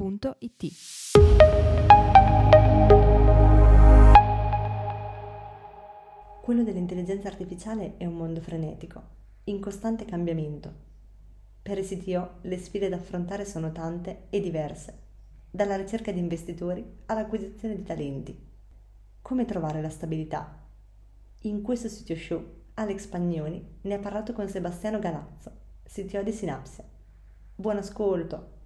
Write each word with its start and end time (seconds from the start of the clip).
www.it. 0.00 0.72
Quello 6.42 6.62
dell'intelligenza 6.64 7.28
artificiale 7.28 7.96
è 7.98 8.06
un 8.06 8.14
mondo 8.14 8.40
frenetico, 8.40 9.02
in 9.44 9.60
costante 9.60 10.06
cambiamento. 10.06 10.88
Per 11.62 11.76
i 11.76 11.84
CTO 11.84 12.38
le 12.42 12.56
sfide 12.56 12.88
da 12.88 12.96
affrontare 12.96 13.44
sono 13.44 13.70
tante 13.72 14.26
e 14.30 14.40
diverse, 14.40 14.98
dalla 15.50 15.76
ricerca 15.76 16.10
di 16.10 16.18
investitori 16.18 16.84
all'acquisizione 17.06 17.76
di 17.76 17.82
talenti. 17.82 18.48
Come 19.20 19.44
trovare 19.44 19.82
la 19.82 19.90
stabilità? 19.90 20.66
In 21.42 21.60
questo 21.60 21.88
sito 21.88 22.14
show 22.16 22.42
Alex 22.74 23.06
Pagnoni 23.06 23.78
ne 23.82 23.94
ha 23.94 23.98
parlato 23.98 24.32
con 24.32 24.48
Sebastiano 24.48 24.98
Galazzo, 24.98 25.52
CTO 25.84 26.22
di 26.22 26.32
Synapsia. 26.32 26.84
Buon 27.54 27.76
ascolto! 27.76 28.59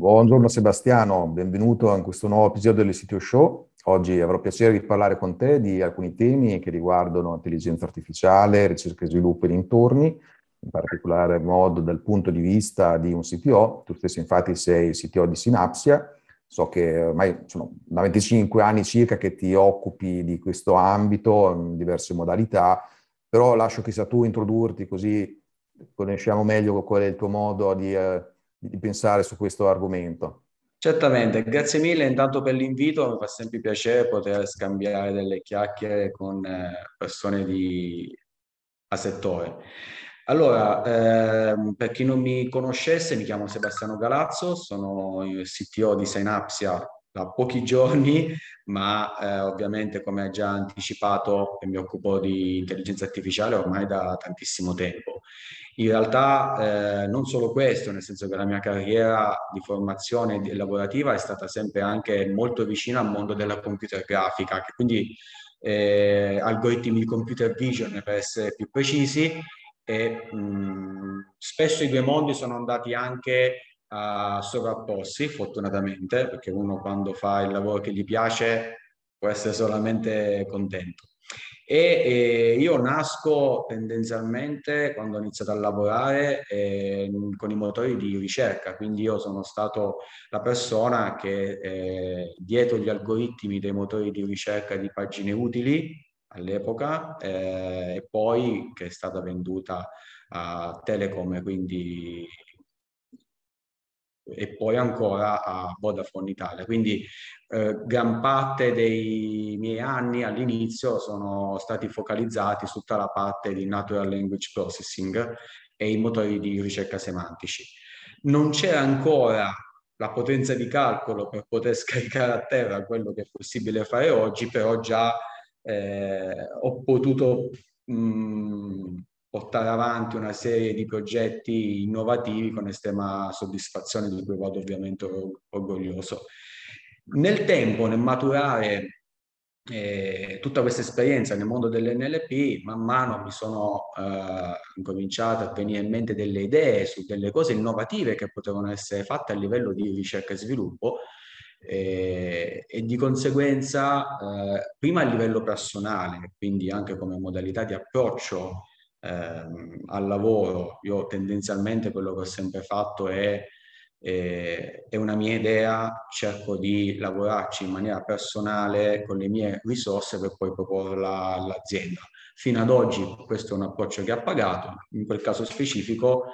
Buongiorno 0.00 0.48
Sebastiano, 0.48 1.26
benvenuto 1.26 1.94
in 1.94 2.02
questo 2.02 2.26
nuovo 2.26 2.46
episodio 2.46 2.84
del 2.84 2.94
Sitio 2.94 3.18
Show. 3.18 3.72
Oggi 3.84 4.18
avrò 4.18 4.40
piacere 4.40 4.72
di 4.72 4.80
parlare 4.80 5.18
con 5.18 5.36
te 5.36 5.60
di 5.60 5.82
alcuni 5.82 6.14
temi 6.14 6.58
che 6.58 6.70
riguardano 6.70 7.34
intelligenza 7.34 7.84
artificiale, 7.84 8.66
ricerca 8.66 9.04
e 9.04 9.08
sviluppo 9.08 9.44
e 9.44 9.48
dintorni, 9.48 10.06
in 10.06 10.70
particolare 10.70 11.38
modo 11.38 11.82
dal 11.82 12.00
punto 12.00 12.30
di 12.30 12.40
vista 12.40 12.96
di 12.96 13.12
un 13.12 13.20
CTO. 13.20 13.82
Tu 13.84 13.92
stesso 13.92 14.20
infatti 14.20 14.54
sei 14.54 14.92
CTO 14.92 15.26
di 15.26 15.36
Synapsia, 15.36 16.10
so 16.46 16.70
che 16.70 17.02
ormai 17.02 17.40
sono 17.44 17.72
da 17.84 18.00
25 18.00 18.62
anni 18.62 18.84
circa 18.84 19.18
che 19.18 19.34
ti 19.34 19.52
occupi 19.52 20.24
di 20.24 20.38
questo 20.38 20.72
ambito 20.76 21.52
in 21.52 21.76
diverse 21.76 22.14
modalità, 22.14 22.88
però 23.28 23.54
lascio 23.54 23.82
che 23.82 23.92
sia 23.92 24.06
tu 24.06 24.24
introdurti 24.24 24.88
così 24.88 25.38
conosciamo 25.92 26.42
meglio 26.42 26.82
qual 26.84 27.02
è 27.02 27.06
il 27.06 27.16
tuo 27.16 27.28
modo 27.28 27.74
di... 27.74 27.94
Eh, 27.94 28.29
di 28.60 28.78
pensare 28.78 29.22
su 29.22 29.36
questo 29.36 29.68
argomento. 29.68 30.44
Certamente, 30.76 31.42
grazie 31.42 31.78
mille 31.78 32.06
intanto 32.06 32.42
per 32.42 32.54
l'invito, 32.54 33.10
mi 33.10 33.18
fa 33.18 33.26
sempre 33.26 33.60
piacere 33.60 34.08
poter 34.08 34.46
scambiare 34.46 35.12
delle 35.12 35.42
chiacchiere 35.42 36.10
con 36.10 36.44
eh, 36.44 36.72
persone 36.96 37.44
di, 37.44 38.16
a 38.88 38.96
settore. 38.96 39.56
Allora, 40.26 40.82
eh, 40.82 41.74
per 41.76 41.90
chi 41.90 42.04
non 42.04 42.20
mi 42.20 42.48
conoscesse, 42.48 43.16
mi 43.16 43.24
chiamo 43.24 43.46
Sebastiano 43.46 43.96
Galazzo, 43.96 44.54
sono 44.54 45.24
il 45.24 45.44
CTO 45.44 45.96
di 45.96 46.06
Synapsia 46.06 46.86
da 47.12 47.28
pochi 47.28 47.62
giorni, 47.64 48.34
ma 48.66 49.18
eh, 49.18 49.40
ovviamente 49.40 50.02
come 50.02 50.30
già 50.30 50.50
anticipato 50.50 51.58
mi 51.66 51.76
occupo 51.76 52.20
di 52.20 52.58
intelligenza 52.58 53.04
artificiale 53.04 53.56
ormai 53.56 53.86
da 53.86 54.16
tantissimo 54.16 54.74
tempo. 54.74 55.20
In 55.76 55.88
realtà 55.88 57.02
eh, 57.02 57.06
non 57.06 57.24
solo 57.24 57.52
questo, 57.52 57.90
nel 57.90 58.02
senso 58.02 58.28
che 58.28 58.36
la 58.36 58.44
mia 58.44 58.60
carriera 58.60 59.36
di 59.52 59.60
formazione 59.60 60.54
lavorativa 60.54 61.14
è 61.14 61.18
stata 61.18 61.48
sempre 61.48 61.80
anche 61.80 62.28
molto 62.28 62.64
vicina 62.64 63.00
al 63.00 63.10
mondo 63.10 63.34
della 63.34 63.60
computer 63.60 64.04
grafica, 64.04 64.60
che 64.60 64.72
quindi 64.74 65.16
eh, 65.60 66.38
algoritmi 66.40 66.98
di 66.98 67.04
computer 67.04 67.54
vision 67.54 68.00
per 68.04 68.14
essere 68.14 68.54
più 68.54 68.68
precisi 68.70 69.32
e 69.84 70.28
mh, 70.30 71.34
spesso 71.38 71.82
i 71.82 71.88
due 71.88 72.00
mondi 72.00 72.34
sono 72.34 72.56
andati 72.56 72.94
anche 72.94 73.69
a 73.92 74.40
sovrapporsi, 74.42 75.28
fortunatamente, 75.28 76.28
perché 76.28 76.50
uno 76.50 76.80
quando 76.80 77.12
fa 77.12 77.40
il 77.40 77.50
lavoro 77.50 77.80
che 77.80 77.92
gli 77.92 78.04
piace 78.04 78.76
può 79.18 79.28
essere 79.28 79.54
solamente 79.54 80.46
contento. 80.48 81.04
E, 81.66 82.02
e 82.04 82.56
io 82.58 82.76
nasco 82.78 83.64
tendenzialmente 83.68 84.92
quando 84.94 85.16
ho 85.16 85.20
iniziato 85.20 85.52
a 85.52 85.54
lavorare 85.54 86.44
eh, 86.48 87.08
con 87.36 87.50
i 87.50 87.54
motori 87.54 87.96
di 87.96 88.16
ricerca, 88.16 88.76
quindi 88.76 89.02
io 89.02 89.18
sono 89.18 89.44
stato 89.44 89.98
la 90.30 90.40
persona 90.40 91.14
che 91.14 91.60
eh, 91.60 92.34
dietro 92.38 92.76
gli 92.76 92.88
algoritmi 92.88 93.60
dei 93.60 93.72
motori 93.72 94.10
di 94.10 94.24
ricerca 94.24 94.74
di 94.76 94.90
pagine 94.92 95.30
utili 95.30 95.94
all'epoca 96.32 97.16
eh, 97.18 97.94
e 97.96 98.06
poi 98.10 98.72
che 98.74 98.86
è 98.86 98.90
stata 98.90 99.20
venduta 99.20 99.88
a 100.30 100.80
Telecom, 100.82 101.40
quindi 101.42 102.26
e 104.24 104.54
poi 104.54 104.76
ancora 104.76 105.42
a 105.42 105.74
Vodafone 105.78 106.30
Italia. 106.30 106.64
Quindi 106.64 107.04
eh, 107.48 107.76
gran 107.84 108.20
parte 108.20 108.72
dei 108.72 109.56
miei 109.58 109.80
anni 109.80 110.22
all'inizio 110.22 110.98
sono 110.98 111.58
stati 111.58 111.88
focalizzati 111.88 112.66
su 112.66 112.80
tutta 112.80 112.96
la 112.96 113.08
parte 113.08 113.54
di 113.54 113.66
Natural 113.66 114.08
Language 114.08 114.50
Processing 114.52 115.34
e 115.76 115.90
i 115.90 115.96
motori 115.96 116.38
di 116.38 116.60
ricerca 116.60 116.98
semantici. 116.98 117.64
Non 118.22 118.50
c'era 118.50 118.80
ancora 118.80 119.52
la 119.96 120.12
potenza 120.12 120.54
di 120.54 120.66
calcolo 120.68 121.28
per 121.28 121.44
poter 121.48 121.74
scaricare 121.76 122.32
a 122.32 122.44
terra 122.44 122.84
quello 122.84 123.12
che 123.12 123.22
è 123.22 123.28
possibile 123.30 123.84
fare 123.84 124.10
oggi, 124.10 124.48
però 124.48 124.80
già 124.80 125.14
eh, 125.62 126.48
ho 126.62 126.82
potuto 126.82 127.50
mh, 127.84 129.00
portare 129.30 129.68
avanti 129.68 130.16
una 130.16 130.32
serie 130.32 130.74
di 130.74 130.84
progetti 130.84 131.84
innovativi 131.84 132.50
con 132.50 132.66
estrema 132.66 133.30
soddisfazione 133.32 134.08
di 134.08 134.24
cui 134.24 134.36
vado 134.36 134.58
ovviamente 134.58 135.08
orgoglioso. 135.50 136.24
Nel 137.12 137.44
tempo, 137.44 137.86
nel 137.86 137.98
maturare 137.98 139.02
eh, 139.70 140.38
tutta 140.42 140.62
questa 140.62 140.80
esperienza 140.80 141.36
nel 141.36 141.46
mondo 141.46 141.68
dell'NLP, 141.68 142.64
man 142.64 142.80
mano 142.80 143.22
mi 143.22 143.30
sono 143.30 143.92
eh, 143.96 144.52
incominciate 144.76 145.44
a 145.44 145.52
venire 145.52 145.78
in 145.80 145.90
mente 145.90 146.14
delle 146.14 146.40
idee 146.40 146.86
su 146.86 147.04
delle 147.06 147.30
cose 147.30 147.52
innovative 147.52 148.16
che 148.16 148.32
potevano 148.32 148.70
essere 148.70 149.04
fatte 149.04 149.32
a 149.32 149.36
livello 149.36 149.72
di 149.72 149.90
ricerca 149.94 150.32
e 150.32 150.38
sviluppo 150.38 150.98
eh, 151.60 152.64
e 152.66 152.82
di 152.82 152.96
conseguenza 152.96 154.16
eh, 154.18 154.74
prima 154.76 155.02
a 155.02 155.04
livello 155.04 155.42
personale, 155.42 156.32
quindi 156.36 156.70
anche 156.70 156.96
come 156.96 157.18
modalità 157.18 157.62
di 157.62 157.74
approccio 157.74 158.64
ehm, 159.00 159.82
al 159.86 160.06
lavoro, 160.06 160.78
io 160.82 161.06
tendenzialmente 161.06 161.92
quello 161.92 162.14
che 162.14 162.20
ho 162.20 162.24
sempre 162.24 162.62
fatto 162.62 163.08
è, 163.08 163.42
è, 163.98 164.86
è 164.88 164.96
una 164.96 165.14
mia 165.16 165.34
idea, 165.34 166.06
cerco 166.10 166.56
di 166.58 166.96
lavorarci 166.98 167.64
in 167.64 167.70
maniera 167.70 168.02
personale 168.02 169.04
con 169.04 169.18
le 169.18 169.28
mie 169.28 169.60
risorse 169.64 170.18
per 170.18 170.36
poi 170.36 170.52
proporla 170.52 171.34
all'azienda. 171.34 172.00
Fino 172.34 172.60
ad 172.60 172.70
oggi 172.70 173.04
questo 173.26 173.54
è 173.54 173.56
un 173.56 173.64
approccio 173.64 174.02
che 174.02 174.12
ha 174.12 174.22
pagato, 174.22 174.86
in 174.92 175.06
quel 175.06 175.20
caso 175.20 175.44
specifico 175.44 176.24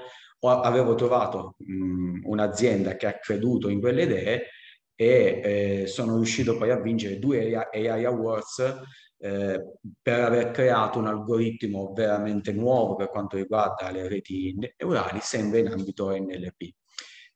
avevo 0.40 0.94
trovato 0.94 1.54
mh, 1.58 2.20
un'azienda 2.24 2.94
che 2.96 3.06
ha 3.06 3.18
creduto 3.18 3.68
in 3.68 3.80
quelle 3.80 4.02
idee 4.04 4.46
e 4.94 5.40
eh, 5.82 5.86
sono 5.86 6.14
riuscito 6.14 6.56
poi 6.56 6.70
a 6.70 6.80
vincere 6.80 7.18
due 7.18 7.54
AI 7.54 8.04
Awards 8.04 8.80
eh, 9.18 9.78
per 10.02 10.20
aver 10.20 10.50
creato 10.50 10.98
un 10.98 11.06
algoritmo 11.06 11.92
veramente 11.94 12.52
nuovo 12.52 12.96
per 12.96 13.08
quanto 13.08 13.36
riguarda 13.36 13.90
le 13.90 14.08
reti 14.08 14.54
neurali, 14.78 15.20
sempre 15.20 15.60
in 15.60 15.68
ambito 15.68 16.10
NLP. 16.10 16.74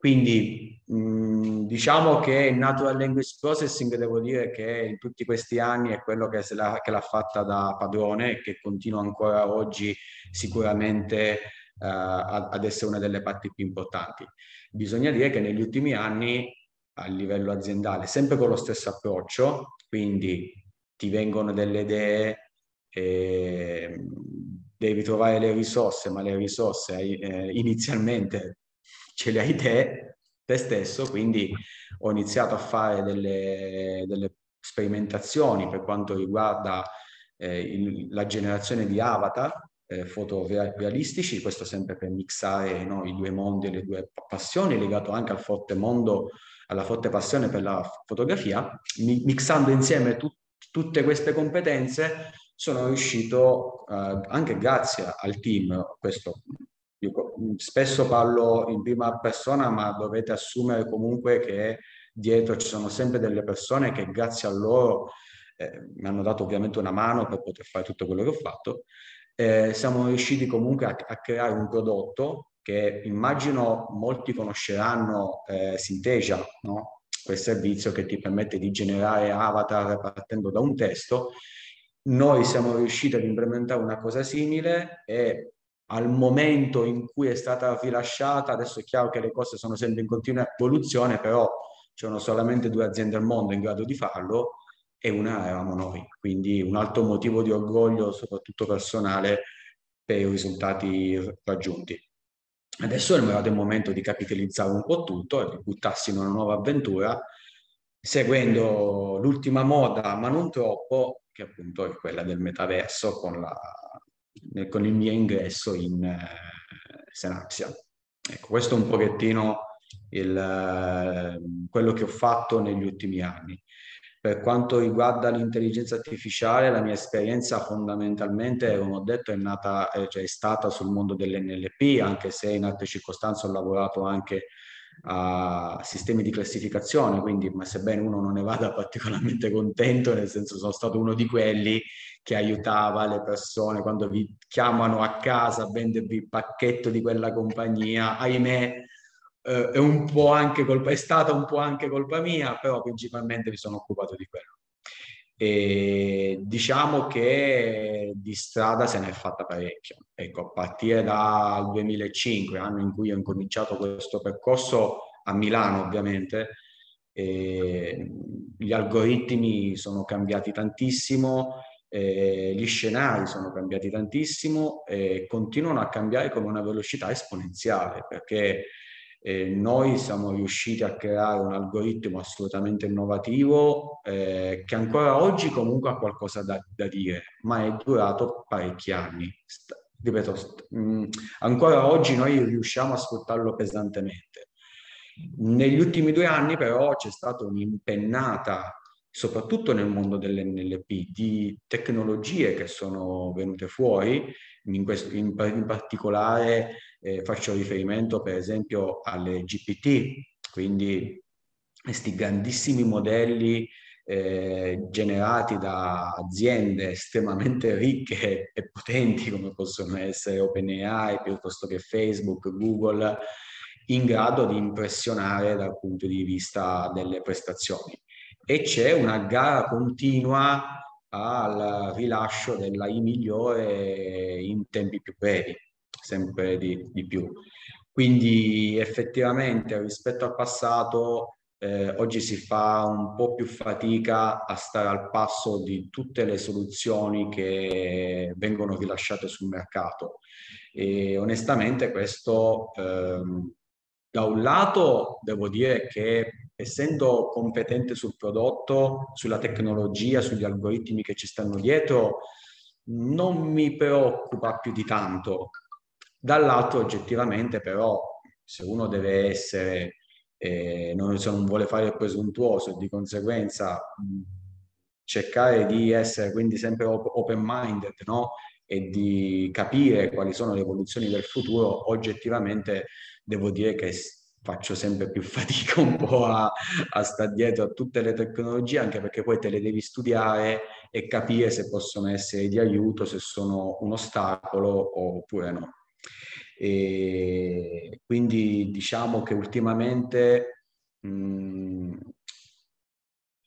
Quindi 0.01 0.83
mh, 0.87 1.67
diciamo 1.67 2.21
che 2.21 2.47
il 2.47 2.57
Natural 2.57 2.97
Language 2.97 3.37
Processing 3.39 3.97
devo 3.97 4.19
dire 4.21 4.51
che 4.51 4.87
in 4.89 4.99
tutti 4.99 5.27
questi 5.27 5.59
anni 5.59 5.91
è 5.91 6.01
quello 6.01 6.27
che, 6.29 6.43
l'ha, 6.55 6.81
che 6.83 6.91
l'ha 6.91 7.03
fatta 7.03 7.43
da 7.43 7.77
padrone 7.79 8.31
e 8.31 8.41
che 8.41 8.59
continua 8.63 9.01
ancora 9.01 9.53
oggi 9.53 9.95
sicuramente 10.31 11.41
uh, 11.81 11.85
ad 11.85 12.65
essere 12.65 12.87
una 12.87 12.99
delle 12.99 13.21
parti 13.21 13.51
più 13.55 13.67
importanti. 13.67 14.25
Bisogna 14.71 15.11
dire 15.11 15.29
che 15.29 15.41
negli 15.41 15.61
ultimi 15.61 15.93
anni 15.93 16.51
a 16.95 17.07
livello 17.07 17.53
aziendale, 17.53 18.07
sempre 18.07 18.39
con 18.39 18.49
lo 18.49 18.57
stesso 18.57 18.89
approccio, 18.89 19.77
quindi 19.87 20.51
ti 21.01 21.09
vengono 21.09 21.55
delle 21.55 21.81
idee, 21.81 22.53
eh, 22.91 24.05
devi 24.77 25.03
trovare 25.03 25.39
le 25.39 25.53
risorse, 25.53 26.11
ma 26.11 26.21
le 26.21 26.37
risorse 26.37 27.01
eh, 27.01 27.51
inizialmente 27.53 28.59
ce 29.15 29.31
le 29.31 29.41
hai 29.41 29.55
te, 29.55 30.19
te 30.45 30.57
stesso, 30.59 31.09
quindi 31.09 31.51
ho 32.01 32.11
iniziato 32.11 32.55
a 32.55 32.59
fare 32.59 33.03
delle, 33.03 34.05
delle 34.07 34.35
sperimentazioni 34.61 35.71
per 35.71 35.85
quanto 35.85 36.15
riguarda 36.15 36.85
eh, 37.39 37.61
il, 37.61 38.09
la 38.11 38.27
generazione 38.27 38.87
di 38.87 39.01
avatar 39.01 39.59
eh, 39.87 40.05
fotorealistici, 40.05 41.41
questo 41.41 41.65
sempre 41.65 41.97
per 41.97 42.11
mixare 42.11 42.85
no, 42.85 43.07
i 43.07 43.15
due 43.15 43.31
mondi 43.31 43.69
e 43.69 43.71
le 43.71 43.85
due 43.87 44.11
passioni, 44.29 44.79
legato 44.79 45.13
anche 45.13 45.33
al 45.33 45.41
forte 45.41 45.75
mondo, 45.75 46.29
alla 46.67 46.85
forte 46.85 47.09
passione 47.09 47.49
per 47.49 47.63
la 47.63 47.83
fotografia, 48.05 48.71
mi, 48.99 49.23
mixando 49.25 49.71
insieme 49.71 50.19
tu, 50.19 50.31
tutte 50.71 51.03
queste 51.05 51.33
competenze 51.33 52.33
sono 52.55 52.87
riuscito 52.87 53.87
eh, 53.87 54.21
anche 54.29 54.59
grazie 54.59 55.13
al 55.17 55.41
team, 55.41 55.97
questo 55.99 56.43
io 57.03 57.13
spesso 57.57 58.07
parlo 58.07 58.67
in 58.69 58.83
prima 58.83 59.19
persona, 59.19 59.71
ma 59.71 59.93
dovete 59.93 60.33
assumere 60.33 60.89
comunque 60.89 61.41
che 61.41 61.79
dietro 62.13 62.57
ci 62.57 62.67
sono 62.67 62.89
sempre 62.89 63.19
delle 63.19 63.43
persone 63.43 63.93
che 63.93 64.11
grazie 64.11 64.49
a 64.49 64.53
loro 64.53 65.11
eh, 65.57 65.89
mi 65.95 66.09
hanno 66.09 66.23
dato 66.23 66.43
ovviamente 66.43 66.79
una 66.79 66.91
mano 66.91 67.27
per 67.27 67.43
poter 67.43 67.65
fare 67.65 67.85
tutto 67.85 68.07
quello 68.07 68.23
che 68.23 68.29
ho 68.31 68.35
fatto. 68.35 68.85
Eh, 69.35 69.73
siamo 69.73 70.07
riusciti 70.07 70.47
comunque 70.47 70.87
a, 70.87 70.97
a, 71.07 71.17
creare 71.17 71.53
un 71.53 71.69
prodotto 71.69 72.53
che 72.63 73.03
immagino 73.05 73.87
molti 73.91 74.35
conosceranno, 74.35 75.45
eh, 75.47 75.79
Synthesia, 75.79 76.45
no? 76.63 77.00
Quel 77.25 77.39
servizio 77.39 77.93
che 77.93 78.07
ti 78.07 78.19
permette 78.19 78.59
di 78.59 78.71
generare 78.71 79.31
avatar 79.31 79.99
partendo 79.99 80.51
da 80.51 80.61
un 80.61 80.75
testo. 80.75 81.33
Noi 82.03 82.45
siamo 82.45 82.77
riusciti 82.77 83.17
ad 83.17 83.25
implementare 83.25 83.83
una 83.83 83.99
cosa 83.99 84.23
simile 84.23 85.03
e 85.05 85.53
al 85.93 86.09
momento 86.09 86.85
in 86.85 87.07
cui 87.07 87.29
è 87.29 87.35
stata 87.35 87.79
rilasciata, 87.81 88.53
adesso 88.53 88.81
è 88.81 88.85
chiaro 88.85 89.11
che 89.11 89.21
le 89.21 89.33
cose 89.33 89.57
sono 89.57 89.75
sempre 89.75 90.01
in 90.01 90.07
continua 90.07 90.47
evoluzione, 90.57 91.19
però 91.19 91.49
c'erano 91.95 92.19
solamente 92.19 92.71
due 92.71 92.85
aziende 92.85 93.17
al 93.17 93.25
mondo 93.25 93.53
in 93.53 93.61
grado 93.61 93.85
di 93.85 93.95
farlo 93.95 94.55
e 94.99 95.11
una 95.11 95.47
eravamo 95.47 95.75
noi, 95.75 96.07
quindi 96.21 96.63
un 96.63 96.77
altro 96.77 97.03
motivo 97.03 97.43
di 97.43 97.51
orgoglio, 97.51 98.13
soprattutto 98.13 98.67
personale, 98.67 99.43
per 100.05 100.21
i 100.21 100.29
risultati 100.29 101.19
raggiunti. 101.45 102.10
Adesso 102.83 103.15
è 103.15 103.19
arrivato 103.19 103.49
il 103.49 103.55
momento 103.55 103.93
di 103.93 104.01
capitalizzare 104.01 104.71
un 104.71 104.85
po' 104.85 105.05
tutto 105.05 105.47
e 105.47 105.57
di 105.57 105.63
buttarsi 105.63 106.11
in 106.11 106.19
una 106.19 106.29
nuova 106.29 106.55
avventura, 106.55 107.21
seguendo 108.01 109.19
l'ultima 109.21 109.63
moda, 109.63 110.15
ma 110.17 110.29
non 110.29 110.51
troppo, 110.51 111.23
che 111.31 111.43
appunto 111.43 111.85
è 111.85 111.95
quella 111.95 112.23
del 112.23 112.39
metaverso 112.39 113.13
con 113.19 113.41
la 113.41 113.55
con 114.69 114.85
il 114.87 114.95
mio 114.95 115.13
ingresso 115.13 115.75
in 115.75 116.03
eh, 116.05 116.19
Senapsia. 117.13 117.69
Ecco, 118.31 118.47
questo 118.49 118.75
è 118.75 118.79
un 118.79 118.89
pochettino 118.89 119.61
il, 120.11 120.37
eh, 120.37 121.69
quello 121.69 121.93
che 121.93 122.05
ho 122.05 122.09
fatto 122.09 122.61
negli 122.61 122.85
ultimi 122.85 123.21
anni. 123.21 123.61
Per 124.21 124.41
quanto 124.41 124.79
riguarda 124.79 125.31
l'intelligenza 125.31 125.95
artificiale, 125.95 126.71
la 126.71 126.83
mia 126.83 126.93
esperienza 126.93 127.59
fondamentalmente, 127.61 128.79
come 128.79 128.97
ho 128.97 129.01
detto, 129.01 129.33
è, 129.33 129.37
nata, 129.37 129.91
eh, 129.93 130.09
cioè 130.09 130.25
è 130.25 130.27
stata 130.27 130.69
sul 130.69 130.91
mondo 130.91 131.15
dell'NLP, 131.15 132.03
anche 132.03 132.31
se 132.31 132.53
in 132.53 132.65
altre 132.65 132.85
circostanze 132.85 133.47
ho 133.47 133.53
lavorato 133.53 134.03
anche 134.03 134.49
a 135.05 135.81
sistemi 135.83 136.23
di 136.23 136.31
classificazione, 136.31 137.21
quindi 137.21 137.49
ma 137.49 137.65
sebbene 137.65 138.03
uno 138.03 138.21
non 138.21 138.33
ne 138.33 138.43
vada 138.43 138.73
particolarmente 138.75 139.51
contento, 139.51 140.13
nel 140.13 140.29
senso 140.29 140.59
sono 140.59 140.73
stato 140.73 140.99
uno 140.99 141.15
di 141.15 141.27
quelli 141.27 141.81
che 142.23 142.37
aiutava 142.37 143.07
le 143.07 143.23
persone 143.23 143.81
quando 143.81 144.07
vi 144.07 144.37
chiamano 144.47 145.01
a 145.01 145.17
casa 145.17 145.63
a 145.63 145.71
vendervi 145.71 146.17
il 146.17 146.29
pacchetto 146.29 146.91
di 146.91 147.01
quella 147.01 147.33
compagnia, 147.33 148.19
ahimè 148.19 148.85
eh, 149.43 149.71
è 149.71 149.79
un 149.79 150.05
po' 150.11 150.33
anche 150.33 150.65
colpa, 150.65 150.91
è 150.91 150.97
stata 150.97 151.33
un 151.33 151.45
po' 151.47 151.59
anche 151.59 151.89
colpa 151.89 152.21
mia, 152.21 152.59
però 152.61 152.83
principalmente 152.83 153.51
mi 153.51 153.57
sono 153.57 153.77
occupato 153.77 154.15
di 154.17 154.27
quello. 154.27 154.59
E 155.37 156.39
diciamo 156.43 157.07
che 157.07 158.13
di 158.15 158.35
strada 158.35 158.87
se 158.87 158.99
ne 158.99 159.09
è 159.09 159.13
fatta 159.13 159.45
parecchio. 159.45 159.97
Ecco, 160.15 160.43
a 160.43 160.51
partire 160.51 161.03
dal 161.03 161.71
2005, 161.71 162.59
anno 162.59 162.81
in 162.81 162.93
cui 162.93 163.11
ho 163.11 163.17
incominciato 163.17 163.77
questo 163.77 164.21
percorso 164.21 164.99
a 165.25 165.35
Milano, 165.35 165.83
ovviamente, 165.85 166.49
gli 167.13 168.73
algoritmi 168.73 169.77
sono 169.77 170.05
cambiati 170.05 170.53
tantissimo, 170.53 171.63
eh, 171.89 172.55
gli 172.57 172.67
scenari 172.67 173.27
sono 173.27 173.53
cambiati 173.53 173.91
tantissimo 173.91 174.85
e 174.87 175.27
continuano 175.27 175.81
a 175.81 175.89
cambiare 175.89 176.31
con 176.31 176.45
una 176.45 176.63
velocità 176.63 177.11
esponenziale 177.11 178.07
perché 178.09 178.67
eh, 179.23 179.45
noi 179.45 179.99
siamo 179.99 180.33
riusciti 180.33 180.83
a 180.83 180.97
creare 180.97 181.41
un 181.41 181.53
algoritmo 181.53 182.21
assolutamente 182.21 182.87
innovativo 182.87 184.01
eh, 184.03 184.63
che 184.65 184.75
ancora 184.75 185.23
oggi 185.23 185.51
comunque 185.51 185.91
ha 185.91 185.99
qualcosa 185.99 186.43
da, 186.43 186.59
da 186.75 186.89
dire, 186.89 187.37
ma 187.43 187.65
è 187.65 187.77
durato 187.85 188.45
parecchi 188.49 188.93
anni. 188.93 189.31
St- 189.45 189.77
ripeto, 190.03 190.35
st- 190.35 190.67
mh, 190.71 190.81
mm, 190.81 191.05
ancora 191.41 191.87
oggi 191.91 192.17
noi 192.17 192.43
riusciamo 192.43 192.95
a 192.95 192.97
sfruttarlo 192.97 193.55
pesantemente. 193.55 194.49
Negli 195.37 195.79
ultimi 195.79 196.13
due 196.13 196.25
anni 196.25 196.57
però 196.57 196.95
c'è 196.97 197.11
stata 197.11 197.45
un'impennata 197.45 198.80
soprattutto 199.11 199.73
nel 199.73 199.87
mondo 199.89 200.17
dell'NLP, 200.17 201.11
di 201.11 201.59
tecnologie 201.67 202.55
che 202.55 202.67
sono 202.67 203.33
venute 203.33 203.67
fuori, 203.67 204.33
in, 204.65 204.85
questo, 204.85 205.15
in, 205.15 205.35
in 205.37 205.65
particolare 205.67 206.77
eh, 207.01 207.23
faccio 207.25 207.55
riferimento 207.55 208.23
per 208.23 208.37
esempio 208.37 209.01
alle 209.03 209.43
GPT, 209.43 210.13
quindi 210.53 211.21
questi 211.83 212.15
grandissimi 212.15 212.85
modelli 212.85 213.69
eh, 214.05 214.87
generati 214.91 215.57
da 215.57 216.11
aziende 216.11 216.91
estremamente 216.91 217.75
ricche 217.77 218.51
e 218.53 218.71
potenti 218.71 219.31
come 219.31 219.53
possono 219.55 219.97
essere 219.99 220.41
OpenAI 220.41 221.23
piuttosto 221.23 221.67
che 221.67 221.79
Facebook, 221.79 222.51
Google, 222.51 223.19
in 223.87 224.05
grado 224.05 224.47
di 224.47 224.57
impressionare 224.57 225.57
dal 225.57 225.79
punto 225.79 226.07
di 226.07 226.23
vista 226.23 226.91
delle 226.95 227.23
prestazioni. 227.23 228.00
E 228.51 228.63
c'è 228.63 228.91
una 228.91 229.19
gara 229.19 229.69
continua 229.69 230.85
al 231.11 231.93
rilascio 231.95 232.57
dell'AI 232.57 233.01
migliore 233.01 234.43
in 234.43 234.69
tempi 234.69 235.01
più 235.01 235.15
brevi 235.17 235.57
sempre 235.89 236.59
di, 236.59 236.91
di 236.93 237.07
più. 237.07 237.31
Quindi 237.93 238.77
effettivamente 238.77 239.81
rispetto 239.81 240.25
al 240.25 240.35
passato 240.35 241.37
eh, 241.59 241.91
oggi 241.91 242.19
si 242.19 242.39
fa 242.39 242.87
un 242.87 243.15
po' 243.15 243.37
più 243.37 243.47
fatica 243.47 244.45
a 244.45 244.57
stare 244.57 244.89
al 244.89 245.11
passo 245.11 245.63
di 245.63 245.89
tutte 245.89 246.25
le 246.25 246.37
soluzioni 246.37 247.29
che 247.29 248.35
vengono 248.37 248.77
rilasciate 248.77 249.29
sul 249.29 249.47
mercato. 249.47 250.19
E 250.73 251.17
onestamente 251.17 251.93
questo 251.93 252.73
ehm, 252.75 253.53
da 254.11 254.25
un 254.25 254.43
lato 254.43 255.21
devo 255.23 255.49
dire 255.49 255.87
che 255.87 256.50
essendo 256.61 257.29
competente 257.29 257.95
sul 257.95 258.17
prodotto, 258.17 259.11
sulla 259.15 259.39
tecnologia, 259.39 260.21
sugli 260.21 260.45
algoritmi 260.45 261.03
che 261.03 261.15
ci 261.15 261.27
stanno 261.27 261.57
dietro, 261.57 262.21
non 262.91 263.39
mi 263.39 263.77
preoccupa 263.77 264.59
più 264.59 264.73
di 264.73 264.85
tanto 264.85 265.51
Dall'altro 266.23 266.81
oggettivamente 266.81 267.61
però 267.61 267.99
se 268.45 268.63
uno 268.63 268.89
deve 268.89 269.29
essere, 269.29 269.95
eh, 270.37 270.93
non, 270.95 271.19
se 271.19 271.31
non 271.31 271.47
vuole 271.47 271.65
fare 271.65 271.87
il 271.87 271.97
presuntuoso 271.97 272.73
e 272.73 272.77
di 272.77 272.91
conseguenza 272.91 273.81
mh, 273.97 274.21
cercare 275.05 275.65
di 275.65 275.93
essere 275.93 276.31
quindi 276.33 276.59
sempre 276.59 276.85
open-minded 276.85 277.95
no? 278.05 278.33
e 278.67 278.91
di 278.91 279.49
capire 279.51 280.11
quali 280.13 280.35
sono 280.35 280.53
le 280.53 280.61
evoluzioni 280.61 281.09
del 281.09 281.25
futuro, 281.25 281.91
oggettivamente 281.91 282.89
devo 283.25 283.51
dire 283.51 283.75
che 283.75 283.93
faccio 284.43 284.75
sempre 284.75 285.11
più 285.11 285.23
fatica 285.23 285.81
un 285.81 285.97
po' 285.97 286.27
a, 286.27 286.51
a 286.91 287.03
stare 287.03 287.33
dietro 287.33 287.65
a 287.65 287.69
tutte 287.69 288.03
le 288.03 288.15
tecnologie, 288.15 288.79
anche 288.79 289.01
perché 289.01 289.23
poi 289.23 289.39
te 289.39 289.51
le 289.51 289.61
devi 289.61 289.81
studiare 289.81 290.63
e 290.91 291.07
capire 291.07 291.51
se 291.51 291.69
possono 291.69 292.09
essere 292.09 292.49
di 292.49 292.59
aiuto, 292.59 293.05
se 293.05 293.19
sono 293.19 293.79
un 293.81 293.93
ostacolo 293.93 295.01
oppure 295.01 295.53
no. 295.53 295.75
E 296.59 298.01
quindi 298.05 298.71
diciamo 298.71 299.23
che 299.23 299.35
ultimamente 299.35 300.67
mh, 301.01 301.97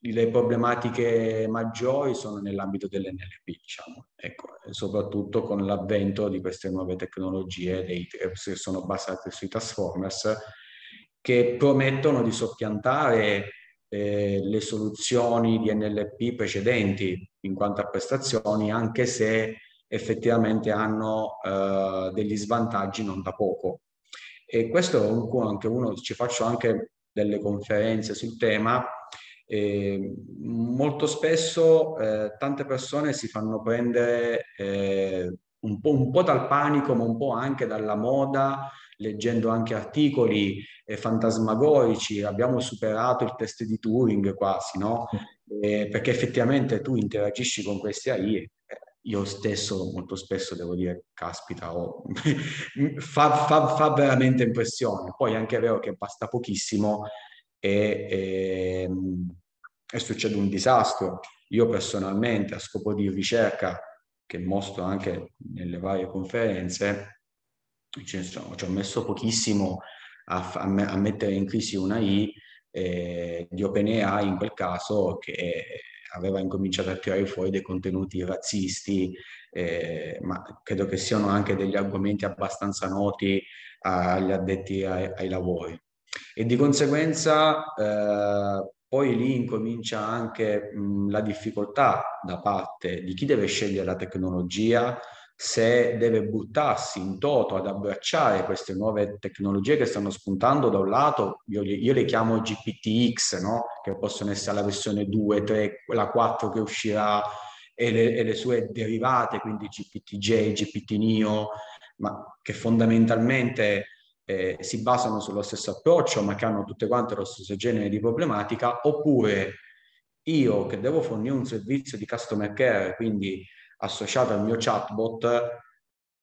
le 0.05 0.29
problematiche 0.29 1.47
maggiori 1.47 2.13
sono 2.13 2.39
nell'ambito 2.39 2.87
dell'NLP, 2.87 3.45
diciamo, 3.45 4.07
ecco, 4.15 4.47
soprattutto 4.69 5.43
con 5.43 5.65
l'avvento 5.65 6.27
di 6.27 6.41
queste 6.41 6.69
nuove 6.69 6.95
tecnologie 6.97 7.85
dei, 7.85 8.05
che 8.07 8.55
sono 8.55 8.85
basate 8.85 9.31
sui 9.31 9.47
transformers 9.47 10.35
che 11.23 11.55
promettono 11.57 12.21
di 12.21 12.33
soppiantare 12.33 13.51
eh, 13.87 14.41
le 14.43 14.59
soluzioni 14.59 15.57
di 15.59 15.73
NLP 15.73 16.35
precedenti 16.35 17.25
in 17.45 17.53
quanto 17.53 17.79
a 17.79 17.87
prestazioni, 17.87 18.73
anche 18.73 19.05
se 19.05 19.55
effettivamente 19.87 20.69
hanno 20.69 21.37
eh, 21.41 22.11
degli 22.13 22.35
svantaggi 22.35 23.05
non 23.05 23.21
da 23.21 23.31
poco. 23.31 23.83
E 24.45 24.67
questo 24.67 25.01
è 25.01 25.09
un, 25.09 25.47
anche 25.47 25.67
uno, 25.67 25.93
ci 25.95 26.13
faccio 26.13 26.43
anche 26.43 26.91
delle 27.09 27.39
conferenze 27.39 28.13
sul 28.13 28.35
tema. 28.37 28.85
E 29.45 30.13
molto 30.41 31.07
spesso 31.07 31.97
eh, 31.99 32.35
tante 32.37 32.65
persone 32.65 33.13
si 33.13 33.29
fanno 33.29 33.61
prendere 33.61 34.47
eh, 34.57 35.33
un 35.59 35.79
po', 35.79 35.91
un 35.91 36.11
po', 36.11 36.21
dal 36.21 36.47
panico, 36.47 36.93
ma 36.93 37.05
un 37.05 37.17
po' 37.17 37.31
anche 37.31 37.65
dalla 37.65 37.95
moda, 37.95 38.69
leggendo 39.03 39.49
anche 39.49 39.75
articoli 39.75 40.63
eh, 40.85 40.97
fantasmagorici, 40.97 42.23
abbiamo 42.23 42.59
superato 42.59 43.25
il 43.25 43.35
test 43.37 43.63
di 43.63 43.77
Turing 43.77 44.33
quasi, 44.33 44.79
no? 44.79 45.07
Eh, 45.61 45.89
perché 45.91 46.11
effettivamente 46.11 46.81
tu 46.81 46.95
interagisci 46.95 47.63
con 47.63 47.77
questi 47.79 48.09
AI 48.09 48.37
e 48.37 48.39
eh, 48.39 48.49
io 49.01 49.25
stesso 49.25 49.91
molto 49.91 50.15
spesso 50.15 50.55
devo 50.55 50.75
dire, 50.75 51.05
caspita, 51.13 51.75
oh, 51.75 52.03
fa, 52.97 53.31
fa, 53.45 53.67
fa, 53.75 53.93
veramente 53.93 54.43
impressione. 54.43 55.13
Poi 55.15 55.33
è 55.33 55.35
anche 55.35 55.59
vero 55.59 55.79
che 55.79 55.93
basta 55.93 56.27
pochissimo 56.27 57.03
e, 57.59 58.07
e, 58.09 58.89
e 59.91 59.99
succede 59.99 60.35
un 60.35 60.49
disastro. 60.49 61.19
Io 61.49 61.67
personalmente, 61.67 62.55
a 62.55 62.59
scopo 62.59 62.93
di 62.93 63.09
ricerca, 63.09 63.79
che 64.25 64.39
mostro 64.39 64.83
anche 64.83 65.33
nelle 65.53 65.77
varie 65.77 66.07
conferenze, 66.07 67.22
ci, 68.05 68.23
ci 68.23 68.37
ho 68.37 68.69
messo 68.69 69.05
pochissimo 69.05 69.79
a, 70.25 70.51
a, 70.53 70.61
a, 70.63 70.97
mettere 70.97 71.33
in 71.33 71.45
crisi 71.45 71.75
una 71.75 71.99
I 71.99 72.33
eh, 72.71 73.47
di 73.49 73.63
OpenAI 73.63 74.27
in 74.27 74.37
quel 74.37 74.53
caso 74.53 75.17
che 75.19 75.65
aveva 76.15 76.39
incominciato 76.39 76.89
a 76.89 76.95
tirare 76.95 77.25
fuori 77.25 77.49
dei 77.49 77.61
contenuti 77.61 78.23
razzisti, 78.23 79.15
eh, 79.51 80.17
ma 80.21 80.41
credo 80.63 80.85
che 80.85 80.97
siano 80.97 81.27
anche 81.27 81.55
degli 81.55 81.75
argomenti 81.75 82.25
abbastanza 82.25 82.87
noti 82.87 83.41
agli 83.79 84.31
addetti 84.31 84.83
ai, 84.83 85.11
ai 85.15 85.29
lavori. 85.29 85.79
E 86.35 86.45
di 86.45 86.55
conseguenza 86.55 87.73
eh, 87.73 88.71
poi 88.87 89.15
lì 89.15 89.35
incomincia 89.35 90.05
anche 90.05 90.71
mh, 90.73 91.09
la 91.09 91.21
difficoltà 91.21 92.19
da 92.23 92.39
parte 92.39 93.01
di 93.03 93.13
chi 93.15 93.25
deve 93.25 93.47
scegliere 93.47 93.85
la 93.85 93.95
tecnologia, 93.95 94.99
se 95.35 95.97
deve 95.97 96.23
buttarsi 96.23 96.99
in 96.99 97.19
toto 97.19 97.55
ad 97.55 97.67
abbracciare 97.67 98.45
queste 98.45 98.73
nuove 98.73 99.17
tecnologie 99.19 99.77
che 99.77 99.85
stanno 99.85 100.09
spuntando 100.09 100.69
da 100.69 100.79
un 100.79 100.89
lato, 100.89 101.41
io, 101.47 101.63
io 101.63 101.93
le 101.93 102.05
chiamo 102.05 102.39
GPTX, 102.39 103.41
no? 103.41 103.65
che 103.83 103.97
possono 103.97 104.31
essere 104.31 104.55
la 104.55 104.63
versione 104.63 105.05
2, 105.05 105.43
3, 105.43 105.83
la 105.87 106.09
4 106.09 106.49
che 106.49 106.59
uscirà 106.59 107.21
e 107.73 107.91
le, 107.91 108.15
e 108.15 108.23
le 108.23 108.35
sue 108.35 108.69
derivate, 108.71 109.39
quindi 109.39 109.67
GPTJ, 109.67 110.53
GPT-NIO, 110.53 111.49
ma 111.97 112.37
che 112.41 112.53
fondamentalmente 112.53 113.87
eh, 114.25 114.57
si 114.59 114.81
basano 114.81 115.19
sullo 115.19 115.41
stesso 115.41 115.71
approccio 115.71 116.21
ma 116.21 116.35
che 116.35 116.45
hanno 116.45 116.63
tutte 116.63 116.87
quante 116.87 117.15
lo 117.15 117.25
stesso 117.25 117.55
genere 117.55 117.89
di 117.89 117.99
problematica, 117.99 118.79
oppure 118.83 119.55
io 120.27 120.65
che 120.67 120.79
devo 120.79 121.01
fornire 121.01 121.33
un 121.33 121.45
servizio 121.45 121.97
di 121.97 122.05
customer 122.05 122.53
care, 122.53 122.95
quindi 122.95 123.45
associato 123.83 124.33
al 124.33 124.43
mio 124.43 124.55
chatbot, 124.57 125.61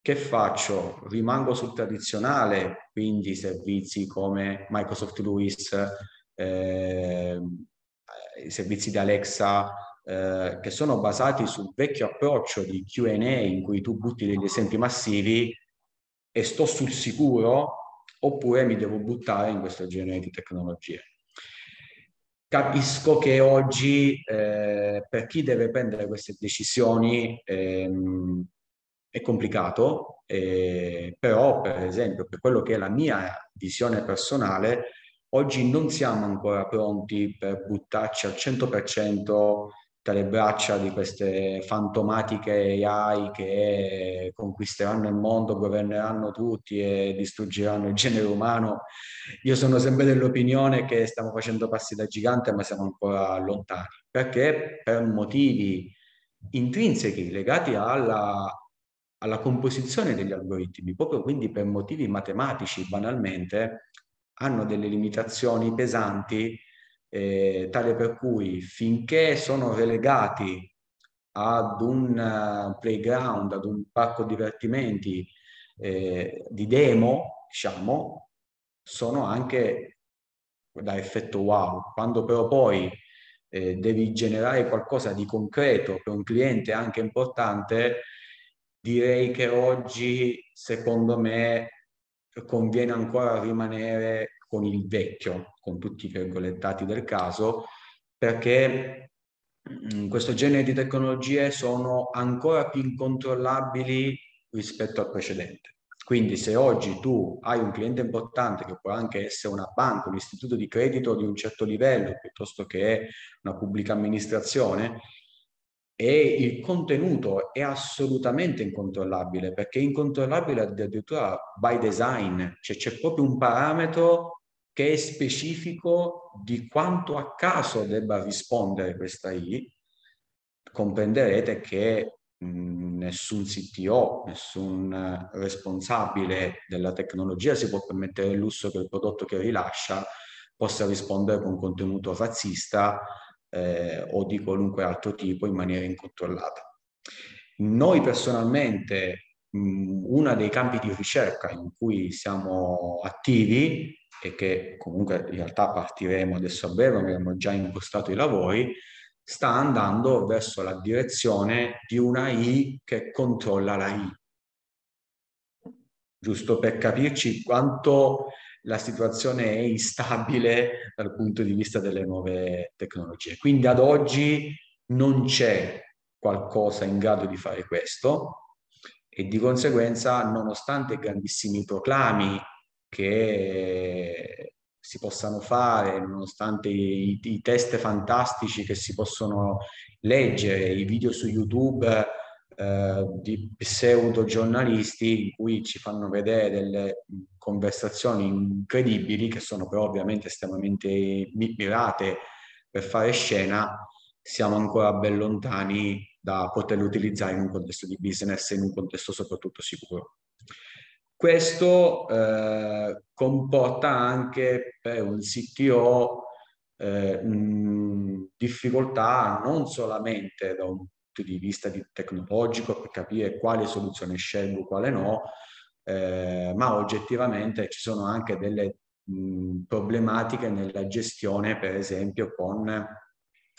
che 0.03 0.17
faccio? 0.17 1.07
Rimango 1.09 1.55
sul 1.55 1.75
tradizionale, 1.75 2.89
quindi 2.93 3.35
servizi 3.35 4.07
come 4.07 4.67
Microsoft 4.71 5.19
Lewis, 5.19 5.77
eh, 6.35 7.41
i 8.43 8.51
servizi 8.51 8.91
di 8.91 8.99
Alexa, 8.99 9.75
eh, 10.03 10.59
che 10.63 10.71
sono 10.71 11.01
basati 11.01 11.47
sul 11.47 11.73
vecchio 11.77 12.07
approccio 12.07 12.63
di 12.63 12.85
QA 12.85 13.13
in 13.13 13.63
cui 13.63 13.83
tu 13.83 13.97
butti 13.97 14.27
degli 14.27 14.45
esempi 14.45 14.79
massivi 14.79 15.55
e 16.33 16.43
sto 16.45 16.65
sul 16.65 16.91
sicuro 16.91 17.77
oppure 18.21 18.65
mi 18.65 18.77
devo 18.77 18.99
buttare 18.99 19.51
in 19.51 19.61
questo 19.61 19.87
genere 19.87 20.19
di 20.19 20.31
tecnologie. 20.31 21.10
Capisco 22.51 23.19
che 23.19 23.39
oggi 23.39 24.25
eh, 24.25 25.07
per 25.09 25.27
chi 25.29 25.45
deve 25.45 25.71
prendere 25.71 26.09
queste 26.09 26.35
decisioni 26.37 27.41
ehm, 27.45 28.45
è 29.09 29.21
complicato, 29.21 30.25
eh, 30.27 31.15
però 31.17 31.61
per 31.61 31.85
esempio 31.85 32.25
per 32.25 32.41
quello 32.41 32.63
che 32.63 32.75
è 32.75 32.77
la 32.77 32.89
mia 32.89 33.37
visione 33.53 34.03
personale, 34.03 34.87
oggi 35.37 35.71
non 35.71 35.91
siamo 35.91 36.25
ancora 36.25 36.67
pronti 36.67 37.37
per 37.39 37.67
buttarci 37.69 38.27
al 38.27 38.33
100% 38.33 39.69
tra 40.03 40.15
le 40.15 40.25
braccia 40.25 40.79
di 40.79 40.91
queste 40.91 41.61
fantomatiche 41.63 42.83
AI 42.83 43.31
che 43.33 44.33
conquisteranno 44.35 45.09
il 45.09 45.15
mondo, 45.15 45.59
governeranno 45.59 46.31
tutti 46.31 46.81
e 46.81 47.15
distruggeranno 47.17 47.89
il 47.89 47.95
genere 47.95 48.27
umano. 48.27 48.83
Io 49.43 49.55
sono 49.55 49.79
sempre 49.79 50.07
dell'opinione 50.07 50.87
che 50.87 51.07
stiamo 51.07 51.31
facendo 51.33 51.69
passi 51.69 51.95
da 51.95 52.07
gigante, 52.07 52.53
ma 52.53 52.63
siamo 52.63 52.85
ancora 52.85 53.37
lontani, 53.39 53.89
perché 54.11 54.81
per 54.83 55.05
motivi 55.05 55.93
intrinseci 56.53 57.31
legati 57.31 57.75
alla, 57.75 58.51
alla 59.19 59.39
composizione 59.39 60.15
degli 60.15 60.33
algoritmi, 60.33 60.95
proprio 60.95 61.21
quindi 61.21 61.51
per 61.51 61.67
motivi 61.67 62.09
matematici 62.09 62.87
banalmente, 62.89 63.91
hanno 64.41 64.65
delle 64.65 64.87
limitazioni 64.89 65.75
pesanti 65.75 66.59
eh, 67.11 67.69
tale 67.71 67.95
per 67.95 68.17
cui 68.17 68.61
finché 68.61 69.37
sono 69.37 69.75
relegati 69.75 70.67
ad 71.33 71.81
un 71.81 72.19
uh, 72.19 72.79
playground, 72.79 73.53
ad 73.53 73.65
un 73.65 73.85
parco 73.93 74.25
divertimenti 74.25 75.27
eh, 75.77 76.45
di 76.49 76.67
demo, 76.67 77.47
diciamo, 77.49 78.31
sono 78.83 79.25
anche 79.25 79.99
da 80.73 80.97
effetto 80.97 81.41
wow. 81.41 81.93
Quando 81.93 82.25
però 82.25 82.49
poi 82.49 82.91
eh, 83.49 83.77
devi 83.77 84.13
generare 84.13 84.69
qualcosa 84.69 85.13
di 85.13 85.25
concreto 85.27 86.01
per 86.03 86.15
un 86.15 86.23
cliente 86.23 86.73
anche 86.73 87.01
importante, 87.01 88.03
direi 88.81 89.31
che 89.33 89.49
oggi, 89.49 90.41
secondo 90.53 91.19
me, 91.19 91.71
conviene 92.47 92.93
ancora 92.93 93.41
rimanere 93.41 94.40
con 94.51 94.65
il 94.65 94.89
vecchio, 94.89 95.55
con 95.61 95.79
tutti 95.79 96.07
i 96.07 96.09
virgolettati 96.09 96.85
del 96.85 97.05
caso, 97.05 97.67
perché 98.19 99.13
mm, 99.95 100.09
questo 100.09 100.35
genere 100.35 100.65
di 100.65 100.73
tecnologie 100.73 101.53
sono 101.53 102.11
ancora 102.13 102.69
più 102.69 102.83
incontrollabili 102.83 104.19
rispetto 104.51 105.03
al 105.03 105.11
precedente. 105.11 105.77
Quindi 106.05 106.37
se 106.37 106.57
oggi 106.57 106.99
tu 106.99 107.39
hai 107.43 107.61
un 107.61 107.71
cliente 107.71 108.01
importante 108.01 108.65
che 108.65 108.77
può 108.83 108.91
anche 108.91 109.27
essere 109.27 109.53
una 109.55 109.71
banca, 109.73 110.09
un 110.09 110.17
istituto 110.17 110.57
di 110.57 110.67
credito 110.67 111.15
di 111.15 111.23
un 111.23 111.37
certo 111.37 111.65
livello, 111.65 112.19
piuttosto 112.21 112.67
che 112.67 113.11
una 113.43 113.57
pubblica 113.57 113.93
amministrazione, 113.93 114.99
e 115.95 116.21
il 116.41 116.61
contenuto 116.61 117.53
è 117.53 117.61
assolutamente 117.61 118.65
incontrollabile, 118.65 119.53
perché 119.53 119.79
è 119.79 119.83
incontrollabile 119.83 120.63
addirittura 120.63 121.39
by 121.57 121.79
design, 121.79 122.43
cioè 122.61 122.77
c'è 122.77 122.99
proprio 122.99 123.27
un 123.27 123.37
parametro 123.39 124.40
che 124.81 124.93
è 124.93 124.97
specifico 124.97 126.33
di 126.43 126.67
quanto 126.67 127.19
a 127.19 127.35
caso 127.35 127.85
debba 127.85 128.25
rispondere 128.25 128.97
questa 128.97 129.31
I, 129.31 129.71
comprenderete 130.73 131.61
che 131.61 132.21
nessun 132.39 133.45
CTO, 133.45 134.23
nessun 134.25 135.29
responsabile 135.35 136.65
della 136.67 136.95
tecnologia 136.95 137.55
si 137.55 137.69
può 137.69 137.85
permettere 137.85 138.29
il 138.29 138.39
lusso 138.39 138.71
che 138.71 138.79
il 138.79 138.89
prodotto 138.89 139.27
che 139.27 139.37
rilascia 139.37 140.03
possa 140.57 140.87
rispondere 140.87 141.43
con 141.43 141.59
contenuto 141.59 142.17
razzista 142.17 143.03
eh, 143.51 144.07
o 144.13 144.25
di 144.25 144.39
qualunque 144.39 144.83
altro 144.83 145.15
tipo 145.15 145.45
in 145.45 145.55
maniera 145.55 145.85
incontrollata. 145.85 146.63
Noi 147.59 148.01
personalmente, 148.01 149.35
mh, 149.51 150.05
uno 150.07 150.35
dei 150.35 150.49
campi 150.49 150.79
di 150.79 150.95
ricerca 150.95 151.51
in 151.51 151.69
cui 151.77 152.13
siamo 152.13 153.01
attivi 153.03 153.99
e 154.23 154.35
che 154.35 154.77
comunque 154.79 155.27
in 155.31 155.37
realtà 155.37 155.73
partiremo 155.73 156.37
adesso 156.37 156.67
a 156.67 156.75
breve, 156.75 156.99
abbiamo 156.99 157.37
già 157.37 157.53
impostato 157.53 158.11
i 158.11 158.15
lavori, 158.15 158.75
sta 159.23 159.49
andando 159.49 160.27
verso 160.27 160.63
la 160.63 160.79
direzione 160.81 161.81
di 161.89 161.99
una 161.99 162.29
I 162.31 162.81
che 162.85 163.11
controlla 163.11 163.77
la 163.77 163.89
I. 163.89 164.13
Giusto 166.19 166.59
per 166.59 166.77
capirci 166.77 167.43
quanto 167.43 168.27
la 168.65 168.77
situazione 168.77 169.45
è 169.45 169.59
instabile 169.61 170.93
dal 170.95 171.15
punto 171.15 171.43
di 171.43 171.55
vista 171.55 171.79
delle 171.79 172.05
nuove 172.05 172.73
tecnologie. 172.77 173.39
Quindi 173.39 173.67
ad 173.67 173.79
oggi 173.79 174.55
non 174.93 175.25
c'è 175.25 175.81
qualcosa 176.19 176.85
in 176.85 176.99
grado 176.99 177.25
di 177.25 177.37
fare 177.37 177.65
questo 177.65 178.57
e 179.09 179.25
di 179.25 179.39
conseguenza, 179.39 180.23
nonostante 180.31 180.99
grandissimi 180.99 181.65
proclami 181.65 182.39
che 182.91 184.55
si 184.79 184.99
possano 184.99 185.41
fare, 185.41 186.01
nonostante 186.01 186.69
i, 186.69 187.19
i, 187.23 187.41
test 187.41 187.77
fantastici 187.77 188.65
che 188.65 188.75
si 188.75 188.95
possono 188.95 189.59
leggere, 190.01 190.73
i 190.73 190.85
video 190.85 191.13
su 191.13 191.29
YouTube 191.29 192.07
eh, 192.57 193.07
di 193.23 193.53
pseudo 193.57 194.25
giornalisti 194.25 195.27
in 195.27 195.31
cui 195.37 195.63
ci 195.63 195.79
fanno 195.79 196.09
vedere 196.09 196.51
delle 196.51 197.05
conversazioni 197.39 198.27
incredibili 198.27 199.29
che 199.29 199.41
sono 199.41 199.69
però 199.69 199.85
ovviamente 199.85 200.27
estremamente 200.27 201.31
mirate 201.35 202.17
per 202.69 202.83
fare 202.83 203.13
scena, 203.13 203.87
siamo 204.21 204.57
ancora 204.57 204.93
ben 204.95 205.17
lontani 205.17 206.05
da 206.21 206.51
poterlo 206.53 206.85
utilizzare 206.85 207.33
in 207.33 207.41
un 207.41 207.51
contesto 207.51 207.87
di 207.87 207.97
business 207.99 208.51
e 208.51 208.57
in 208.57 208.63
un 208.63 208.75
contesto 208.75 209.13
soprattutto 209.13 209.63
sicuro. 209.63 210.17
Questo 211.21 212.09
eh, 212.09 213.03
comporta 213.13 213.91
anche 213.91 214.79
per 214.81 215.03
un 215.03 215.19
CTO 215.19 216.23
eh, 216.79 217.23
mh, 217.23 218.31
difficoltà 218.39 219.39
non 219.45 219.67
solamente 219.67 220.55
da 220.55 220.65
un 220.65 220.77
punto 220.79 221.23
di 221.23 221.37
vista 221.37 221.69
di 221.69 221.85
tecnologico 221.93 222.81
per 222.81 222.89
capire 222.89 223.39
quale 223.39 223.67
soluzione 223.67 224.17
scelgo, 224.17 224.65
quale 224.65 224.89
no, 224.89 225.25
eh, 225.85 226.55
ma 226.57 226.75
oggettivamente 226.77 227.69
ci 227.69 227.81
sono 227.81 228.07
anche 228.07 228.39
delle 228.39 228.79
mh, 229.05 229.65
problematiche 229.69 230.49
nella 230.49 230.87
gestione, 230.87 231.59
per 231.59 231.77
esempio, 231.77 232.33
con 232.35 232.67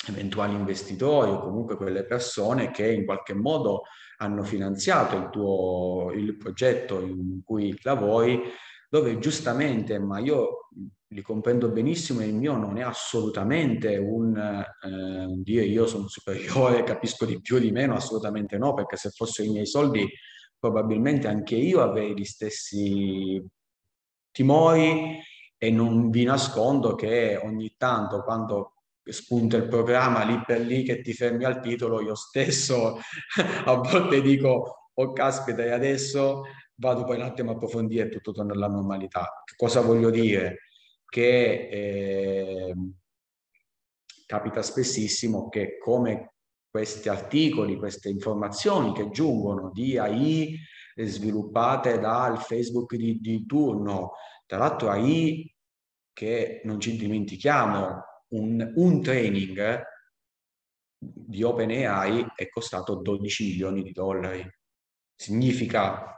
eventuali 0.08 0.56
investitori 0.56 1.30
o 1.30 1.42
comunque 1.42 1.76
quelle 1.76 2.06
persone 2.06 2.72
che 2.72 2.92
in 2.92 3.06
qualche 3.06 3.36
modo 3.36 3.84
hanno 4.22 4.44
finanziato 4.44 5.18
il 5.18 5.30
tuo 5.30 6.12
il 6.14 6.38
progetto 6.38 7.00
in 7.02 7.42
cui 7.44 7.78
lavori, 7.82 8.40
dove 8.90 9.18
giustamente, 9.20 10.00
ma 10.00 10.20
io 10.20 10.68
li 11.08 11.22
comprendo 11.22 11.70
benissimo, 11.70 12.22
il 12.24 12.36
mio 12.36 12.56
non 12.56 12.78
è 12.78 12.84
assolutamente 12.84 13.98
un 13.98 14.38
eh, 14.38 15.42
dire 15.44 15.66
io 15.66 15.88
sono 15.88 16.08
superiore, 16.08 16.84
capisco 16.86 17.26
di 17.26 17.42
più 17.42 17.58
di 17.58 17.72
meno, 17.72 17.96
assolutamente 17.96 18.58
no, 18.58 18.74
perché 18.74 18.96
se 18.96 19.10
fossero 19.10 19.48
i 19.48 19.52
miei 19.52 19.66
soldi 19.66 20.08
probabilmente 20.58 21.28
anche 21.28 21.56
io 21.56 21.82
avrei 21.82 22.14
gli 22.14 22.24
stessi 22.24 23.44
timori 24.32 25.20
e 25.58 25.72
non 25.72 26.10
vi 26.12 26.24
nascondo 26.24 26.94
che 26.94 27.40
ogni 27.44 27.74
tanto 27.78 28.24
quando 28.24 28.81
spunta 29.04 29.58
il 29.58 29.68
programma 29.68 30.24
lì 30.24 30.42
per 30.46 30.62
lì 30.62 30.84
che 30.84 31.02
ti 31.02 31.14
fermi 31.14 31.44
al 31.44 31.60
titolo, 31.60 32.02
io 32.02 32.16
stesso 32.16 33.00
a 33.66 33.74
volte 33.76 34.22
dico, 34.22 34.90
oh 34.94 35.14
caspita, 35.14 35.64
e 35.64 35.72
adesso 35.72 36.44
vado 36.76 37.04
poi 37.04 37.18
un 37.18 37.24
attimo 37.24 37.52
a 37.52 37.54
approfondire 37.54 38.06
e 38.06 38.10
tutto 38.10 38.32
torna 38.32 38.54
alla 38.54 38.68
normalità. 38.68 39.44
Cosa 39.56 39.82
voglio 39.82 40.10
dire? 40.10 40.60
Che 41.06 41.70
eh, 41.70 42.76
capita 44.26 44.62
spessissimo 44.62 45.50
che 45.50 45.78
come 45.78 46.34
questi 46.70 47.10
articoli, 47.10 47.76
queste 47.76 48.10
informazioni 48.10 48.94
che 48.94 49.10
giungono 49.10 49.72
di 49.74 49.98
AI 49.98 50.58
sviluppate 50.96 52.00
dal 52.00 52.38
Facebook 52.40 52.96
di, 52.96 53.20
di 53.20 53.46
turno, 53.46 54.14
tra 54.46 54.58
l'altro 54.58 54.90
AI 54.90 55.54
che 56.14 56.62
non 56.64 56.80
ci 56.80 56.96
dimentichiamo 56.96 58.04
un, 58.32 58.72
un 58.76 59.02
training 59.02 59.82
di 60.98 61.44
OpenAI 61.44 62.34
è 62.36 62.50
costato 62.50 62.96
12 62.96 63.46
milioni 63.46 63.84
di 63.84 63.92
dollari. 63.92 64.48
Significa, 65.16 66.16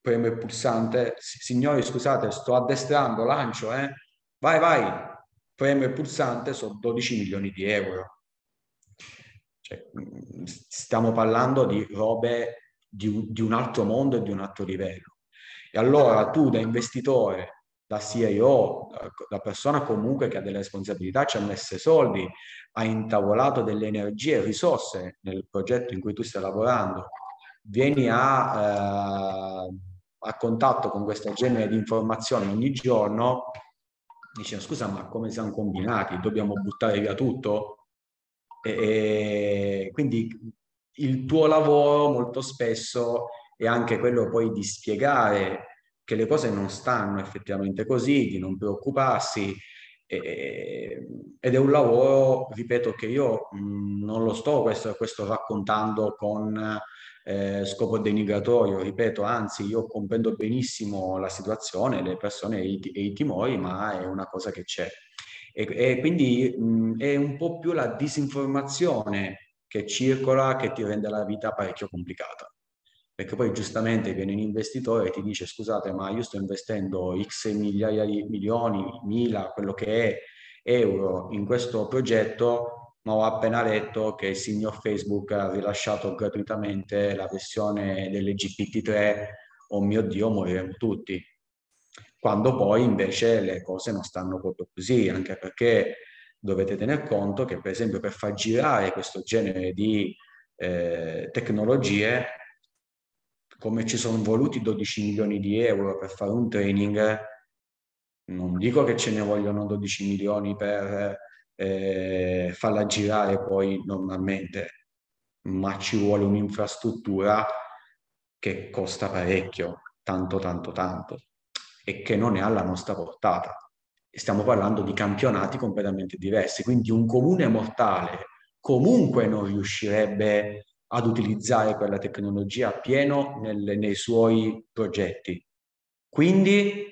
premo 0.00 0.26
il 0.26 0.38
pulsante, 0.38 1.14
signori 1.18 1.82
scusate, 1.82 2.30
sto 2.30 2.54
addestrando, 2.54 3.24
lancio, 3.24 3.72
eh? 3.72 3.92
Vai, 4.38 4.58
vai, 4.58 5.10
premo 5.54 5.84
il 5.84 5.92
pulsante, 5.92 6.52
sono 6.52 6.78
12 6.80 7.18
milioni 7.18 7.50
di 7.50 7.64
euro. 7.64 8.18
Cioè, 9.60 9.90
stiamo 10.44 11.12
parlando 11.12 11.64
di 11.64 11.86
robe 11.92 12.56
di 12.88 13.26
di 13.30 13.40
un 13.40 13.52
altro 13.54 13.84
mondo 13.84 14.18
e 14.18 14.22
di 14.22 14.30
un 14.30 14.40
altro 14.40 14.64
livello. 14.64 15.16
E 15.70 15.78
allora 15.78 16.30
tu 16.30 16.50
da 16.50 16.58
investitore 16.58 17.61
da 17.92 17.98
CIO, 17.98 18.88
la 19.28 19.38
persona 19.40 19.82
comunque 19.82 20.28
che 20.28 20.38
ha 20.38 20.40
delle 20.40 20.56
responsabilità, 20.56 21.26
ci 21.26 21.36
ha 21.36 21.40
messo 21.40 21.76
soldi, 21.76 22.26
ha 22.72 22.84
intavolato 22.84 23.60
delle 23.60 23.86
energie 23.86 24.36
e 24.36 24.40
risorse 24.40 25.18
nel 25.20 25.46
progetto 25.50 25.92
in 25.92 26.00
cui 26.00 26.14
tu 26.14 26.22
stai 26.22 26.40
lavorando, 26.40 27.08
vieni 27.64 28.08
a, 28.08 29.66
eh, 29.66 29.76
a 30.20 30.36
contatto 30.38 30.88
con 30.88 31.04
questo 31.04 31.34
genere 31.34 31.68
di 31.68 31.76
informazioni 31.76 32.50
ogni 32.50 32.72
giorno, 32.72 33.50
dici 34.34 34.58
scusa 34.58 34.86
ma 34.86 35.06
come 35.08 35.30
siamo 35.30 35.50
combinati? 35.50 36.18
Dobbiamo 36.18 36.54
buttare 36.54 36.98
via 36.98 37.12
tutto? 37.12 37.88
E, 38.62 39.84
e 39.86 39.90
quindi 39.92 40.30
il 40.94 41.26
tuo 41.26 41.46
lavoro 41.46 42.08
molto 42.08 42.40
spesso 42.40 43.26
è 43.54 43.66
anche 43.66 43.98
quello 43.98 44.30
poi 44.30 44.50
di 44.50 44.64
spiegare 44.64 45.66
che 46.04 46.14
le 46.14 46.26
cose 46.26 46.50
non 46.50 46.68
stanno 46.68 47.20
effettivamente 47.20 47.86
così, 47.86 48.28
di 48.28 48.38
non 48.38 48.56
preoccuparsi. 48.56 49.54
Ed 50.06 51.54
è 51.54 51.56
un 51.56 51.70
lavoro, 51.70 52.48
ripeto, 52.52 52.92
che 52.92 53.06
io 53.06 53.48
non 53.52 54.24
lo 54.24 54.34
sto 54.34 54.60
questo, 54.60 54.94
questo 54.94 55.26
raccontando 55.26 56.14
con 56.16 56.80
eh, 57.24 57.64
scopo 57.64 57.98
denigratorio, 57.98 58.80
ripeto, 58.80 59.22
anzi 59.22 59.64
io 59.64 59.86
comprendo 59.86 60.34
benissimo 60.34 61.18
la 61.18 61.28
situazione, 61.28 62.02
le 62.02 62.16
persone 62.18 62.60
e 62.60 62.68
i, 62.68 62.80
e 62.92 63.00
i 63.04 63.12
timori, 63.14 63.56
ma 63.56 63.98
è 64.00 64.04
una 64.04 64.26
cosa 64.26 64.50
che 64.50 64.64
c'è. 64.64 64.86
E, 65.54 65.66
e 65.70 66.00
quindi 66.00 66.54
mh, 66.58 66.98
è 66.98 67.16
un 67.16 67.36
po' 67.38 67.58
più 67.58 67.72
la 67.72 67.86
disinformazione 67.94 69.54
che 69.66 69.86
circola 69.86 70.56
che 70.56 70.72
ti 70.72 70.82
rende 70.82 71.08
la 71.08 71.24
vita 71.24 71.52
parecchio 71.52 71.88
complicata 71.88 72.52
perché 73.14 73.36
poi 73.36 73.52
giustamente 73.52 74.14
viene 74.14 74.32
un 74.32 74.38
investitore 74.38 75.08
e 75.08 75.10
ti 75.10 75.22
dice 75.22 75.46
scusate 75.46 75.92
ma 75.92 76.10
io 76.10 76.22
sto 76.22 76.38
investendo 76.38 77.14
x 77.22 77.52
migliaia 77.52 78.04
di 78.04 78.22
milioni, 78.24 78.84
mila, 79.04 79.50
quello 79.50 79.74
che 79.74 79.86
è 79.86 80.18
euro 80.62 81.28
in 81.32 81.44
questo 81.44 81.86
progetto, 81.88 82.96
ma 83.02 83.14
ho 83.14 83.24
appena 83.24 83.62
letto 83.62 84.14
che 84.14 84.28
il 84.28 84.36
signor 84.36 84.78
Facebook 84.80 85.32
ha 85.32 85.50
rilasciato 85.50 86.14
gratuitamente 86.14 87.14
la 87.14 87.26
versione 87.30 88.08
dell'GPT3, 88.10 89.26
oh 89.68 89.82
mio 89.82 90.02
Dio, 90.02 90.30
moriremo 90.30 90.72
tutti. 90.74 91.20
Quando 92.18 92.54
poi 92.54 92.84
invece 92.84 93.40
le 93.40 93.62
cose 93.62 93.90
non 93.90 94.04
stanno 94.04 94.38
proprio 94.40 94.68
così, 94.72 95.08
anche 95.08 95.36
perché 95.36 95.96
dovete 96.38 96.76
tener 96.76 97.02
conto 97.02 97.44
che 97.44 97.60
per 97.60 97.72
esempio 97.72 97.98
per 98.00 98.12
far 98.12 98.32
girare 98.34 98.92
questo 98.92 99.22
genere 99.22 99.72
di 99.72 100.14
eh, 100.56 101.28
tecnologie 101.32 102.26
come 103.62 103.86
ci 103.86 103.96
sono 103.96 104.20
voluti 104.20 104.60
12 104.60 105.04
milioni 105.04 105.38
di 105.38 105.60
euro 105.60 105.96
per 105.96 106.10
fare 106.10 106.32
un 106.32 106.48
training, 106.48 107.16
non 108.32 108.58
dico 108.58 108.82
che 108.82 108.96
ce 108.96 109.12
ne 109.12 109.20
vogliono 109.20 109.66
12 109.66 110.08
milioni 110.08 110.56
per 110.56 111.16
eh, 111.54 112.52
farla 112.56 112.86
girare 112.86 113.40
poi 113.40 113.80
normalmente, 113.84 114.88
ma 115.42 115.78
ci 115.78 115.96
vuole 115.96 116.24
un'infrastruttura 116.24 117.46
che 118.40 118.68
costa 118.70 119.08
parecchio, 119.08 119.82
tanto, 120.02 120.40
tanto, 120.40 120.72
tanto, 120.72 121.18
e 121.84 122.02
che 122.02 122.16
non 122.16 122.36
è 122.36 122.40
alla 122.40 122.64
nostra 122.64 122.96
portata. 122.96 123.54
stiamo 124.10 124.42
parlando 124.42 124.82
di 124.82 124.92
campionati 124.92 125.56
completamente 125.56 126.16
diversi, 126.16 126.64
quindi 126.64 126.90
un 126.90 127.06
comune 127.06 127.46
mortale 127.46 128.26
comunque 128.58 129.28
non 129.28 129.44
riuscirebbe 129.44 130.64
ad 130.94 131.06
utilizzare 131.06 131.74
quella 131.76 131.98
tecnologia 131.98 132.68
appieno 132.68 133.38
nel, 133.42 133.78
nei 133.78 133.94
suoi 133.94 134.64
progetti. 134.70 135.42
Quindi, 136.08 136.84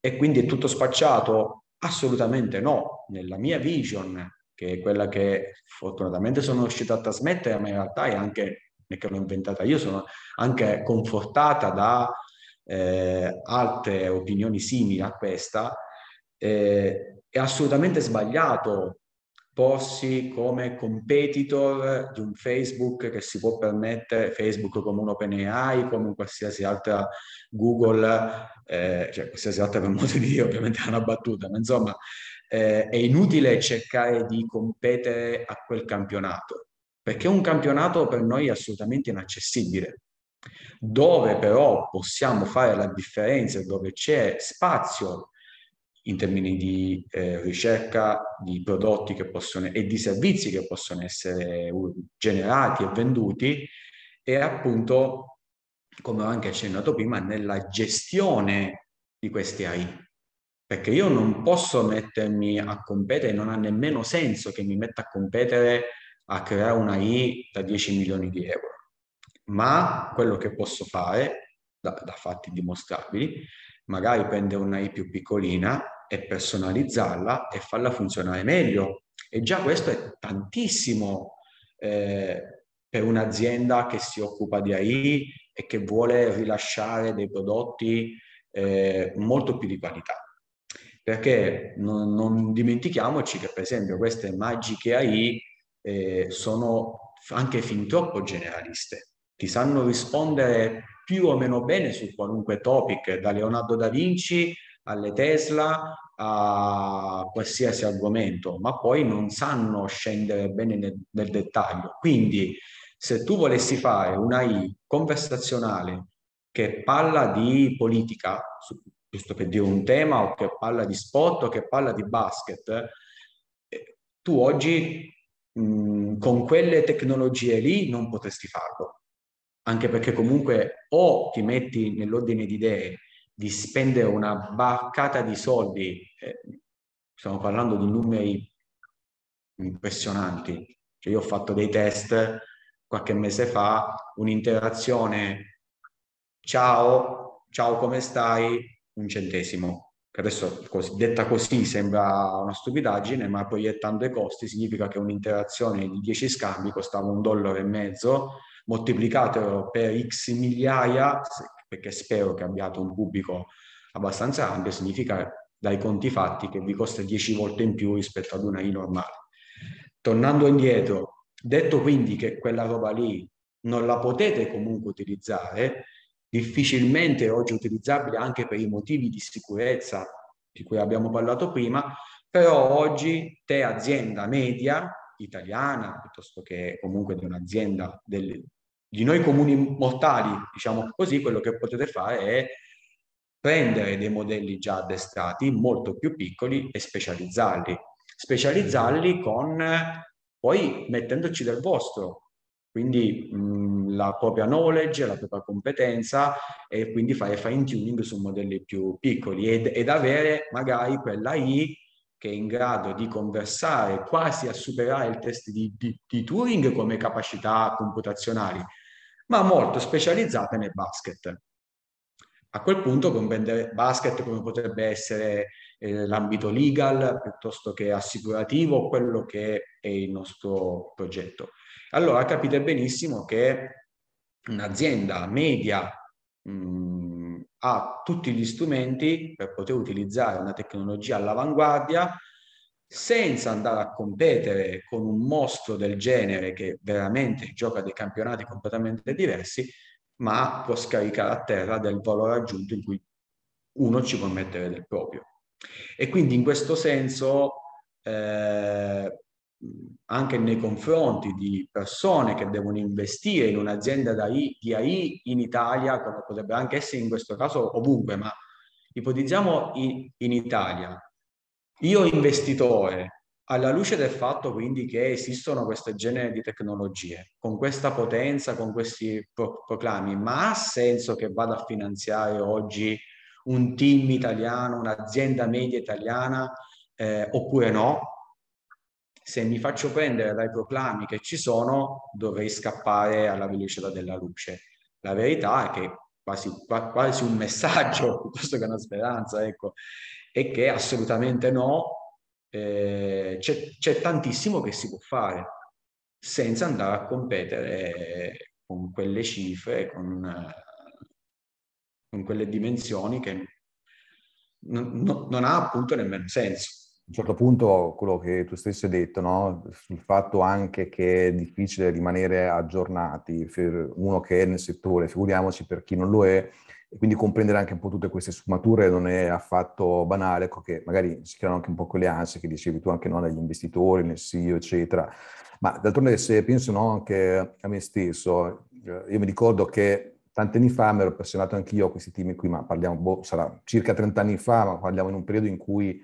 e 0.00 0.16
quindi 0.16 0.40
è 0.40 0.46
tutto 0.46 0.66
spacciato? 0.66 1.64
Assolutamente 1.78 2.60
no. 2.60 3.04
Nella 3.08 3.36
mia 3.36 3.58
vision, 3.58 4.26
che 4.54 4.72
è 4.72 4.80
quella 4.80 5.08
che 5.08 5.52
fortunatamente 5.64 6.40
sono 6.40 6.60
riuscito 6.60 6.94
a 6.94 7.00
trasmettere, 7.00 7.58
ma 7.58 7.68
in 7.68 7.74
realtà 7.74 8.06
è 8.06 8.14
anche, 8.14 8.72
che 8.86 9.08
l'ho 9.08 9.16
inventata 9.16 9.64
io, 9.64 9.78
sono 9.78 10.04
anche 10.36 10.82
confortata 10.82 11.70
da 11.70 12.10
eh, 12.64 13.40
altre 13.44 14.08
opinioni 14.08 14.58
simili 14.58 15.02
a 15.02 15.12
questa, 15.12 15.76
eh, 16.38 17.22
è 17.28 17.38
assolutamente 17.38 18.00
sbagliato 18.00 18.99
porsi 19.52 20.30
come 20.32 20.76
competitor 20.76 22.12
di 22.12 22.20
un 22.20 22.34
Facebook 22.34 23.10
che 23.10 23.20
si 23.20 23.38
può 23.38 23.58
permettere, 23.58 24.30
Facebook 24.30 24.80
come 24.80 25.00
un 25.00 25.08
OpenAI, 25.08 25.88
come 25.88 26.14
qualsiasi 26.14 26.64
altra 26.64 27.06
Google, 27.50 28.48
eh, 28.64 29.10
cioè 29.12 29.28
qualsiasi 29.28 29.60
altra 29.60 29.80
per 29.80 29.90
modo 29.90 30.06
di 30.12 30.20
dire, 30.20 30.42
ovviamente 30.42 30.80
è 30.84 30.88
una 30.88 31.00
battuta, 31.00 31.48
ma 31.48 31.58
insomma 31.58 31.94
eh, 32.48 32.88
è 32.88 32.96
inutile 32.96 33.60
cercare 33.60 34.26
di 34.26 34.44
competere 34.46 35.44
a 35.44 35.54
quel 35.66 35.84
campionato, 35.84 36.68
perché 37.02 37.28
un 37.28 37.40
campionato 37.40 38.06
per 38.06 38.22
noi 38.22 38.46
è 38.46 38.50
assolutamente 38.50 39.10
inaccessibile. 39.10 40.00
Dove 40.78 41.36
però 41.36 41.90
possiamo 41.90 42.46
fare 42.46 42.74
la 42.74 42.86
differenza, 42.86 43.62
dove 43.62 43.92
c'è 43.92 44.36
spazio 44.38 45.29
in 46.04 46.16
termini 46.16 46.56
di 46.56 47.04
eh, 47.10 47.40
ricerca 47.42 48.36
di 48.42 48.62
prodotti 48.62 49.14
che 49.14 49.28
possono, 49.28 49.66
e 49.66 49.84
di 49.84 49.98
servizi 49.98 50.50
che 50.50 50.66
possono 50.66 51.02
essere 51.02 51.70
generati 52.16 52.84
e 52.84 52.88
venduti 52.88 53.68
e 54.22 54.36
appunto, 54.36 55.38
come 56.00 56.22
ho 56.22 56.26
anche 56.26 56.48
accennato 56.48 56.94
prima, 56.94 57.18
nella 57.18 57.68
gestione 57.68 58.86
di 59.18 59.28
questi 59.28 59.64
AI. 59.64 60.08
Perché 60.64 60.92
io 60.92 61.08
non 61.08 61.42
posso 61.42 61.82
mettermi 61.82 62.58
a 62.58 62.80
competere, 62.80 63.32
non 63.32 63.48
ha 63.48 63.56
nemmeno 63.56 64.02
senso 64.02 64.52
che 64.52 64.62
mi 64.62 64.76
metta 64.76 65.02
a 65.02 65.08
competere 65.08 65.86
a 66.26 66.42
creare 66.42 66.78
una 66.78 66.96
I 66.96 67.48
da 67.52 67.62
10 67.62 67.96
milioni 67.96 68.30
di 68.30 68.44
euro, 68.44 68.68
ma 69.46 70.12
quello 70.14 70.36
che 70.36 70.54
posso 70.54 70.84
fare, 70.84 71.56
da, 71.80 71.90
da 72.04 72.12
fatti 72.12 72.50
dimostrabili, 72.50 73.44
magari 73.90 74.24
prendere 74.26 74.62
una 74.62 74.78
I 74.78 74.90
più 74.90 75.10
piccolina 75.10 76.06
e 76.06 76.24
personalizzarla 76.24 77.48
e 77.48 77.58
farla 77.58 77.90
funzionare 77.90 78.42
meglio. 78.44 79.02
E 79.28 79.42
già 79.42 79.60
questo 79.60 79.90
è 79.90 80.16
tantissimo 80.18 81.34
eh, 81.76 82.64
per 82.88 83.04
un'azienda 83.04 83.86
che 83.86 83.98
si 83.98 84.20
occupa 84.20 84.60
di 84.60 84.72
AI 84.72 85.26
e 85.52 85.66
che 85.66 85.78
vuole 85.78 86.34
rilasciare 86.34 87.12
dei 87.14 87.28
prodotti 87.28 88.16
eh, 88.50 89.12
molto 89.16 89.58
più 89.58 89.68
di 89.68 89.78
qualità. 89.78 90.14
Perché 91.02 91.74
non, 91.78 92.14
non, 92.14 92.52
dimentichiamoci 92.52 93.38
che, 93.38 93.50
per 93.52 93.64
esempio, 93.64 93.96
queste 93.96 94.34
magiche 94.36 94.94
AI 94.94 95.40
eh, 95.82 96.26
sono 96.30 97.14
anche 97.30 97.60
fin 97.62 97.88
troppo 97.88 98.22
generaliste. 98.22 99.09
Ti 99.40 99.46
sanno 99.46 99.86
rispondere 99.86 101.00
più 101.02 101.24
o 101.24 101.34
meno 101.38 101.64
bene 101.64 101.92
su 101.92 102.14
qualunque 102.14 102.60
topic, 102.60 103.20
da 103.20 103.30
Leonardo 103.30 103.74
da 103.74 103.88
Vinci 103.88 104.54
alle 104.82 105.14
Tesla 105.14 105.98
a 106.14 107.24
qualsiasi 107.32 107.86
argomento, 107.86 108.58
ma 108.58 108.78
poi 108.78 109.02
non 109.02 109.30
sanno 109.30 109.86
scendere 109.86 110.50
bene 110.50 110.76
nel, 110.76 110.94
nel 111.12 111.30
dettaglio. 111.30 111.96
Quindi, 111.98 112.54
se 112.98 113.24
tu 113.24 113.38
volessi 113.38 113.76
fare 113.76 114.14
una 114.14 114.42
I 114.42 114.76
conversazionale 114.86 116.08
che 116.50 116.82
parla 116.82 117.28
di 117.28 117.76
politica, 117.78 118.44
giusto 119.08 119.32
per 119.32 119.48
dire 119.48 119.64
un 119.64 119.84
tema, 119.84 120.20
o 120.20 120.34
che 120.34 120.50
parla 120.58 120.84
di 120.84 120.94
sport, 120.94 121.44
o 121.44 121.48
che 121.48 121.66
parla 121.66 121.92
di 121.94 122.06
basket, 122.06 122.90
eh, 123.68 123.96
tu 124.20 124.38
oggi 124.38 125.10
mh, 125.52 126.18
con 126.18 126.44
quelle 126.44 126.84
tecnologie 126.84 127.58
lì 127.58 127.88
non 127.88 128.10
potresti 128.10 128.46
farlo. 128.46 128.99
Anche 129.70 129.88
perché 129.88 130.12
comunque 130.12 130.86
o 130.88 131.30
ti 131.30 131.42
metti 131.42 131.96
nell'ordine 131.96 132.44
di 132.44 132.54
idee 132.54 132.98
di 133.32 133.48
spendere 133.48 134.08
una 134.08 134.34
barcata 134.34 135.22
di 135.22 135.36
soldi, 135.36 136.02
eh, 136.18 136.40
stiamo 137.14 137.38
parlando 137.38 137.76
di 137.76 137.88
numeri 137.88 138.52
impressionanti. 139.60 140.76
Cioè 140.98 141.12
io 141.12 141.20
ho 141.20 141.22
fatto 141.22 141.52
dei 141.52 141.68
test 141.68 142.40
qualche 142.84 143.14
mese 143.14 143.46
fa, 143.46 143.94
un'interazione 144.16 145.60
ciao, 146.40 147.44
ciao 147.48 147.76
come 147.76 148.00
stai, 148.00 148.58
un 148.94 149.08
centesimo. 149.08 149.92
Che 150.10 150.20
adesso 150.20 150.66
così, 150.68 150.96
detta 150.96 151.28
così 151.28 151.64
sembra 151.64 152.38
una 152.38 152.52
stupidaggine, 152.52 153.28
ma 153.28 153.46
proiettando 153.46 154.04
i 154.04 154.10
costi 154.10 154.48
significa 154.48 154.88
che 154.88 154.98
un'interazione 154.98 155.88
di 155.88 156.00
10 156.00 156.28
scambi 156.28 156.72
costava 156.72 157.06
un 157.06 157.22
dollaro 157.22 157.54
e 157.54 157.62
mezzo, 157.62 158.32
moltiplicatelo 158.66 159.70
per 159.70 159.98
x 160.06 160.32
migliaia, 160.32 161.20
perché 161.68 161.90
spero 161.90 162.34
che 162.34 162.44
abbiate 162.44 162.78
un 162.78 162.94
pubblico 162.94 163.46
abbastanza 163.92 164.50
ampio, 164.50 164.70
significa 164.70 165.32
dai 165.56 165.78
conti 165.78 166.10
fatti 166.10 166.48
che 166.48 166.60
vi 166.60 166.72
costa 166.72 167.02
10 167.02 167.34
volte 167.34 167.62
in 167.62 167.74
più 167.74 167.94
rispetto 167.94 168.34
ad 168.34 168.44
una 168.44 168.60
I 168.60 168.70
normale. 168.70 169.28
Tornando 170.00 170.46
indietro, 170.46 171.26
detto 171.40 171.82
quindi 171.82 172.16
che 172.16 172.38
quella 172.38 172.64
roba 172.64 172.90
lì 172.90 173.28
non 173.62 173.86
la 173.86 173.98
potete 173.98 174.50
comunque 174.50 174.90
utilizzare, 174.90 175.84
difficilmente 176.28 177.28
oggi 177.28 177.52
utilizzabile 177.52 178.16
anche 178.16 178.46
per 178.46 178.58
i 178.58 178.68
motivi 178.68 179.08
di 179.08 179.18
sicurezza 179.18 180.06
di 180.50 180.62
cui 180.62 180.78
abbiamo 180.78 181.10
parlato 181.10 181.52
prima, 181.52 181.94
però 182.28 182.78
oggi 182.78 183.40
te 183.44 183.62
azienda 183.62 184.26
media 184.26 184.90
italiana, 185.22 185.98
piuttosto 186.00 186.42
che 186.42 186.78
comunque 186.80 187.14
di 187.14 187.24
un'azienda 187.24 188.00
del, 188.04 188.42
di 188.88 189.04
noi 189.04 189.22
comuni 189.22 189.54
mortali, 189.54 190.36
diciamo 190.52 190.88
così, 190.90 191.20
quello 191.20 191.40
che 191.40 191.56
potete 191.56 191.86
fare 191.86 192.18
è 192.18 192.46
prendere 193.38 193.96
dei 193.96 194.10
modelli 194.10 194.58
già 194.58 194.76
addestrati 194.76 195.50
molto 195.50 195.96
più 195.96 196.14
piccoli 196.14 196.68
e 196.70 196.78
specializzarli. 196.78 197.76
Specializzarli 198.16 199.20
con 199.20 199.64
poi 200.38 200.86
mettendoci 200.88 201.44
del 201.44 201.60
vostro, 201.60 202.30
quindi 202.70 203.28
mh, 203.32 203.94
la 203.94 204.14
propria 204.14 204.44
knowledge, 204.44 205.06
la 205.06 205.16
propria 205.16 205.42
competenza 205.42 206.34
e 206.68 206.92
quindi 206.92 207.14
fare 207.14 207.36
fine 207.36 207.64
tuning 207.64 208.00
su 208.00 208.20
modelli 208.20 208.62
più 208.64 208.96
piccoli 208.98 209.48
ed, 209.48 209.70
ed 209.74 209.88
avere 209.88 210.48
magari 210.52 210.96
quella 210.96 211.34
I 211.34 211.74
che 212.20 212.28
è 212.28 212.32
in 212.32 212.46
grado 212.46 212.92
di 212.92 213.08
conversare 213.08 214.04
quasi 214.04 214.46
a 214.46 214.52
superare 214.52 215.08
il 215.08 215.18
test 215.18 215.48
di, 215.50 215.72
di, 215.74 215.98
di 216.06 216.22
Turing 216.22 216.72
come 216.72 216.98
capacità 216.98 217.74
computazionali, 217.78 218.62
ma 219.28 219.40
molto 219.40 219.78
specializzate 219.78 220.58
nel 220.58 220.72
basket. 220.74 221.40
A 222.50 222.62
quel 222.62 222.82
punto 222.82 223.10
comprendere 223.10 223.70
basket 223.72 224.22
come 224.22 224.42
potrebbe 224.42 224.84
essere 224.84 225.46
eh, 225.78 226.06
l'ambito 226.06 226.50
legal 226.50 227.20
piuttosto 227.22 227.72
che 227.72 227.90
assicurativo, 227.90 228.88
quello 228.88 229.24
che 229.24 229.62
è 229.80 229.88
il 229.88 230.10
nostro 230.10 230.92
progetto 230.94 231.52
allora 231.90 232.24
capite 232.24 232.62
benissimo 232.62 233.24
che 233.24 233.86
un'azienda 234.48 235.26
media 235.26 235.90
mh, 236.42 236.52
ha 237.62 238.02
tutti 238.04 238.32
gli 238.32 238.44
strumenti 238.44 239.34
per 239.36 239.54
poter 239.54 239.76
utilizzare 239.76 240.38
una 240.38 240.52
tecnologia 240.52 241.16
all'avanguardia 241.16 242.14
senza 242.86 243.50
andare 243.50 243.80
a 243.82 243.92
competere 243.92 244.82
con 244.88 245.06
un 245.06 245.20
mostro 245.26 245.76
del 245.76 245.96
genere 245.96 246.52
che 246.52 246.78
veramente 246.82 247.52
gioca 247.52 247.82
dei 247.82 247.92
campionati 247.92 248.44
completamente 248.44 249.14
diversi, 249.14 249.70
ma 250.16 250.62
può 250.66 250.74
scaricare 250.74 251.30
a 251.30 251.44
terra 251.44 251.78
del 251.78 252.00
valore 252.00 252.34
aggiunto 252.34 252.74
in 252.74 252.82
cui 252.82 253.00
uno 253.78 254.02
ci 254.02 254.18
può 254.18 254.26
mettere 254.26 254.68
del 254.68 254.86
proprio. 254.86 255.24
E 255.96 256.08
quindi 256.08 256.34
in 256.34 256.42
questo 256.42 256.74
senso 256.74 257.52
eh, 258.02 259.18
anche 260.06 260.38
nei 260.38 260.58
confronti 260.58 261.32
di 261.34 261.68
persone 261.70 262.34
che 262.34 262.48
devono 262.48 262.78
investire 262.78 263.48
in 263.48 263.58
un'azienda 263.58 264.14
di 264.28 264.74
AI 264.74 265.20
in 265.24 265.38
Italia, 265.38 266.02
come 266.02 266.22
potrebbe 266.26 266.54
anche 266.54 266.76
essere 266.76 267.02
in 267.02 267.08
questo 267.08 267.36
caso 267.36 267.76
ovunque, 267.76 268.16
ma 268.16 268.32
ipotizziamo 268.92 269.72
in, 269.74 270.10
in 270.16 270.32
Italia. 270.32 270.98
Io 271.80 272.04
investitore, 272.04 273.20
alla 273.44 273.72
luce 273.72 273.96
del 273.96 274.10
fatto 274.10 274.52
quindi 274.52 274.86
che 274.86 275.10
esistono 275.10 275.64
queste 275.64 275.94
genere 275.94 276.30
di 276.32 276.40
tecnologie, 276.40 277.32
con 277.38 277.56
questa 277.56 277.92
potenza, 277.92 278.54
con 278.54 278.72
questi 278.72 279.28
pro- 279.32 279.64
proclami, 279.66 280.16
ma 280.16 280.50
ha 280.50 280.54
senso 280.54 281.16
che 281.16 281.32
vada 281.32 281.56
a 281.56 281.64
finanziare 281.64 282.40
oggi 282.40 282.98
un 283.44 283.74
team 283.74 284.08
italiano, 284.10 284.78
un'azienda 284.78 285.46
media 285.46 285.78
italiana, 285.78 286.50
eh, 286.94 287.28
oppure 287.32 287.70
no? 287.70 288.19
Se 289.30 289.44
mi 289.44 289.60
faccio 289.60 289.92
prendere 289.92 290.34
dai 290.34 290.50
proclami 290.50 291.06
che 291.06 291.20
ci 291.20 291.36
sono, 291.36 292.10
dovrei 292.12 292.50
scappare 292.50 293.28
alla 293.28 293.46
velocità 293.46 293.88
della 293.88 294.16
luce. 294.16 294.62
La 295.02 295.14
verità 295.14 295.70
è 295.70 295.72
che 295.72 295.96
quasi, 296.20 296.50
quasi 296.66 297.22
un 297.22 297.36
messaggio 297.36 298.22
piuttosto 298.28 298.58
che 298.58 298.64
una 298.64 298.78
speranza, 298.78 299.46
ecco, 299.46 299.74
è 300.32 300.50
che 300.50 300.68
assolutamente 300.68 301.52
no, 301.52 302.16
eh, 302.48 303.36
c'è, 303.38 303.68
c'è 303.78 304.00
tantissimo 304.00 304.60
che 304.60 304.72
si 304.72 304.88
può 304.88 304.98
fare 304.98 305.46
senza 306.18 306.66
andare 306.66 306.96
a 306.96 307.06
competere 307.06 308.54
con 308.66 308.90
quelle 308.90 309.22
cifre, 309.22 309.92
con, 309.92 310.52
con 312.08 312.24
quelle 312.24 312.48
dimensioni 312.48 313.20
che 313.20 313.44
non, 314.62 315.28
non 315.30 315.44
ha 315.44 315.66
appunto 315.66 315.94
nemmeno 315.94 316.26
senso 316.26 316.79
un 317.10 317.16
certo 317.16 317.34
punto 317.34 317.94
quello 317.96 318.18
che 318.18 318.44
tu 318.44 318.54
stesso 318.54 318.86
hai 318.86 318.92
detto, 318.92 319.20
no? 319.20 319.64
sul 319.72 319.98
fatto 319.98 320.42
anche 320.42 320.88
che 320.88 321.26
è 321.26 321.32
difficile 321.32 321.90
rimanere 321.90 322.48
aggiornati 322.48 323.50
per 323.52 323.90
uno 323.96 324.20
che 324.20 324.42
è 324.42 324.44
nel 324.44 324.60
settore, 324.60 325.08
figuriamoci 325.08 325.66
per 325.66 325.82
chi 325.82 325.96
non 325.96 326.08
lo 326.08 326.24
è, 326.24 326.48
e 326.88 326.96
quindi 326.96 327.16
comprendere 327.16 327.58
anche 327.58 327.72
un 327.72 327.80
po' 327.80 327.88
tutte 327.88 328.08
queste 328.08 328.30
sfumature 328.30 328.88
non 328.88 329.08
è 329.08 329.26
affatto 329.26 330.06
banale, 330.06 330.44
ecco 330.44 330.60
che 330.60 330.84
magari 330.86 331.18
si 331.24 331.36
creano 331.36 331.56
anche 331.56 331.70
un 331.70 331.74
po' 331.74 331.88
quelle 331.88 332.06
ansie 332.06 332.38
che 332.38 332.46
dicevi 332.46 332.78
tu 332.78 332.90
anche 332.90 333.08
no, 333.08 333.20
dagli 333.20 333.38
investitori, 333.38 334.04
nel 334.04 334.16
CEO, 334.16 334.54
eccetera. 334.54 335.12
Ma 335.58 335.78
d'altronde 335.82 336.16
se 336.16 336.44
penso 336.44 336.70
no, 336.70 336.92
anche 336.92 337.56
a 337.60 337.68
me 337.68 337.80
stesso, 337.80 338.68
eh, 338.84 339.04
io 339.08 339.18
mi 339.18 339.26
ricordo 339.26 339.64
che 339.64 340.18
tanti 340.32 340.58
anni 340.58 340.68
fa 340.68 340.92
mi 340.92 341.00
ero 341.00 341.10
appassionato 341.10 341.56
anch'io 341.56 341.86
a 341.86 341.90
questi 341.90 342.12
temi 342.12 342.36
qui, 342.36 342.48
ma 342.48 342.62
parliamo, 342.62 342.94
boh, 342.94 343.22
sarà 343.24 343.60
circa 343.64 343.94
30 343.94 344.20
anni 344.20 344.36
fa, 344.36 344.64
ma 344.64 344.78
parliamo 344.78 345.08
in 345.08 345.16
un 345.16 345.24
periodo 345.24 345.48
in 345.48 345.56
cui 345.56 346.00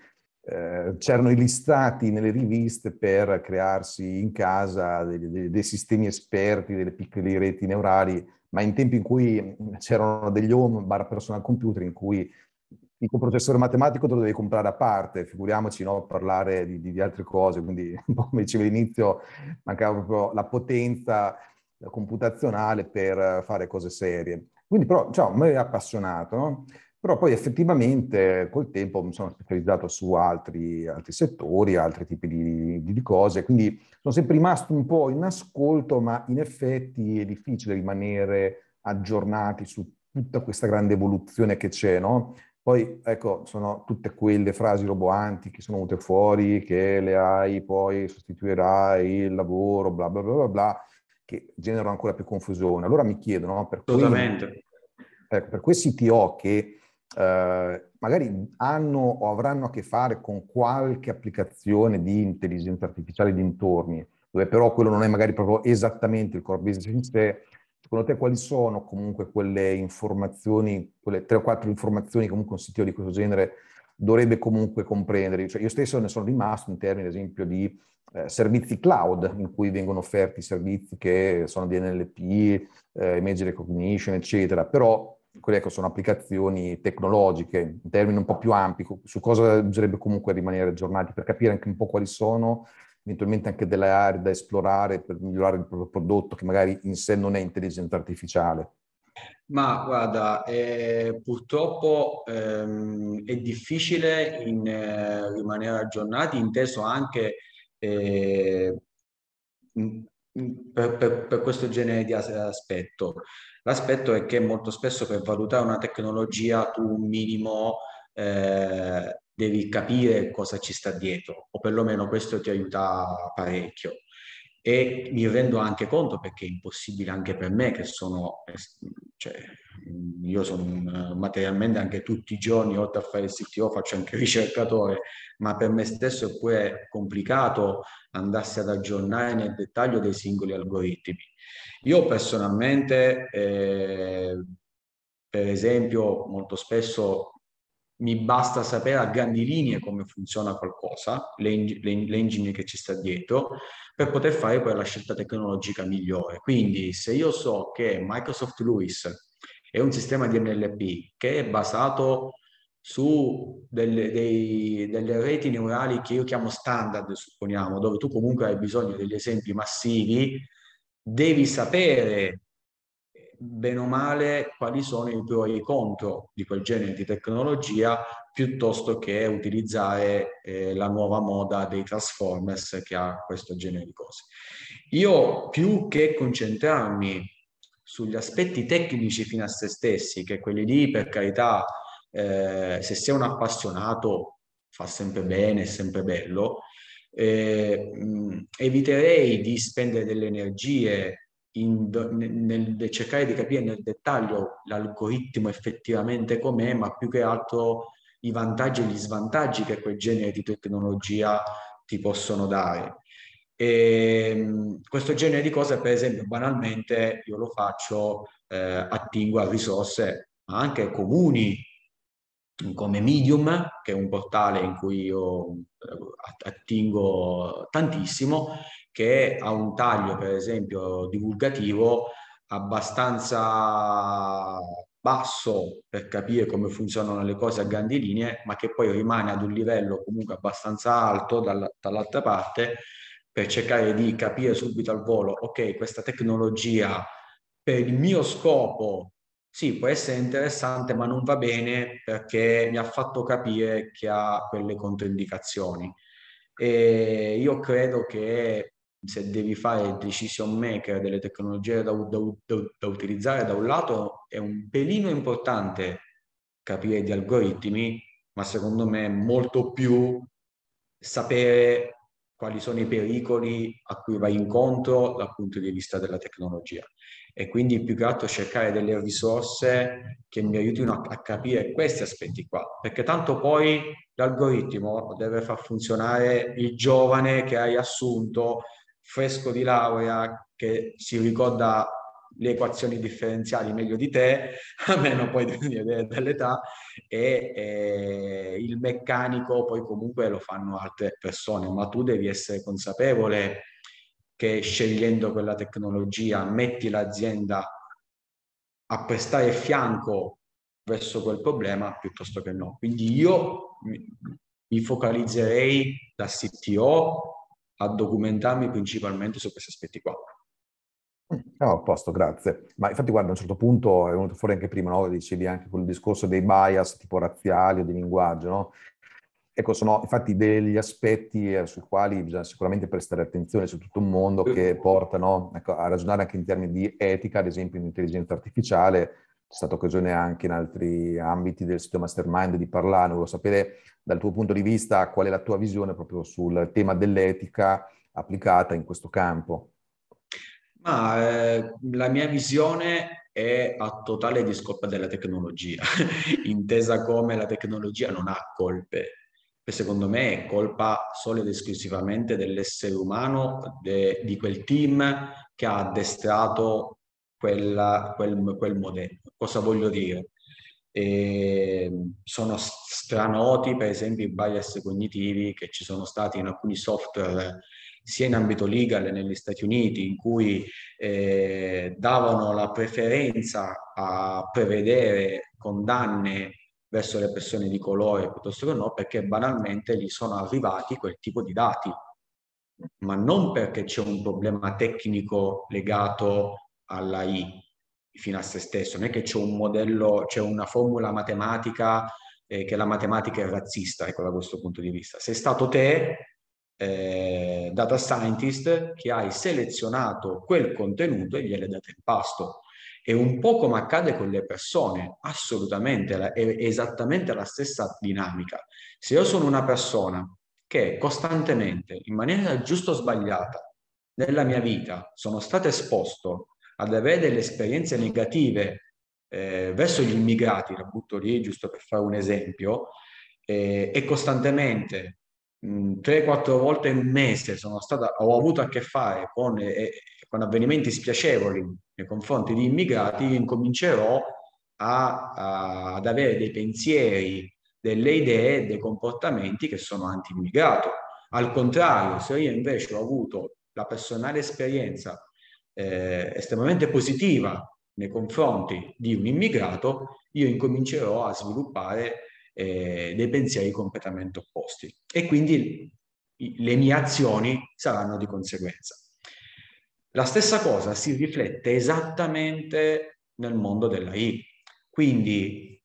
eh, 0.49 0.95
c'erano 0.99 1.31
i 1.31 1.35
listati 1.35 2.13
nelle 2.13 2.31
riviste 2.31 2.93
per 2.93 3.41
crearsi 3.41 4.21
in 4.21 4.31
casa 4.31 5.03
dei, 5.03 5.19
dei, 5.19 5.51
dei, 5.51 5.63
sistemi 5.65 6.07
esperti, 6.07 6.73
delle 6.73 6.93
piccole 6.93 7.37
reti 7.37 7.67
neurali, 7.67 8.25
ma 8.51 8.61
in 8.61 8.73
tempi 8.73 8.95
in 8.95 9.03
cui 9.03 9.57
c'erano 9.79 10.31
degli 10.31 10.53
home 10.53 10.83
bar 10.83 11.09
personal 11.09 11.43
computer 11.43 11.83
in 11.83 11.93
cui 11.93 12.33
il 12.99 13.09
processore 13.11 13.59
matematico 13.59 14.07
te 14.07 14.15
lo 14.15 14.21
devi 14.21 14.33
comprare 14.33 14.69
a 14.69 14.73
parte, 14.73 15.27
figuriamoci 15.27 15.83
no, 15.83 16.07
parlare 16.07 16.65
di, 16.65 16.81
di, 16.81 16.93
di, 16.93 17.01
altre 17.01 17.25
cose, 17.25 17.61
quindi 17.61 17.95
come 18.15 18.43
dicevo 18.43 18.63
all'inizio 18.63 19.23
mancava 19.65 20.01
proprio 20.01 20.33
la 20.33 20.45
potenza 20.45 21.37
computazionale 21.91 22.85
per 22.85 23.43
fare 23.45 23.67
cose 23.67 23.91
serie. 23.91 24.51
Quindi 24.67 24.87
però, 24.87 25.11
cioè, 25.11 25.33
mi 25.35 25.49
è 25.49 25.55
appassionato, 25.57 26.37
no? 26.37 26.65
Però 26.99 27.19
poi 27.19 27.33
effettivamente 27.33 28.49
col 28.51 28.71
tempo 28.71 29.03
mi 29.03 29.13
sono 29.13 29.31
specializzato 29.31 29.87
su 29.87 30.15
altri, 30.15 30.87
altri 30.89 31.13
settori, 31.13 31.77
altri 31.77 32.07
tipi 32.07 32.27
di, 32.27 32.83
di, 32.83 33.03
cose, 33.03 33.45
quindi 33.45 33.81
sono 34.01 34.13
sempre 34.13 34.35
rimasto 34.35 34.73
un 34.73 34.87
po' 34.87 35.11
in 35.11 35.23
ascolto, 35.23 36.01
ma 36.01 36.25
in 36.29 36.41
effetti 36.41 37.21
è 37.21 37.25
difficile 37.25 37.75
rimanere 37.75 38.75
aggiornati 38.81 39.65
su 39.67 39.89
tutta 40.11 40.41
questa 40.41 40.67
grande 40.67 40.95
evoluzione 40.95 41.57
che 41.57 41.69
c'è, 41.69 42.01
no? 42.01 42.35
Poi, 42.67 43.01
ecco, 43.05 43.45
sono 43.45 43.85
tutte 43.87 44.13
quelle 44.13 44.53
frasi 44.53 44.85
roboanti 44.87 45.51
che 45.51 45.63
sono 45.63 45.77
venute 45.77 46.03
fuori, 46.03 46.65
che 46.65 47.01
le 47.01 47.15
AI 47.15 47.63
poi 47.63 48.09
sostituirai 48.09 49.09
il 49.09 49.35
lavoro, 49.37 49.93
bla 49.93 50.11
bla 50.11 50.21
bla 50.21 50.33
bla 50.33 50.49
bla, 50.49 50.85
che 51.25 51.53
generano 51.55 51.91
ancora 51.91 52.15
più 52.15 52.25
confusione. 52.25 52.87
Allora 52.87 53.05
mi 53.05 53.19
chiedono, 53.19 53.55
no, 53.55 53.69
per, 53.69 53.85
quei, 53.85 54.03
ecco, 55.29 55.49
per 55.49 55.61
quei 55.61 55.77
CTO 55.77 56.35
che 56.35 56.76
eh, 57.17 57.89
magari 57.99 58.55
hanno 58.57 58.99
o 58.99 59.31
avranno 59.31 59.67
a 59.67 59.71
che 59.71 59.83
fare 59.83 60.21
con 60.21 60.47
qualche 60.47 61.11
applicazione 61.11 62.03
di 62.03 62.23
intelligenza 62.23 62.87
artificiale 62.87 63.33
dintorni, 63.33 64.07
dove 64.31 64.47
però 64.47 64.73
quello 64.73 64.91
non 64.91 65.03
è 65.03 65.09
magari 65.09 65.33
proprio 65.33 65.63
esattamente 65.63 66.37
il 66.37 66.43
core 66.43 66.63
business 66.63 66.87
in 66.87 67.03
sé, 67.03 67.43
secondo 67.79 68.05
te 68.05 68.17
quali 68.17 68.37
sono 68.37 68.85
comunque 68.85 69.31
quelle 69.31 69.73
informazioni, 69.75 70.93
quelle 71.01 71.25
tre 71.25 71.37
o 71.37 71.43
quattro 71.43 71.71
informazioni 71.71 72.27
comunque 72.27 72.55
un 72.55 72.61
sito 72.61 72.83
di 72.83 72.93
questo 72.93 73.13
genere 73.13 73.53
dovrebbe 73.95 74.39
comunque 74.39 74.85
comprendere? 74.85 75.49
Cioè 75.49 75.63
io 75.63 75.69
stesso 75.69 75.99
ne 75.99 76.09
sono 76.09 76.25
rimasto 76.25 76.71
in 76.71 76.79
termini, 76.79 77.09
ad 77.09 77.15
esempio, 77.15 77.47
di 77.47 77.79
eh, 78.13 78.29
servizi 78.29 78.79
cloud, 78.79 79.35
in 79.37 79.53
cui 79.55 79.71
vengono 79.71 80.01
offerti 80.01 80.43
servizi 80.43 80.97
che 80.97 81.45
sono 81.47 81.67
di 81.67 81.79
NLP, 81.79 82.69
eh, 82.93 83.17
image 83.17 83.45
recognition, 83.45 84.15
eccetera, 84.15 84.65
però 84.65 85.16
quelle 85.41 85.59
ecco, 85.59 85.69
sono 85.69 85.87
applicazioni 85.87 86.81
tecnologiche 86.81 87.79
in 87.83 87.91
termini 87.91 88.19
un 88.19 88.25
po' 88.25 88.39
più 88.39 88.53
ampi, 88.53 88.87
su 89.05 89.21
cosa 89.21 89.63
bisognerebbe 89.63 89.99
comunque 89.99 90.33
rimanere 90.33 90.71
aggiornati 90.71 91.13
per 91.13 91.25
capire 91.25 91.53
anche 91.53 91.69
un 91.69 91.77
po' 91.77 91.87
quali 91.87 92.07
sono 92.07 92.67
eventualmente 93.07 93.49
anche 93.49 93.67
delle 93.67 93.89
aree 93.89 94.21
da 94.21 94.31
esplorare 94.31 95.01
per 95.01 95.21
migliorare 95.21 95.59
il 95.59 95.67
proprio 95.67 95.89
prodotto 95.89 96.35
che 96.35 96.45
magari 96.45 96.79
in 96.83 96.97
sé 96.97 97.15
non 97.15 97.37
è 97.37 97.39
intelligenza 97.39 97.95
artificiale? 97.97 98.71
Ma 99.47 99.85
guarda, 99.87 100.43
eh, 100.43 101.21
purtroppo 101.23 102.25
ehm, 102.27 103.25
è 103.25 103.37
difficile 103.37 104.43
in, 104.45 104.67
eh, 104.67 105.33
rimanere 105.33 105.79
aggiornati, 105.79 106.37
inteso 106.37 106.83
anche 106.83 107.37
eh, 107.79 108.77
per, 110.73 110.97
per, 110.97 111.27
per, 111.27 111.41
questo 111.41 111.69
genere 111.69 112.05
di 112.05 112.13
aspetto. 112.13 113.23
L'aspetto 113.63 114.15
è 114.15 114.27
che 114.27 114.39
molto 114.41 114.71
spesso 114.71 115.07
per 115.07 115.23
valutare 115.23 115.65
una 115.65 115.79
tecnologia 115.79 116.71
tu 116.71 116.83
un 116.83 117.09
minimo 117.09 117.79
eh, 118.13 119.21
devi 119.35 119.69
capire 119.69 120.31
cosa 120.31 120.59
ci 120.59 120.73
sta 120.73 120.93
dietro, 120.93 121.49
o 121.51 121.59
perlomeno 121.59 122.09
questo 122.09 122.41
ti 122.41 122.51
aiuta 122.51 123.33
parecchio. 123.35 123.93
E 124.63 125.11
mi 125.13 125.29
rendo 125.29 125.59
anche 125.59 125.87
conto, 125.87 126.19
perché 126.19 126.45
è 126.45 126.49
impossibile 126.49 127.11
anche 127.11 127.37
per 127.37 127.51
me, 127.51 127.71
che 127.71 127.85
sono, 127.85 128.43
cioè, 129.17 129.35
io 130.23 130.43
sono 130.43 131.15
materialmente 131.15 131.79
anche 131.79 132.03
tutti 132.03 132.35
i 132.35 132.39
giorni, 132.39 132.77
oltre 132.77 133.01
a 133.01 133.05
fare 133.05 133.25
il 133.25 133.33
CTO, 133.33 133.71
faccio 133.71 133.97
anche 133.97 134.17
ricercatore, 134.19 135.01
ma 135.39 135.57
per 135.57 135.71
me 135.71 135.85
stesso 135.85 136.29
è 136.29 136.39
pure 136.39 136.89
complicato 136.91 137.83
andarsi 138.13 138.61
ad 138.61 138.69
aggiornare 138.69 139.35
nel 139.35 139.55
dettaglio 139.55 139.99
dei 139.99 140.15
singoli 140.15 140.53
algoritmi. 140.53 141.19
Io 141.83 142.07
personalmente, 142.07 143.29
eh, 143.31 144.45
per 145.29 145.47
esempio, 145.47 146.27
molto 146.27 146.57
spesso 146.57 147.31
mi 147.99 148.17
basta 148.17 148.63
sapere 148.63 148.97
a 148.97 149.07
grandi 149.07 149.45
linee 149.45 149.79
come 149.79 150.05
funziona 150.05 150.57
qualcosa, 150.57 151.33
l'engine 151.39 152.51
che 152.51 152.65
ci 152.65 152.77
sta 152.77 153.01
dietro, 153.01 153.51
per 153.95 154.11
poter 154.11 154.33
fare 154.33 154.61
poi 154.61 154.75
la 154.75 154.85
scelta 154.85 155.15
tecnologica 155.15 155.85
migliore. 155.85 156.39
Quindi 156.39 156.93
se 156.93 157.15
io 157.15 157.31
so 157.31 157.71
che 157.71 157.99
Microsoft 158.07 158.61
Lewis 158.61 159.36
è 159.77 159.81
un 159.81 159.93
sistema 159.93 160.27
di 160.27 160.39
NLP 160.39 161.13
che 161.19 161.39
è 161.39 161.47
basato 161.47 162.33
su 162.81 163.67
delle, 163.69 164.11
dei, 164.11 164.89
delle 164.89 165.21
reti 165.21 165.51
neurali 165.51 166.01
che 166.01 166.15
io 166.15 166.25
chiamo 166.25 166.49
standard, 166.49 167.13
supponiamo, 167.13 167.79
dove 167.79 167.99
tu 167.99 168.09
comunque 168.09 168.47
hai 168.47 168.57
bisogno 168.57 168.97
degli 168.97 169.13
esempi 169.13 169.53
massivi, 169.53 170.41
devi 171.03 171.45
sapere 171.45 172.41
bene 173.39 173.79
o 173.81 173.85
male 173.85 174.55
quali 174.57 174.81
sono 174.81 175.11
i 175.11 175.23
pro 175.23 175.45
e 175.45 175.57
i 175.57 175.61
contro 175.61 176.31
di 176.33 176.47
quel 176.47 176.63
genere 176.63 176.95
di 176.95 177.05
tecnologia 177.05 178.03
piuttosto 178.33 178.97
che 178.99 179.27
utilizzare 179.27 180.41
eh, 180.43 180.73
la 180.75 180.89
nuova 180.89 181.21
moda 181.21 181.67
dei 181.67 181.83
Transformers 181.83 182.81
che 182.83 182.97
ha 182.97 183.23
questo 183.27 183.57
genere 183.57 183.85
di 183.85 183.93
cose. 183.93 184.25
Io 184.93 185.51
più 185.51 185.87
che 185.89 186.15
concentrarmi 186.15 187.36
sugli 187.89 188.17
aspetti 188.17 188.65
tecnici 188.65 189.23
fino 189.23 189.45
a 189.45 189.49
se 189.49 189.69
stessi, 189.69 190.25
che 190.25 190.41
quelli 190.41 190.65
lì 190.65 190.91
per 190.91 191.09
carità, 191.09 191.65
eh, 192.11 192.81
se 192.83 192.95
sei 192.97 193.15
un 193.15 193.23
appassionato 193.23 194.41
fa 194.71 194.87
sempre 194.87 195.23
bene, 195.23 195.63
è 195.63 195.67
sempre 195.67 196.03
bello, 196.03 196.63
eh, 197.13 197.93
mh, 197.95 198.49
eviterei 198.59 199.41
di 199.41 199.57
spendere 199.57 200.05
delle 200.05 200.27
energie 200.27 201.29
in, 201.53 201.89
nel, 202.11 202.75
nel 202.75 202.91
cercare 202.91 203.25
di 203.25 203.35
capire 203.35 203.63
nel 203.63 203.83
dettaglio 203.85 204.63
l'algoritmo 204.65 205.49
effettivamente 205.49 206.41
com'è, 206.41 206.75
ma 206.75 206.93
più 206.97 207.09
che 207.09 207.23
altro 207.23 207.93
i 208.21 208.33
vantaggi 208.33 208.81
e 208.81 208.87
gli 208.87 208.97
svantaggi 208.97 209.63
che 209.63 209.81
quel 209.81 209.97
genere 209.97 210.33
di 210.33 210.43
tecnologia 210.43 211.41
ti 211.85 212.01
possono 212.01 212.47
dare. 212.47 212.97
E, 213.57 214.31
ehm, 214.31 214.81
questo 214.89 215.15
genere 215.15 215.43
di 215.43 215.51
cose, 215.51 215.81
per 215.81 215.93
esempio, 215.93 216.25
banalmente 216.27 217.23
io 217.27 217.37
lo 217.39 217.49
faccio, 217.49 218.27
eh, 218.49 218.87
attingo 218.89 219.41
a 219.41 219.49
risorse 219.49 220.31
anche 220.47 220.91
comuni 220.91 221.57
come 222.75 223.01
Medium, 223.01 223.69
che 223.83 223.93
è 223.93 223.95
un 223.95 224.09
portale 224.09 224.61
in 224.61 224.77
cui 224.77 225.03
io 225.05 225.53
eh, 225.53 226.47
attingo 226.47 227.67
tantissimo, 227.71 228.49
che 228.91 229.37
ha 229.41 229.51
un 229.51 229.75
taglio, 229.75 230.17
per 230.17 230.35
esempio, 230.35 231.09
divulgativo 231.09 232.07
abbastanza 232.49 233.39
basso 234.99 235.81
per 235.89 236.09
capire 236.09 236.47
come 236.47 236.69
funzionano 236.69 237.23
le 237.23 237.37
cose 237.37 237.61
a 237.61 237.65
grandi 237.65 238.01
linee, 238.01 238.43
ma 238.45 238.57
che 238.57 238.73
poi 238.75 238.91
rimane 238.91 239.31
ad 239.33 239.43
un 239.43 239.53
livello 239.53 240.03
comunque 240.03 240.35
abbastanza 240.35 241.03
alto 241.03 241.41
dall- 241.41 241.75
dall'altra 241.81 242.23
parte 242.23 242.77
per 243.37 243.49
cercare 243.49 243.93
di 243.93 244.15
capire 244.15 244.55
subito 244.55 244.91
al 244.91 245.03
volo, 245.03 245.31
ok, 245.31 245.77
questa 245.77 246.01
tecnologia 246.01 247.07
per 247.63 247.81
il 247.81 247.93
mio 247.93 248.23
scopo 248.23 249.13
sì, 249.51 249.75
può 249.79 249.89
essere 249.89 250.17
interessante, 250.17 250.95
ma 250.95 251.05
non 251.05 251.23
va 251.23 251.37
bene 251.37 252.01
perché 252.03 252.69
mi 252.71 252.79
ha 252.79 252.85
fatto 252.85 253.25
capire 253.25 253.91
che 253.93 254.09
ha 254.09 254.47
quelle 254.49 254.75
controindicazioni. 254.75 255.93
E 256.59 257.37
io 257.39 257.61
credo 257.61 258.07
che 258.07 258.77
se 259.05 259.31
devi 259.31 259.55
fare 259.55 259.87
il 259.87 259.99
decision 259.99 260.59
maker 260.59 261.03
delle 261.03 261.19
tecnologie 261.19 261.83
da, 261.83 261.93
da, 261.93 262.19
da, 262.47 262.57
da, 262.79 262.87
utilizzare 262.87 263.45
da 263.45 263.53
un 263.53 263.67
lato 263.67 264.25
è 264.29 264.39
un 264.39 264.67
pelino 264.71 265.11
importante 265.11 266.01
capire 266.63 267.03
gli 267.03 267.13
algoritmi, 267.13 268.03
ma 268.33 268.45
secondo 268.45 268.89
me 268.89 269.11
molto 269.11 269.73
più 269.73 270.25
sapere 270.99 271.96
quali 272.37 272.61
sono 272.61 272.79
i 272.81 272.87
pericoli 272.87 273.75
a 273.85 273.97
cui 273.97 274.19
vai 274.19 274.35
incontro 274.35 275.15
dal 275.17 275.35
punto 275.35 275.59
di 275.59 275.71
vista 275.71 275.99
della 275.99 276.19
tecnologia. 276.19 276.85
E 277.33 277.49
quindi 277.49 277.83
più 277.83 277.97
che 277.97 278.05
altro 278.05 278.29
cercare 278.29 278.73
delle 278.73 279.01
risorse 279.01 280.23
che 280.29 280.43
mi 280.43 280.57
aiutino 280.57 280.93
a, 280.93 281.03
a 281.09 281.21
capire 281.21 281.73
questi 281.73 282.03
aspetti 282.03 282.47
qua, 282.47 282.63
perché 282.81 283.03
tanto 283.03 283.39
poi 283.39 283.83
l'algoritmo 284.15 285.15
deve 285.17 285.43
far 285.43 285.59
funzionare 285.59 286.55
il 286.57 286.77
giovane 286.77 287.45
che 287.45 287.57
hai 287.57 287.77
assunto 287.77 288.63
fresco 289.01 289.53
di 289.53 289.63
laurea 289.63 290.49
che 290.55 290.95
si 290.97 291.19
ricorda 291.19 291.89
le 292.39 292.51
equazioni 292.51 292.99
differenziali 292.99 293.73
meglio 293.73 293.97
di 293.97 294.11
te, 294.11 294.55
a 294.87 294.97
meno 294.97 295.31
poi 295.31 295.45
dell'età, 296.07 296.61
e 297.09 297.53
eh, 297.55 298.57
il 298.59 298.79
meccanico 298.79 299.65
poi 299.65 299.83
comunque 299.83 300.29
lo 300.29 300.39
fanno 300.39 300.79
altre 300.79 301.17
persone, 301.19 301.69
ma 301.69 301.89
tu 301.89 302.03
devi 302.03 302.27
essere 302.27 302.63
consapevole 302.63 303.63
che 304.37 304.61
scegliendo 304.61 305.33
quella 305.33 305.55
tecnologia 305.55 306.45
metti 306.45 306.91
l'azienda 306.91 307.71
a 308.89 309.05
prestare 309.05 309.53
fianco 309.53 310.39
verso 310.85 311.23
quel 311.23 311.41
problema 311.41 311.97
piuttosto 311.99 312.43
che 312.43 312.53
no. 312.53 312.77
Quindi 312.79 313.13
io 313.13 313.79
mi, 313.83 314.81
focalizzerei 314.81 316.13
da 316.15 316.27
CTO 316.27 317.21
a 317.79 317.89
documentarmi 317.89 318.71
principalmente 318.71 319.39
su 319.39 319.51
questi 319.51 319.71
aspetti 319.71 320.01
qua. 320.01 320.15
No, 321.59 321.73
a 321.73 321.79
posto, 321.79 322.13
grazie. 322.13 322.67
Ma 322.77 322.91
infatti, 322.91 323.11
guarda, 323.11 323.29
a 323.29 323.33
un 323.33 323.39
certo 323.39 323.57
punto 323.57 324.09
è 324.09 324.11
venuto 324.11 324.35
fuori 324.35 324.55
anche 324.55 324.69
prima, 324.69 324.91
no? 324.91 325.09
Dicevi 325.09 325.47
anche 325.47 325.69
quel 325.71 325.85
discorso 325.85 326.27
dei 326.27 326.43
bias 326.43 326.99
tipo 326.99 327.19
razziali 327.19 327.81
o 327.81 327.85
di 327.85 327.95
linguaggio, 327.95 328.49
no? 328.49 328.73
Ecco, 329.59 329.73
sono 329.73 330.01
infatti 330.03 330.37
degli 330.37 330.77
aspetti 330.77 331.55
eh, 331.55 331.65
sui 331.65 331.81
quali 331.89 332.23
bisogna 332.23 332.45
sicuramente 332.45 332.89
prestare 332.89 333.23
attenzione 333.23 333.67
su 333.67 333.79
tutto 333.79 334.01
un 334.01 334.11
mondo 334.11 334.43
che 334.43 334.77
portano 334.77 335.51
ecco, 335.55 335.75
a 335.75 335.89
ragionare 335.89 336.23
anche 336.23 336.37
in 336.37 336.45
termini 336.45 336.73
di 336.73 336.95
etica, 336.99 337.39
ad 337.39 337.47
esempio 337.47 337.79
in 337.79 337.87
intelligenza 337.87 338.35
artificiale. 338.35 339.07
C'è 339.49 339.57
stata 339.57 339.77
occasione 339.77 340.13
anche 340.13 340.45
in 340.45 340.53
altri 340.53 341.19
ambiti 341.19 341.65
del 341.65 341.81
sito 341.81 341.99
mastermind 341.99 342.57
di 342.57 342.67
parlare. 342.67 343.09
Volevo 343.09 343.25
sapere 343.25 343.77
dal 344.03 344.19
tuo 344.19 344.31
punto 344.31 344.53
di 344.53 344.61
vista 344.61 345.09
qual 345.09 345.29
è 345.29 345.31
la 345.31 345.39
tua 345.39 345.57
visione 345.57 345.95
proprio 345.95 346.23
sul 346.23 346.71
tema 346.75 346.93
dell'etica 346.95 347.87
applicata 348.13 348.75
in 348.75 348.85
questo 348.85 349.09
campo. 349.09 349.71
Ma 350.87 351.29
eh, 351.29 351.75
la 351.93 352.09
mia 352.09 352.29
visione 352.29 353.29
è 353.33 353.75
a 353.77 354.03
totale 354.03 354.45
discolpa 354.45 354.87
della 354.87 355.09
tecnologia, 355.09 355.83
intesa 356.47 357.03
come 357.03 357.37
la 357.37 357.47
tecnologia 357.47 358.11
non 358.11 358.29
ha 358.29 358.53
colpe 358.55 359.11
secondo 359.73 360.09
me 360.09 360.45
è 360.45 360.47
colpa 360.47 361.11
solo 361.13 361.41
ed 361.41 361.49
esclusivamente 361.49 362.37
dell'essere 362.37 362.95
umano, 362.95 363.81
de, 363.83 364.23
di 364.25 364.37
quel 364.37 364.63
team 364.63 365.29
che 365.55 365.67
ha 365.67 365.89
addestrato 365.89 366.99
quella, 367.37 368.13
quel, 368.15 368.55
quel 368.57 368.79
modello. 368.79 369.21
Cosa 369.37 369.61
voglio 369.61 369.89
dire? 369.89 370.29
E 370.93 371.91
sono 372.23 372.57
stranoti, 372.59 373.77
per 373.77 373.89
esempio, 373.89 374.25
i 374.25 374.33
bias 374.33 374.81
cognitivi 374.83 375.53
che 375.53 375.69
ci 375.71 375.85
sono 375.85 376.05
stati 376.05 376.39
in 376.39 376.47
alcuni 376.47 376.77
software 376.77 377.59
sia 378.07 378.27
in 378.27 378.37
ambito 378.37 378.67
legal 378.67 379.11
negli 379.11 379.35
Stati 379.35 379.65
Uniti, 379.65 380.07
in 380.07 380.17
cui 380.17 380.65
eh, 380.97 381.97
davano 381.99 382.53
la 382.53 382.71
preferenza 382.71 383.93
a 383.93 384.49
prevedere 384.53 385.51
condanne 385.59 386.53
verso 386.89 387.19
le 387.19 387.33
persone 387.33 387.69
di 387.69 387.79
colore 387.79 388.31
piuttosto 388.31 388.65
che 388.67 388.75
no, 388.75 388.93
perché 388.93 389.25
banalmente 389.25 389.99
gli 389.99 390.09
sono 390.09 390.37
arrivati 390.37 390.95
quel 390.95 391.17
tipo 391.19 391.43
di 391.43 391.53
dati, 391.53 391.91
ma 392.99 393.17
non 393.17 393.51
perché 393.51 393.83
c'è 393.83 394.03
un 394.03 394.23
problema 394.23 394.77
tecnico 394.77 395.67
legato 395.69 396.69
alla 396.85 397.25
I 397.25 397.45
fino 398.13 398.39
a 398.39 398.43
se 398.43 398.61
stesso, 398.61 398.99
non 398.99 399.09
è 399.09 399.11
che 399.11 399.23
c'è 399.23 399.37
un 399.37 399.57
modello, 399.57 400.27
c'è 400.27 400.41
una 400.41 400.65
formula 400.65 401.11
matematica 401.11 402.09
eh, 402.47 402.65
che 402.65 402.77
la 402.77 402.87
matematica 402.87 403.43
è 403.43 403.49
razzista, 403.49 404.07
ecco 404.07 404.23
da 404.23 404.31
questo 404.31 404.61
punto 404.61 404.81
di 404.81 404.91
vista. 404.91 405.19
Sei 405.19 405.35
stato 405.35 405.67
te, 405.67 406.36
eh, 406.77 407.71
data 407.73 407.97
scientist, 407.97 408.95
che 408.95 409.11
hai 409.11 409.31
selezionato 409.31 410.43
quel 410.45 410.75
contenuto 410.75 411.37
e 411.37 411.45
gliel'hai 411.45 411.69
dato 411.69 411.91
in 411.91 412.03
pasto. 412.03 412.61
È 413.03 413.13
un 413.13 413.39
po' 413.39 413.57
come 413.59 413.79
accade 413.79 414.17
con 414.17 414.31
le 414.31 414.45
persone, 414.45 415.19
assolutamente, 415.21 416.33
è 416.33 416.57
esattamente 416.59 417.33
la 417.35 417.45
stessa 417.45 417.97
dinamica. 418.01 418.59
Se 418.99 419.15
io 419.15 419.25
sono 419.25 419.47
una 419.47 419.65
persona 419.65 420.27
che 420.67 420.99
costantemente, 420.99 422.01
in 422.03 422.15
maniera 422.15 422.61
giusto 422.63 422.91
o 422.91 422.95
sbagliata, 422.95 423.73
nella 424.15 424.43
mia 424.43 424.61
vita 424.61 425.13
sono 425.15 425.41
stato 425.41 425.69
esposto 425.69 426.57
ad 426.77 426.93
avere 426.95 427.21
delle 427.21 427.39
esperienze 427.39 427.97
negative 427.97 428.95
eh, 429.29 429.73
verso 429.75 430.03
gli 430.03 430.13
immigrati, 430.13 430.75
la 430.75 430.85
butto 430.85 431.19
lì 431.19 431.41
giusto 431.41 431.69
per 431.69 431.81
fare 431.81 432.03
un 432.03 432.15
esempio, 432.15 432.89
eh, 433.45 433.93
e 433.95 434.05
costantemente 434.05 435.19
3-4 435.67 436.59
volte 436.59 436.89
in 436.89 436.99
un 436.99 437.11
mese 437.11 437.57
sono 437.57 437.81
stata, 437.81 438.15
ho 438.19 438.37
avuto 438.37 438.61
a 438.61 438.69
che 438.69 438.81
fare 438.81 439.31
con, 439.33 439.59
eh, 439.59 439.91
con 440.29 440.43
avvenimenti 440.43 440.91
spiacevoli 440.91 441.65
nei 441.95 442.07
confronti 442.07 442.55
di 442.55 442.65
immigrati, 442.65 443.35
incomincerò 443.35 444.23
a, 444.77 445.33
a, 445.33 445.95
ad 445.95 446.07
avere 446.07 446.37
dei 446.37 446.51
pensieri, 446.51 447.53
delle 447.81 448.13
idee, 448.13 448.67
dei 448.67 448.79
comportamenti 448.79 449.69
che 449.69 449.79
sono 449.79 450.07
anti-immigrato. 450.07 450.91
Al 451.31 451.53
contrario, 451.53 452.19
se 452.21 452.39
io 452.39 452.51
invece 452.51 452.95
ho 452.95 453.01
avuto 453.01 453.57
la 453.73 453.87
personale 453.87 454.39
esperienza 454.39 455.21
eh, 455.75 456.33
estremamente 456.35 456.89
positiva 456.89 457.63
nei 457.95 458.09
confronti 458.09 458.95
di 458.97 459.15
un 459.15 459.27
immigrato, 459.27 460.21
io 460.33 460.47
incomincerò 460.47 461.25
a 461.25 461.35
sviluppare 461.35 462.26
eh, 462.59 463.13
dei 463.15 463.29
pensieri 463.29 463.71
completamente 463.71 464.39
opposti 464.39 464.91
e 465.13 465.27
quindi 465.27 465.93
le 466.39 466.77
mie 466.77 466.93
azioni 466.95 467.61
saranno 467.77 468.17
di 468.17 468.27
conseguenza. 468.27 468.95
La 470.13 470.25
stessa 470.25 470.61
cosa 470.61 470.95
si 470.95 471.13
riflette 471.13 471.75
esattamente 471.75 473.21
nel 473.37 473.55
mondo 473.55 473.89
della 473.89 474.15
I. 474.15 474.43
Quindi 474.89 475.79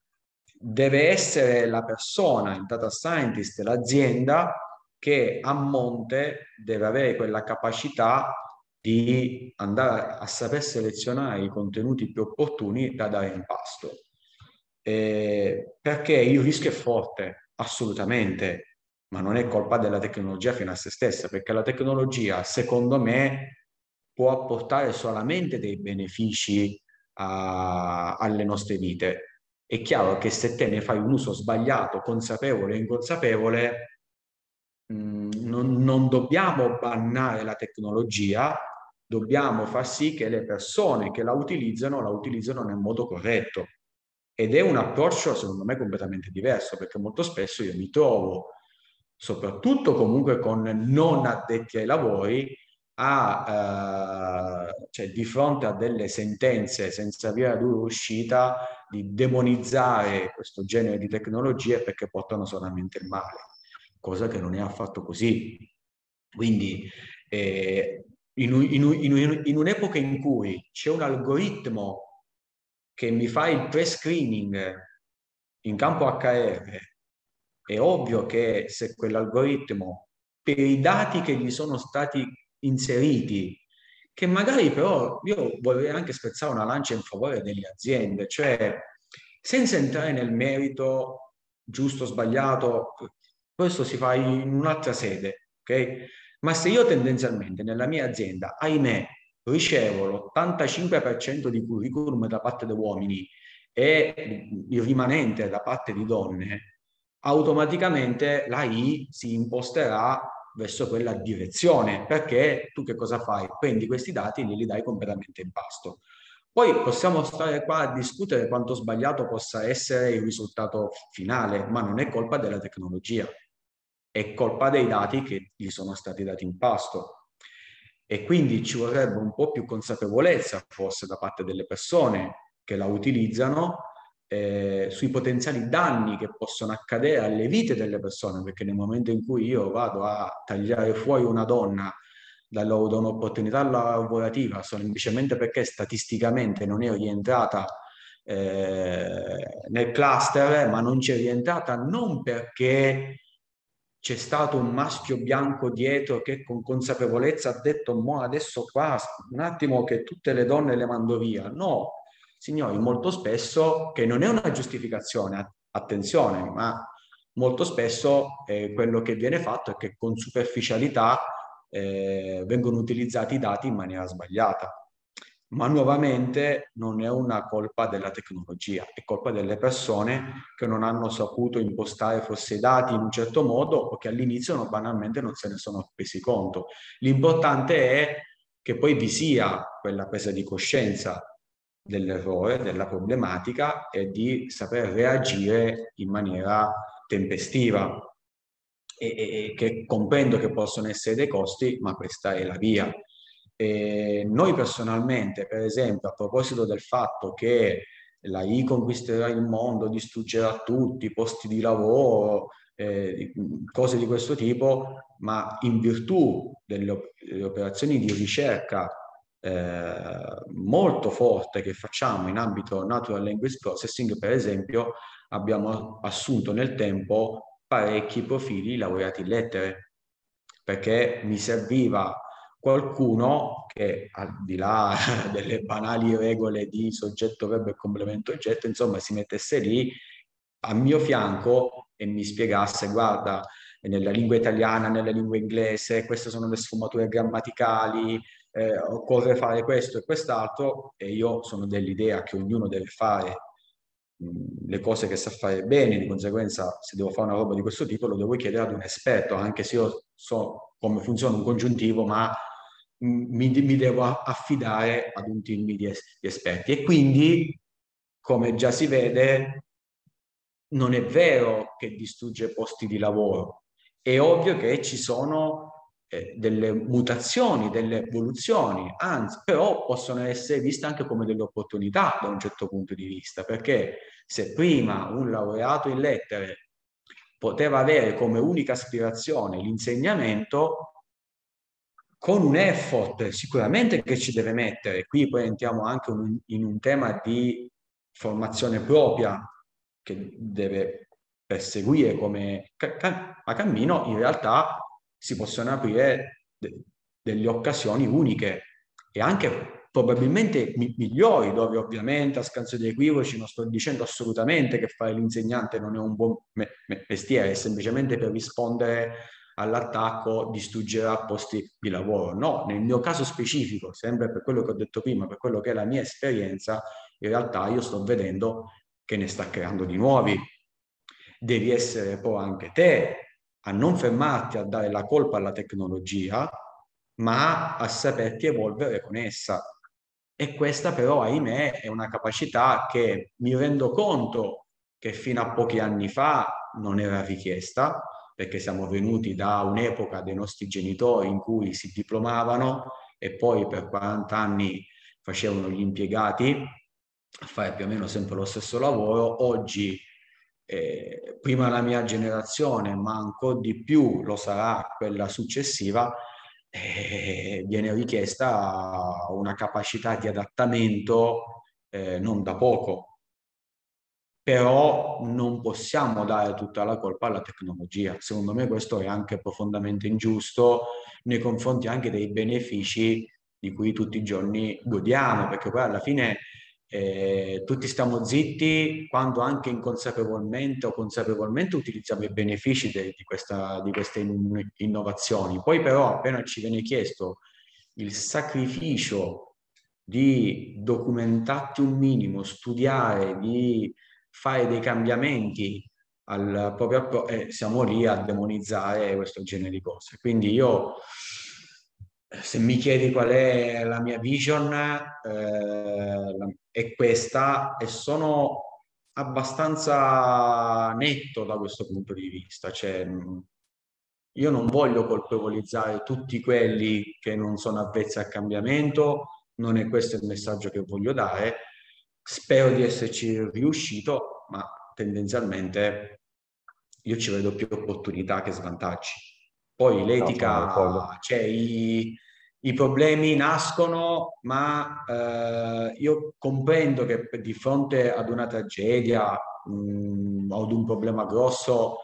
deve 0.45 1.09
essere 1.09 1.65
la 1.65 1.83
persona, 1.83 2.55
il 2.55 2.65
data 2.65 2.89
scientist, 2.89 3.59
l'azienda 3.59 4.53
che 4.97 5.39
a 5.41 5.53
monte 5.53 6.53
deve 6.63 6.85
avere 6.85 7.15
quella 7.17 7.43
capacità 7.43 8.33
di 8.79 9.51
andare 9.57 10.17
a 10.17 10.25
saper 10.25 10.63
selezionare 10.63 11.43
i 11.43 11.49
contenuti 11.49 12.09
più 12.11 12.21
opportuni 12.21 12.95
da 12.95 13.09
dare 13.09 13.33
in 13.33 13.43
pasto. 13.45 14.05
Eh, 14.83 15.75
perché 15.79 16.13
il 16.13 16.41
rischio 16.41 16.69
è 16.71 16.73
forte, 16.73 17.49
assolutamente, 17.55 18.77
ma 19.09 19.21
non 19.21 19.35
è 19.35 19.47
colpa 19.47 19.77
della 19.77 19.99
tecnologia 19.99 20.53
fino 20.53 20.71
a 20.71 20.75
se 20.75 20.89
stessa, 20.89 21.27
perché 21.27 21.53
la 21.53 21.61
tecnologia, 21.61 22.43
secondo 22.43 22.99
me, 22.99 23.65
può 24.13 24.31
apportare 24.31 24.91
solamente 24.93 25.59
dei 25.59 25.79
benefici 25.79 26.79
a, 27.19 28.15
alle 28.15 28.43
nostre 28.43 28.77
vite. 28.77 29.41
È 29.65 29.81
chiaro 29.81 30.17
che 30.17 30.29
se 30.29 30.55
te 30.55 30.67
ne 30.67 30.81
fai 30.81 30.97
un 30.97 31.11
uso 31.11 31.33
sbagliato, 31.33 31.99
consapevole 31.99 32.73
o 32.75 32.77
inconsapevole, 32.77 33.99
mh, 34.87 34.95
mm, 34.95 35.29
non, 35.43 35.83
non 35.83 36.07
dobbiamo 36.09 36.77
bannare 36.79 37.43
la 37.43 37.55
tecnologia, 37.55 38.57
dobbiamo 39.05 39.65
far 39.65 39.87
sì 39.87 40.13
che 40.13 40.29
le 40.29 40.45
persone 40.45 41.11
che 41.11 41.23
la 41.23 41.33
utilizzano 41.33 42.01
la 42.01 42.09
utilizzano 42.09 42.63
nel 42.63 42.77
modo 42.77 43.05
corretto 43.07 43.65
ed 44.41 44.55
è 44.55 44.61
un 44.61 44.75
approccio, 44.75 45.35
secondo 45.35 45.63
me, 45.63 45.77
completamente 45.77 46.31
diverso, 46.31 46.75
perché 46.75 46.97
molto 46.97 47.21
spesso 47.21 47.61
io 47.61 47.75
mi 47.75 47.91
trovo, 47.91 48.47
soprattutto 49.15 49.93
comunque 49.93 50.39
con 50.39 50.61
non 50.87 51.27
addetti 51.27 51.77
ai 51.77 51.85
lavori, 51.85 52.51
a, 52.95 54.65
eh, 54.67 54.87
cioè, 54.89 55.11
di 55.11 55.23
fronte 55.25 55.67
a 55.67 55.73
delle 55.73 56.07
sentenze 56.07 56.89
senza 56.89 57.31
via 57.31 57.55
d'uscita 57.55 58.65
di 58.89 59.13
demonizzare 59.13 60.31
questo 60.33 60.65
genere 60.65 60.97
di 60.97 61.07
tecnologie 61.07 61.83
perché 61.83 62.09
portano 62.09 62.45
solamente 62.45 62.97
il 62.97 63.07
male, 63.07 63.37
cosa 63.99 64.27
che 64.27 64.39
non 64.39 64.55
è 64.55 64.59
affatto 64.59 65.03
così. 65.03 65.55
Quindi 66.35 66.89
eh, 67.29 68.05
in, 68.33 68.53
in, 68.71 68.91
in, 69.01 69.41
in 69.43 69.57
un'epoca 69.57 69.99
in 69.99 70.19
cui 70.19 70.67
c'è 70.71 70.89
un 70.89 71.03
algoritmo 71.03 72.10
che 73.01 73.09
mi 73.09 73.27
fa 73.27 73.47
il 73.47 73.67
pre-screening 73.67 74.75
in 75.61 75.75
campo 75.75 76.05
HR, 76.05 76.77
è 77.65 77.79
ovvio 77.79 78.27
che 78.27 78.65
se 78.67 78.93
quell'algoritmo, 78.93 80.09
per 80.39 80.59
i 80.59 80.79
dati 80.79 81.21
che 81.21 81.35
gli 81.35 81.49
sono 81.49 81.77
stati 81.77 82.23
inseriti, 82.59 83.59
che 84.13 84.27
magari 84.27 84.69
però 84.69 85.19
io 85.23 85.57
vorrei 85.61 85.89
anche 85.89 86.13
spezzare 86.13 86.51
una 86.51 86.63
lancia 86.63 86.93
in 86.93 87.01
favore 87.01 87.41
delle 87.41 87.69
aziende, 87.73 88.27
cioè 88.27 88.77
senza 89.41 89.77
entrare 89.77 90.11
nel 90.11 90.31
merito 90.31 91.33
giusto 91.63 92.03
o 92.03 92.05
sbagliato, 92.05 92.93
questo 93.55 93.83
si 93.83 93.97
fa 93.97 94.13
in 94.13 94.53
un'altra 94.53 94.93
sede, 94.93 95.47
ok? 95.61 96.05
Ma 96.41 96.53
se 96.53 96.69
io 96.69 96.85
tendenzialmente 96.85 97.63
nella 97.63 97.87
mia 97.87 98.05
azienda, 98.05 98.57
ahimè, 98.59 99.07
ricevo 99.43 100.31
l'85% 100.33 101.47
di 101.47 101.65
curriculum 101.65 102.27
da 102.27 102.39
parte 102.39 102.65
di 102.65 102.71
uomini 102.71 103.27
e 103.73 104.49
il 104.69 104.81
rimanente 104.81 105.49
da 105.49 105.59
parte 105.61 105.93
di 105.93 106.05
donne, 106.05 106.79
automaticamente 107.21 108.45
la 108.47 108.63
I 108.63 109.07
si 109.09 109.33
imposterà 109.33 110.21
verso 110.55 110.87
quella 110.87 111.13
direzione, 111.13 112.05
perché 112.05 112.71
tu 112.73 112.83
che 112.83 112.95
cosa 112.95 113.19
fai? 113.19 113.47
Prendi 113.59 113.87
questi 113.87 114.11
dati 114.11 114.41
e 114.41 114.45
li 114.45 114.65
dai 114.65 114.83
completamente 114.83 115.41
in 115.41 115.51
pasto. 115.51 115.99
Poi 116.51 116.81
possiamo 116.83 117.23
stare 117.23 117.63
qua 117.63 117.77
a 117.77 117.93
discutere 117.93 118.49
quanto 118.49 118.73
sbagliato 118.73 119.25
possa 119.25 119.65
essere 119.65 120.11
il 120.11 120.21
risultato 120.21 120.89
finale, 121.11 121.65
ma 121.65 121.79
non 121.81 121.99
è 121.99 122.09
colpa 122.09 122.37
della 122.37 122.59
tecnologia, 122.59 123.25
è 124.11 124.33
colpa 124.33 124.69
dei 124.69 124.87
dati 124.87 125.21
che 125.23 125.53
gli 125.55 125.69
sono 125.69 125.95
stati 125.95 126.25
dati 126.25 126.43
in 126.43 126.57
pasto 126.57 127.20
e 128.11 128.25
quindi 128.25 128.61
ci 128.61 128.77
vorrebbe 128.77 129.15
un 129.15 129.33
po' 129.33 129.51
più 129.51 129.63
consapevolezza 129.63 130.61
forse 130.67 131.05
da 131.05 131.15
parte 131.15 131.45
delle 131.45 131.65
persone 131.65 132.51
che 132.61 132.75
la 132.75 132.85
utilizzano 132.85 133.77
eh, 134.27 134.87
sui 134.91 135.07
potenziali 135.07 135.69
danni 135.69 136.17
che 136.17 136.27
possono 136.37 136.73
accadere 136.73 137.23
alle 137.23 137.47
vite 137.47 137.73
delle 137.73 138.01
persone, 138.01 138.43
perché 138.43 138.65
nel 138.65 138.75
momento 138.75 139.11
in 139.11 139.25
cui 139.25 139.45
io 139.45 139.71
vado 139.71 140.03
a 140.03 140.29
tagliare 140.45 140.93
fuori 140.93 141.23
una 141.23 141.45
donna 141.45 141.89
da, 142.49 142.63
un'opportunità 142.75 143.63
lavorativa 143.63 144.61
semplicemente 144.61 145.37
perché 145.37 145.63
statisticamente 145.63 146.65
non 146.65 146.83
è 146.83 146.91
rientrata 146.91 147.65
eh, 148.25 149.37
nel 149.69 149.91
cluster, 149.91 150.67
ma 150.67 150.81
non 150.81 150.99
c'è 150.99 151.15
rientrata 151.15 151.75
non 151.75 152.23
perché 152.23 153.21
c'è 154.01 154.15
stato 154.15 154.57
un 154.57 154.71
maschio 154.71 155.17
bianco 155.17 155.69
dietro 155.69 156.23
che 156.23 156.43
con 156.43 156.63
consapevolezza 156.63 157.51
ha 157.51 157.61
detto 157.61 157.93
mo 157.93 158.21
adesso 158.21 158.63
qua 158.63 158.99
un 159.29 159.39
attimo 159.39 159.83
che 159.83 160.01
tutte 160.01 160.33
le 160.33 160.43
donne 160.45 160.75
le 160.75 160.87
mando 160.87 161.19
via. 161.19 161.49
No, 161.49 161.91
signori, 162.35 162.79
molto 162.79 163.11
spesso, 163.11 163.91
che 163.93 164.07
non 164.07 164.23
è 164.23 164.27
una 164.27 164.49
giustificazione, 164.49 165.53
attenzione, 165.69 166.43
ma 166.49 166.83
molto 167.33 167.63
spesso 167.63 168.43
eh, 168.47 168.73
quello 168.73 169.03
che 169.03 169.13
viene 169.13 169.37
fatto 169.37 169.71
è 169.71 169.75
che 169.77 169.95
con 169.95 170.17
superficialità 170.17 171.19
eh, 171.69 172.43
vengono 172.47 172.77
utilizzati 172.77 173.35
i 173.35 173.39
dati 173.39 173.67
in 173.67 173.75
maniera 173.75 174.07
sbagliata. 174.07 174.80
Ma 175.51 175.67
nuovamente 175.67 176.71
non 176.75 177.01
è 177.01 177.09
una 177.09 177.47
colpa 177.47 177.87
della 177.87 178.09
tecnologia, 178.09 178.85
è 178.93 179.03
colpa 179.03 179.31
delle 179.31 179.57
persone 179.57 180.45
che 180.55 180.65
non 180.65 180.81
hanno 180.83 181.09
saputo 181.09 181.59
impostare 181.59 182.21
forse 182.21 182.55
i 182.55 182.59
dati 182.59 182.93
in 182.93 183.01
un 183.01 183.11
certo 183.11 183.43
modo 183.43 183.75
o 183.75 183.97
che 183.97 184.07
all'inizio 184.07 184.55
non, 184.55 184.69
banalmente 184.69 185.19
non 185.19 185.33
se 185.33 185.49
ne 185.49 185.57
sono 185.57 185.91
presi 185.93 186.21
conto. 186.21 186.67
L'importante 186.99 187.91
è 187.91 188.15
che 188.61 188.77
poi 188.77 188.93
vi 188.93 189.09
sia 189.09 189.65
quella 189.81 190.07
presa 190.07 190.31
di 190.31 190.43
coscienza 190.43 191.21
dell'errore, 191.83 192.59
della 192.59 192.87
problematica 192.87 193.89
e 193.89 194.09
di 194.09 194.49
saper 194.49 194.89
reagire 194.89 195.91
in 195.95 196.09
maniera 196.09 196.71
tempestiva 197.07 197.99
e, 198.97 199.07
e, 199.07 199.53
che 199.55 199.85
comprendo 199.85 200.37
che 200.37 200.51
possono 200.51 200.87
essere 200.87 201.15
dei 201.15 201.27
costi, 201.27 201.77
ma 201.81 201.95
questa 201.95 202.35
è 202.35 202.45
la 202.45 202.57
via. 202.57 202.89
E 203.61 204.25
noi 204.27 204.55
personalmente, 204.55 205.45
per 205.45 205.61
esempio, 205.61 206.09
a 206.09 206.13
proposito 206.13 206.65
del 206.65 206.79
fatto 206.79 207.35
che 207.35 207.83
la 208.21 208.41
I 208.41 208.63
conquisterà 208.63 209.27
il 209.27 209.43
mondo, 209.43 209.87
distruggerà 209.87 210.63
tutti, 210.65 211.13
posti 211.13 211.47
di 211.47 211.61
lavoro, 211.61 212.47
eh, 212.73 213.31
cose 213.71 213.97
di 213.99 214.07
questo 214.07 214.33
tipo, 214.33 215.15
ma 215.19 215.59
in 215.61 215.79
virtù 215.79 216.51
delle, 216.65 217.13
delle 217.23 217.43
operazioni 217.43 217.99
di 217.99 218.11
ricerca 218.11 218.89
eh, 219.39 220.43
molto 220.55 221.11
forte 221.11 221.61
che 221.61 221.73
facciamo 221.73 222.29
in 222.29 222.37
ambito 222.37 222.83
natural 222.83 223.23
language 223.23 223.57
processing, 223.59 224.17
per 224.17 224.31
esempio, 224.31 224.93
abbiamo 225.29 225.99
assunto 226.01 226.51
nel 226.51 226.73
tempo 226.73 227.59
parecchi 227.67 228.23
profili 228.23 228.75
laureati 228.75 229.21
in 229.21 229.27
lettere, 229.27 229.91
perché 230.63 231.21
mi 231.25 231.37
serviva 231.37 232.11
qualcuno 232.61 233.65
che 233.67 234.09
al 234.11 234.43
di 234.45 234.55
là 234.55 234.95
delle 235.33 235.61
banali 235.61 236.15
regole 236.15 236.67
di 236.67 236.91
soggetto, 236.91 237.47
verbo 237.47 237.71
e 237.71 237.75
complemento 237.75 238.31
oggetto, 238.31 238.67
insomma, 238.67 238.99
si 238.99 239.13
mettesse 239.13 239.59
lì 239.59 239.91
a 240.63 240.73
mio 240.73 240.99
fianco 240.99 241.87
e 241.95 242.05
mi 242.05 242.23
spiegasse, 242.23 242.87
guarda, 242.87 243.43
nella 243.81 244.11
lingua 244.11 244.35
italiana, 244.35 244.89
nella 244.89 245.09
lingua 245.09 245.37
inglese, 245.37 246.05
queste 246.05 246.29
sono 246.29 246.47
le 246.47 246.55
sfumature 246.55 247.07
grammaticali, 247.07 248.21
eh, 248.51 248.77
occorre 248.77 249.35
fare 249.35 249.63
questo 249.63 249.97
e 249.97 250.03
quest'altro 250.03 250.93
e 250.97 251.11
io 251.11 251.41
sono 251.41 251.65
dell'idea 251.65 252.21
che 252.21 252.35
ognuno 252.35 252.67
deve 252.67 252.85
fare 252.85 253.33
le 254.67 254.79
cose 254.79 255.07
che 255.07 255.15
sa 255.15 255.31
fare 255.31 255.63
bene, 255.63 255.97
di 255.97 256.05
conseguenza 256.05 256.77
se 256.81 256.95
devo 256.95 257.09
fare 257.09 257.29
una 257.29 257.37
roba 257.37 257.55
di 257.55 257.61
questo 257.61 257.87
tipo 257.87 258.05
lo 258.05 258.15
devo 258.15 258.35
chiedere 258.35 258.63
ad 258.63 258.73
un 258.73 258.83
esperto, 258.83 259.33
anche 259.33 259.63
se 259.63 259.77
io 259.77 260.03
so 260.13 260.75
come 260.77 261.01
funziona 261.01 261.37
un 261.37 261.43
congiuntivo, 261.43 262.05
ma 262.05 262.31
mi, 263.01 263.49
mi, 263.49 263.75
devo 263.75 264.03
affidare 264.03 265.11
ad 265.13 265.27
un 265.27 265.41
team 265.41 265.65
di, 265.65 265.85
es- 265.85 266.17
di 266.19 266.27
esperti. 266.27 266.71
E 266.71 266.83
quindi, 266.83 267.59
come 268.19 268.55
già 268.55 268.71
si 268.71 268.87
vede, 268.87 269.65
non 270.69 270.93
è 270.93 271.03
vero 271.03 271.75
che 271.77 271.95
distrugge 271.95 272.53
posti 272.53 272.87
di 272.87 272.97
lavoro. 272.97 273.63
È 274.01 274.19
ovvio 274.19 274.57
che 274.57 274.81
ci 274.81 274.97
sono 274.97 275.71
eh, 276.07 276.35
delle 276.37 276.73
mutazioni, 276.73 277.69
delle 277.69 278.03
evoluzioni, 278.03 278.93
anzi, 278.97 279.41
però 279.45 279.85
possono 279.85 280.21
essere 280.21 280.59
viste 280.59 280.85
anche 280.85 281.05
come 281.05 281.25
delle 281.25 281.43
opportunità 281.43 282.19
da 282.21 282.27
un 282.27 282.39
certo 282.39 282.67
punto 282.67 282.93
di 282.93 283.05
vista, 283.05 283.43
perché 283.43 283.97
se 284.25 284.53
prima 284.53 285.09
un 285.09 285.29
laureato 285.29 285.89
in 285.89 285.99
lettere 285.99 286.69
poteva 287.37 287.79
avere 287.79 288.13
come 288.15 288.39
unica 288.39 288.73
aspirazione 288.73 289.57
l'insegnamento, 289.57 291.00
con 292.21 292.43
un 292.43 292.55
effort 292.55 293.29
sicuramente 293.29 294.03
che 294.03 294.15
ci 294.15 294.31
deve 294.31 294.53
mettere, 294.53 295.07
qui 295.07 295.27
poi 295.27 295.47
entriamo 295.47 295.85
anche 295.85 296.11
un, 296.11 296.37
in 296.49 296.63
un 296.63 296.79
tema 296.79 297.19
di 297.23 297.67
formazione 298.11 298.79
propria 298.79 299.43
che 300.03 300.29
deve 300.37 301.07
perseguire 301.43 302.15
come 302.15 302.73
a 302.77 303.53
cammino, 303.55 304.05
in 304.05 304.19
realtà 304.19 304.77
si 305.17 305.35
possono 305.35 305.71
aprire 305.71 306.43
de- 306.59 306.83
delle 307.23 307.47
occasioni 307.47 308.05
uniche 308.05 308.61
e 309.11 309.19
anche 309.19 309.87
probabilmente 309.89 310.73
mi- 310.75 310.93
migliori, 310.99 311.51
dove 311.51 311.77
ovviamente 311.77 312.37
a 312.37 312.43
scanso 312.43 312.77
di 312.77 312.87
equivoci 312.87 313.39
non 313.39 313.47
sto 313.47 313.67
dicendo 313.67 314.03
assolutamente 314.03 314.77
che 314.77 314.89
fare 314.89 315.13
l'insegnante 315.13 315.79
non 315.79 315.95
è 315.95 315.97
un 315.99 316.13
buon 316.13 316.37
me- 316.51 316.69
me- 316.85 317.03
mestiere, 317.07 317.49
è 317.49 317.55
semplicemente 317.55 318.15
per 318.19 318.29
rispondere 318.29 319.15
all'attacco 319.61 320.49
distruggerà 320.51 321.25
posti 321.25 321.71
di 321.79 321.89
lavoro. 321.89 322.33
No, 322.33 322.65
nel 322.67 322.81
mio 322.81 322.99
caso 322.99 323.23
specifico, 323.23 323.93
sempre 323.93 324.31
per 324.31 324.43
quello 324.43 324.63
che 324.63 324.71
ho 324.71 324.75
detto 324.75 325.01
prima, 325.01 325.27
per 325.27 325.37
quello 325.37 325.59
che 325.59 325.71
è 325.71 325.73
la 325.73 325.85
mia 325.85 326.01
esperienza, 326.01 326.81
in 327.19 327.29
realtà 327.29 327.67
io 327.67 327.81
sto 327.81 328.03
vedendo 328.03 328.71
che 329.05 329.17
ne 329.17 329.27
sta 329.27 329.49
creando 329.49 329.85
di 329.85 329.97
nuovi. 329.97 330.39
Devi 331.39 331.71
essere 331.71 332.19
poi 332.19 332.43
anche 332.43 332.71
te 332.73 333.15
a 333.65 333.71
non 333.71 333.95
fermarti 333.95 334.57
a 334.57 334.63
dare 334.63 334.89
la 334.91 335.03
colpa 335.03 335.37
alla 335.37 335.51
tecnologia, 335.51 336.49
ma 337.15 337.77
a 337.77 337.87
saperti 337.87 338.47
evolvere 338.47 339.01
con 339.01 339.15
essa. 339.15 339.63
E 340.35 340.55
questa 340.55 340.91
però, 340.93 341.21
ahimè, 341.21 341.81
è 341.81 341.87
una 341.87 342.09
capacità 342.09 342.87
che 342.89 343.33
mi 343.37 343.55
rendo 343.55 343.91
conto 343.91 344.65
che 344.97 345.13
fino 345.13 345.41
a 345.41 345.51
pochi 345.51 345.79
anni 345.79 346.07
fa 346.09 346.71
non 346.79 346.99
era 346.99 347.21
richiesta, 347.21 348.01
perché 348.41 348.57
siamo 348.57 348.87
venuti 348.87 349.35
da 349.35 349.61
un'epoca 349.61 350.21
dei 350.21 350.33
nostri 350.33 350.65
genitori 350.67 351.27
in 351.27 351.37
cui 351.37 351.75
si 351.75 351.91
diplomavano 351.93 352.85
e 353.19 353.35
poi 353.35 353.67
per 353.67 353.87
40 353.87 354.35
anni 354.35 354.83
facevano 355.21 355.69
gli 355.69 355.79
impiegati 355.79 356.51
a 356.53 357.45
fare 357.45 357.75
più 357.75 357.85
o 357.85 357.87
meno 357.87 358.07
sempre 358.07 358.33
lo 358.33 358.45
stesso 358.45 358.79
lavoro. 358.79 359.45
Oggi 359.45 359.95
eh, 360.65 361.37
prima 361.39 361.69
la 361.69 361.83
mia 361.83 362.03
generazione, 362.03 362.95
ma 362.95 363.15
ancora 363.15 363.59
di 363.59 363.83
più 363.83 364.23
lo 364.23 364.35
sarà 364.35 364.87
quella 364.97 365.27
successiva, 365.27 366.11
eh, 366.67 367.63
viene 367.67 367.93
richiesta 367.93 369.27
una 369.29 369.53
capacità 369.53 370.15
di 370.15 370.27
adattamento 370.27 371.65
eh, 371.91 372.17
non 372.17 372.41
da 372.41 372.55
poco. 372.55 373.10
Però 374.43 375.19
non 375.23 375.61
possiamo 375.61 376.25
dare 376.25 376.55
tutta 376.55 376.83
la 376.83 376.97
colpa 376.97 377.27
alla 377.27 377.41
tecnologia. 377.41 378.15
Secondo 378.19 378.53
me 378.53 378.67
questo 378.67 378.99
è 378.99 379.07
anche 379.07 379.39
profondamente 379.39 380.07
ingiusto 380.07 380.85
nei 381.23 381.39
confronti 381.39 381.87
anche 381.87 382.09
dei 382.09 382.31
benefici 382.31 383.25
di 383.59 383.71
cui 383.73 383.93
tutti 383.93 384.17
i 384.17 384.23
giorni 384.23 384.79
godiamo, 384.83 385.47
perché 385.47 385.69
poi 385.69 385.81
alla 385.81 385.99
fine 385.99 386.39
eh, 386.93 387.63
tutti 387.65 387.87
stiamo 387.87 388.25
zitti 388.25 389.05
quando 389.07 389.39
anche 389.39 389.69
inconsapevolmente 389.69 390.87
o 390.87 390.91
consapevolmente 390.91 391.77
utilizziamo 391.77 392.23
i 392.23 392.33
benefici 392.33 392.91
de, 392.91 393.13
di, 393.15 393.23
questa, 393.23 393.81
di 393.81 393.91
queste 393.91 394.19
in, 394.19 394.69
innovazioni. 394.77 395.61
Poi 395.63 395.81
però 395.81 396.15
appena 396.15 396.43
ci 396.43 396.59
viene 396.59 396.81
chiesto 396.81 397.37
il 397.93 398.11
sacrificio 398.11 399.55
di 400.03 400.75
documentarti 400.79 401.79
un 401.79 401.97
minimo, 401.97 402.43
studiare, 402.43 403.39
di 403.39 403.93
fare 404.31 404.67
dei 404.67 404.79
cambiamenti 404.79 405.85
al 406.25 406.73
proprio 406.75 407.27
eh, 407.27 407.51
siamo 407.51 407.83
lì 407.83 408.05
a 408.05 408.15
demonizzare 408.23 409.15
questo 409.15 409.43
genere 409.43 409.69
di 409.69 409.81
cose. 409.81 410.17
Quindi 410.19 410.51
io 410.51 410.95
se 412.39 412.59
mi 412.59 412.77
chiedi 412.77 413.11
qual 413.11 413.29
è 413.29 413.83
la 413.83 414.01
mia 414.01 414.17
vision, 414.17 414.71
eh, 414.73 416.55
è 416.71 416.95
questa 416.95 417.75
e 417.75 417.87
sono 417.87 418.61
abbastanza 419.13 420.93
netto 420.93 421.43
da 421.43 421.57
questo 421.57 421.85
punto 421.87 422.13
di 422.13 422.29
vista. 422.29 422.71
Cioè, 422.71 423.05
io 424.33 424.49
non 424.49 424.65
voglio 424.67 425.05
colpevolizzare 425.05 426.03
tutti 426.03 426.39
quelli 426.39 427.17
che 427.19 427.35
non 427.35 427.57
sono 427.57 427.81
avvezzi 427.81 428.19
al 428.19 428.29
cambiamento, 428.29 429.27
non 429.55 429.75
è 429.75 429.89
questo 429.89 430.15
il 430.15 430.23
messaggio 430.25 430.69
che 430.69 430.79
voglio 430.79 431.11
dare, 431.11 431.57
spero 432.23 432.71
di 432.73 432.83
esserci 432.83 433.49
riuscito, 433.49 434.45
ma 434.49 434.65
tendenzialmente 434.93 436.21
io 437.03 437.17
ci 437.17 437.31
vedo 437.31 437.53
più 437.55 437.67
opportunità 437.69 438.41
che 438.41 438.51
svantaggi. 438.51 439.11
Poi 439.75 440.05
l'etica, 440.05 440.75
no, 440.75 441.17
cioè 441.21 441.39
i, 441.39 442.15
i, 442.59 442.73
problemi 442.73 443.35
nascono, 443.35 444.37
ma 444.43 445.03
eh, 445.07 445.95
io 445.97 446.35
comprendo 446.37 447.05
che 447.05 447.27
di 447.41 447.53
fronte 447.53 448.13
ad 448.13 448.29
una 448.29 448.45
tragedia 448.45 449.35
mh, 449.65 450.51
o 450.51 450.63
ad 450.63 450.71
un 450.71 450.85
problema 450.85 451.25
grosso, 451.25 451.97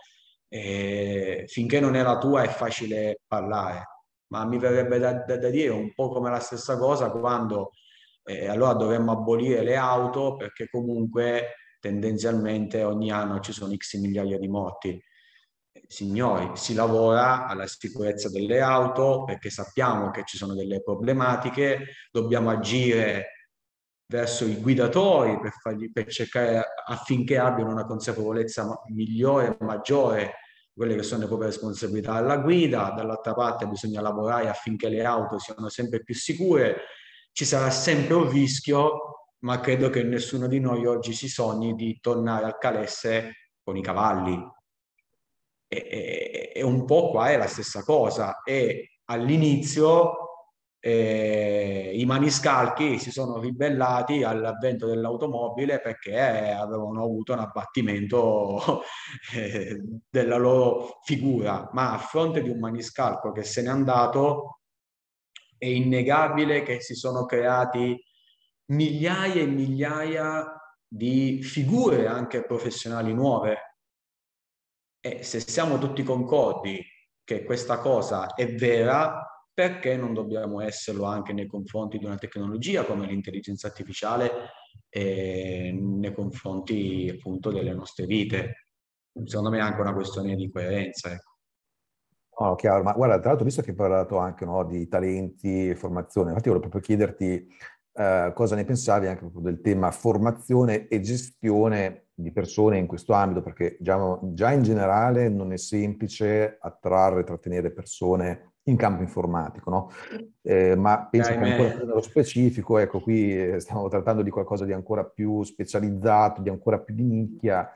eh, 0.47 1.43
finché 1.47 1.79
non 1.79 1.95
è 1.95 2.01
la 2.01 2.17
tua 2.17 2.41
è 2.41 2.47
facile 2.47 3.19
parlare, 3.27 3.85
ma 4.31 4.43
mi 4.45 4.57
verrebbe 4.57 4.97
da, 4.97 5.13
da, 5.13 5.37
da 5.37 5.49
dire 5.49 5.69
un 5.69 5.93
po' 5.93 6.09
come 6.09 6.31
la 6.31 6.39
stessa 6.39 6.77
cosa 6.77 7.11
quando 7.11 7.73
eh, 8.27 8.47
allora 8.47 8.73
dovremmo 8.73 9.13
abolire 9.13 9.63
le 9.63 9.77
auto 9.77 10.35
perché 10.35 10.67
comunque 10.69 11.55
tendenzialmente 11.79 12.83
ogni 12.83 13.09
anno 13.11 13.39
ci 13.39 13.53
sono 13.53 13.73
x 13.73 13.97
migliaia 13.97 14.37
di 14.37 14.47
morti. 14.49 15.01
Signori, 15.87 16.51
si 16.55 16.73
lavora 16.73 17.45
alla 17.45 17.67
sicurezza 17.67 18.29
delle 18.29 18.59
auto 18.59 19.23
perché 19.23 19.49
sappiamo 19.49 20.11
che 20.11 20.23
ci 20.25 20.35
sono 20.35 20.53
delle 20.53 20.81
problematiche, 20.81 21.85
dobbiamo 22.11 22.49
agire 22.49 23.31
verso 24.07 24.45
i 24.45 24.57
guidatori 24.57 25.39
per, 25.39 25.51
fargli, 25.51 25.91
per 25.91 26.07
cercare 26.07 26.65
affinché 26.85 27.37
abbiano 27.37 27.71
una 27.71 27.85
consapevolezza 27.85 28.67
migliore, 28.87 29.55
maggiore 29.61 30.33
quelle 30.73 30.95
che 30.95 31.03
sono 31.03 31.21
le 31.21 31.27
proprie 31.27 31.49
responsabilità 31.49 32.13
alla 32.13 32.37
guida, 32.37 32.93
dall'altra 32.95 33.33
parte 33.33 33.67
bisogna 33.67 34.01
lavorare 34.01 34.47
affinché 34.47 34.89
le 34.89 35.03
auto 35.03 35.39
siano 35.39 35.69
sempre 35.69 36.03
più 36.03 36.13
sicure, 36.13 36.81
ci 37.37 37.45
sarà 37.45 37.69
sempre 37.69 38.15
un 38.15 38.31
rischio, 38.31 39.35
ma 39.43 39.59
credo 39.59 39.91
che 39.91 40.01
nessuno 40.01 40.47
di 40.47 40.59
noi 40.59 40.87
oggi 40.87 41.13
si 41.13 41.27
sogni 41.27 41.75
di 41.75 41.99
tornare 42.01 42.45
al 42.45 42.57
calesse 42.57 43.51
con 43.61 43.77
i 43.77 43.81
cavalli. 43.83 44.35
E, 45.67 45.77
e, 45.77 46.51
e 46.55 46.63
un 46.63 46.83
po' 46.85 47.11
qua 47.11 47.29
è 47.29 47.37
la 47.37 47.45
stessa 47.45 47.83
cosa. 47.83 48.41
E 48.43 49.01
all'inizio 49.05 50.13
eh, 50.79 51.91
i 51.93 52.05
maniscalchi 52.05 52.97
si 52.97 53.11
sono 53.11 53.37
ribellati 53.39 54.23
all'avvento 54.23 54.87
dell'automobile 54.87 55.79
perché 55.79 56.19
avevano 56.19 57.03
avuto 57.03 57.33
un 57.33 57.39
abbattimento 57.39 58.81
eh, 59.35 59.79
della 60.09 60.37
loro 60.37 61.01
figura, 61.03 61.69
ma 61.71 61.93
a 61.93 61.99
fronte 61.99 62.41
di 62.41 62.49
un 62.49 62.57
maniscalco 62.57 63.31
che 63.31 63.43
se 63.43 63.61
n'è 63.61 63.69
andato 63.69 64.56
è 65.57 65.65
innegabile 65.65 66.63
che 66.63 66.81
si 66.81 66.95
sono 66.95 67.25
creati 67.25 67.99
migliaia 68.71 69.41
e 69.41 69.45
migliaia 69.47 70.57
di 70.87 71.41
figure 71.41 72.07
anche 72.07 72.45
professionali 72.45 73.13
nuove. 73.13 73.75
E 74.99 75.23
se 75.23 75.39
siamo 75.39 75.77
tutti 75.77 76.03
concordi 76.03 76.83
che 77.23 77.43
questa 77.43 77.79
cosa 77.79 78.33
è 78.33 78.53
vera, 78.55 79.21
perché 79.53 79.97
non 79.97 80.13
dobbiamo 80.13 80.61
esserlo 80.61 81.05
anche 81.05 81.33
nei 81.33 81.47
confronti 81.47 81.97
di 81.97 82.05
una 82.05 82.17
tecnologia 82.17 82.85
come 82.85 83.07
l'intelligenza 83.07 83.67
artificiale 83.67 84.31
e 84.89 85.71
nei 85.71 86.13
confronti 86.13 87.09
appunto 87.11 87.51
delle 87.51 87.73
nostre 87.73 88.05
vite. 88.05 88.67
Secondo 89.25 89.49
me 89.49 89.57
è 89.57 89.61
anche 89.61 89.81
una 89.81 89.93
questione 89.93 90.35
di 90.35 90.51
coerenza. 90.51 91.17
Oh, 92.39 92.53
chiaro, 92.53 92.83
ma 92.83 92.93
guarda, 92.93 93.17
tra 93.17 93.29
l'altro, 93.29 93.45
visto 93.45 93.63
che 93.63 93.71
hai 93.71 93.75
parlato 93.75 94.17
anche 94.17 94.45
no, 94.45 94.63
di 94.63 94.87
talenti 94.87 95.69
e 95.69 95.75
formazione, 95.75 96.29
infatti 96.29 96.49
volevo 96.49 96.69
proprio 96.69 96.81
chiederti 96.81 97.47
eh, 97.93 98.31
cosa 98.35 98.55
ne 98.55 98.63
pensavi 98.63 99.07
anche 99.07 99.27
del 99.33 99.59
tema 99.59 99.89
formazione 99.89 100.87
e 100.87 100.99
gestione 100.99 102.09
di 102.13 102.31
persone 102.31 102.77
in 102.77 102.85
questo 102.85 103.13
ambito, 103.13 103.41
perché 103.41 103.77
già, 103.79 104.19
già 104.21 104.51
in 104.51 104.61
generale 104.61 105.29
non 105.29 105.51
è 105.51 105.57
semplice 105.57 106.57
attrarre 106.61 107.21
e 107.21 107.23
trattenere 107.23 107.71
persone 107.71 108.51
in 108.65 108.75
campo 108.75 109.01
informatico, 109.01 109.69
no? 109.71 109.89
Eh, 110.43 110.75
ma 110.75 111.07
penso 111.09 111.31
Dai, 111.33 111.39
che 111.39 111.49
ancora 111.49 111.69
più 111.69 111.85
nello 111.87 112.01
specifico, 112.01 112.77
ecco, 112.77 112.99
qui 112.99 113.35
eh, 113.35 113.59
stiamo 113.59 113.87
trattando 113.87 114.21
di 114.21 114.29
qualcosa 114.29 114.63
di 114.63 114.73
ancora 114.73 115.03
più 115.03 115.41
specializzato, 115.41 116.41
di 116.43 116.49
ancora 116.49 116.77
più 116.77 116.93
di 116.93 117.03
nicchia, 117.03 117.67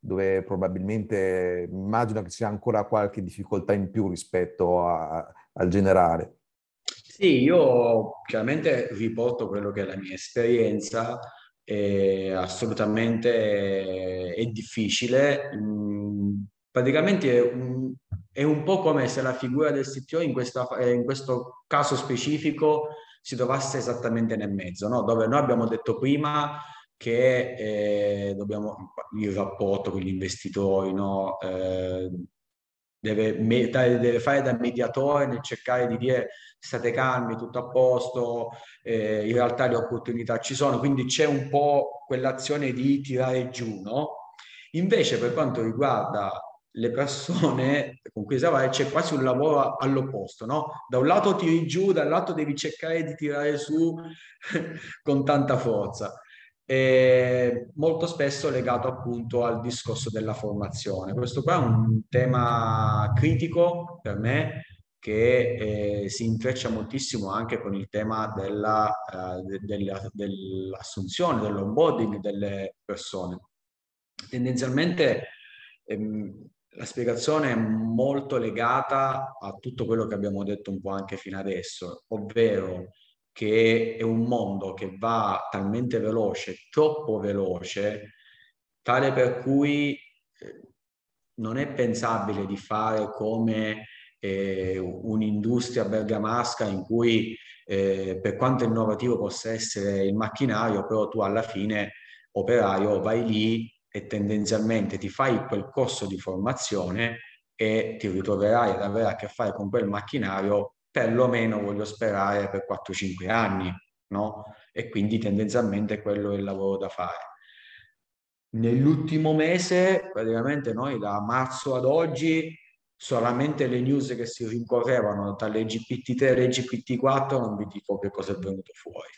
dove 0.00 0.42
probabilmente 0.42 1.68
immagino 1.70 2.22
che 2.22 2.30
ci 2.30 2.38
sia 2.38 2.48
ancora 2.48 2.86
qualche 2.86 3.22
difficoltà 3.22 3.74
in 3.74 3.90
più 3.90 4.08
rispetto 4.08 4.86
a, 4.86 5.30
al 5.52 5.68
generale. 5.68 6.38
Sì, 6.82 7.42
io 7.42 8.22
chiaramente 8.26 8.88
riporto 8.92 9.46
quello 9.46 9.70
che 9.70 9.82
è 9.82 9.84
la 9.84 9.96
mia 9.96 10.14
esperienza, 10.14 11.20
è 11.62 12.30
assolutamente 12.30 14.34
è 14.34 14.44
difficile. 14.46 15.50
Mm, 15.54 16.40
praticamente 16.70 17.36
è 17.36 17.52
un, 17.52 17.92
è 18.32 18.42
un 18.42 18.62
po' 18.62 18.80
come 18.80 19.06
se 19.06 19.20
la 19.20 19.34
figura 19.34 19.70
del 19.70 19.86
CTO 19.86 20.20
in, 20.20 20.32
questa, 20.32 20.66
eh, 20.78 20.92
in 20.92 21.04
questo 21.04 21.64
caso 21.66 21.94
specifico 21.94 22.88
si 23.20 23.36
trovasse 23.36 23.78
esattamente 23.78 24.36
nel 24.36 24.52
mezzo, 24.52 24.88
no? 24.88 25.02
dove 25.02 25.26
noi 25.26 25.40
abbiamo 25.40 25.66
detto 25.66 25.98
prima 25.98 26.58
che 27.00 27.54
eh, 27.54 28.34
dobbiamo, 28.34 28.92
il 29.18 29.32
rapporto 29.32 29.90
con 29.90 30.02
gli 30.02 30.08
investitori 30.08 30.92
no? 30.92 31.40
eh, 31.40 32.10
deve, 32.98 33.38
deve, 33.38 34.20
fare 34.20 34.42
da 34.42 34.52
mediatore 34.52 35.24
nel 35.24 35.40
cercare 35.40 35.86
di 35.86 35.96
dire 35.96 36.28
state 36.58 36.90
calmi, 36.90 37.38
tutto 37.38 37.58
a 37.58 37.70
posto, 37.70 38.50
eh, 38.82 39.26
in 39.26 39.32
realtà 39.32 39.66
le 39.66 39.76
opportunità 39.76 40.40
ci 40.40 40.54
sono, 40.54 40.78
quindi 40.78 41.06
c'è 41.06 41.24
un 41.24 41.48
po' 41.48 42.04
quell'azione 42.06 42.70
di 42.74 43.00
tirare 43.00 43.48
giù, 43.48 43.80
no? 43.80 44.34
Invece 44.72 45.18
per 45.18 45.32
quanto 45.32 45.62
riguarda 45.62 46.30
le 46.72 46.90
persone 46.90 48.02
con 48.12 48.24
cui 48.24 48.38
lavorare 48.38 48.68
c'è 48.68 48.90
quasi 48.90 49.14
un 49.14 49.24
lavoro 49.24 49.76
all'opposto, 49.76 50.44
no? 50.44 50.84
Da 50.86 50.98
un 50.98 51.06
lato 51.06 51.34
tiri 51.34 51.66
giù, 51.66 51.92
dall'altro 51.92 52.34
devi 52.34 52.54
cercare 52.54 53.02
di 53.04 53.14
tirare 53.14 53.56
su 53.56 53.96
con 55.02 55.24
tanta 55.24 55.56
forza. 55.56 56.12
Molto 57.74 58.06
spesso 58.06 58.48
legato 58.48 58.86
appunto 58.86 59.44
al 59.44 59.60
discorso 59.60 60.08
della 60.10 60.34
formazione. 60.34 61.14
Questo 61.14 61.42
qua 61.42 61.54
è 61.54 61.58
un 61.58 62.02
tema 62.08 63.12
critico 63.14 63.98
per 64.00 64.18
me 64.18 64.62
che 65.00 66.02
eh, 66.02 66.08
si 66.10 66.26
intreccia 66.26 66.68
moltissimo 66.68 67.30
anche 67.32 67.60
con 67.60 67.74
il 67.74 67.88
tema 67.88 68.32
della, 68.36 68.92
uh, 69.12 69.42
de- 69.42 69.60
della, 69.62 70.08
dell'assunzione, 70.12 71.40
dell'onboarding 71.40 72.20
delle 72.20 72.76
persone. 72.84 73.40
Tendenzialmente 74.28 75.28
ehm, 75.84 76.46
la 76.74 76.84
spiegazione 76.84 77.50
è 77.50 77.56
molto 77.56 78.36
legata 78.36 79.36
a 79.40 79.52
tutto 79.58 79.86
quello 79.86 80.06
che 80.06 80.14
abbiamo 80.14 80.44
detto 80.44 80.70
un 80.70 80.80
po' 80.80 80.90
anche 80.90 81.16
fino 81.16 81.38
adesso, 81.38 82.04
ovvero 82.08 82.90
che 83.32 83.96
è 83.98 84.02
un 84.02 84.22
mondo 84.22 84.74
che 84.74 84.96
va 84.98 85.48
talmente 85.50 85.98
veloce, 85.98 86.56
troppo 86.70 87.18
veloce, 87.18 88.14
tale 88.82 89.12
per 89.12 89.38
cui 89.38 89.92
eh, 89.92 90.60
non 91.40 91.56
è 91.56 91.72
pensabile 91.72 92.46
di 92.46 92.56
fare 92.56 93.10
come 93.10 93.86
eh, 94.18 94.78
un'industria 94.78 95.84
bergamasca 95.84 96.64
in 96.66 96.82
cui 96.82 97.36
eh, 97.64 98.18
per 98.20 98.36
quanto 98.36 98.64
innovativo 98.64 99.18
possa 99.18 99.52
essere 99.52 100.04
il 100.04 100.14
macchinario, 100.14 100.86
però 100.86 101.08
tu 101.08 101.20
alla 101.20 101.42
fine 101.42 101.92
operaio 102.32 103.00
vai 103.00 103.24
lì 103.26 103.72
e 103.88 104.06
tendenzialmente 104.06 104.98
ti 104.98 105.08
fai 105.08 105.46
quel 105.46 105.68
corso 105.70 106.06
di 106.06 106.18
formazione 106.18 107.18
e 107.54 107.96
ti 107.98 108.08
ritroverai 108.08 108.70
ad 108.70 108.82
avere 108.82 109.08
a 109.08 109.16
che 109.16 109.28
fare 109.28 109.52
con 109.52 109.68
quel 109.68 109.86
macchinario 109.86 110.76
perlomeno 110.90 111.60
voglio 111.60 111.84
sperare 111.84 112.48
per 112.50 112.64
4-5 112.66 113.28
anni, 113.28 113.72
no? 114.08 114.44
E 114.72 114.88
quindi 114.88 115.18
tendenzialmente 115.18 116.00
quello 116.02 116.32
è 116.32 116.36
il 116.36 116.44
lavoro 116.44 116.76
da 116.76 116.88
fare. 116.88 117.28
Nell'ultimo 118.52 119.32
mese, 119.32 120.10
praticamente 120.12 120.72
noi 120.72 120.98
da 120.98 121.20
marzo 121.20 121.76
ad 121.76 121.84
oggi, 121.84 122.52
solamente 122.96 123.66
le 123.66 123.80
news 123.80 124.14
che 124.14 124.26
si 124.26 124.46
rincorrevano 124.46 125.36
tra 125.36 125.48
le 125.48 125.62
GPT3 125.62 126.22
e 126.22 126.34
le 126.34 126.48
GPT4 126.48 127.40
non 127.40 127.56
vi 127.56 127.66
dico 127.66 127.98
che 127.98 128.10
cosa 128.10 128.32
è 128.32 128.36
venuto 128.36 128.72
fuori. 128.74 129.08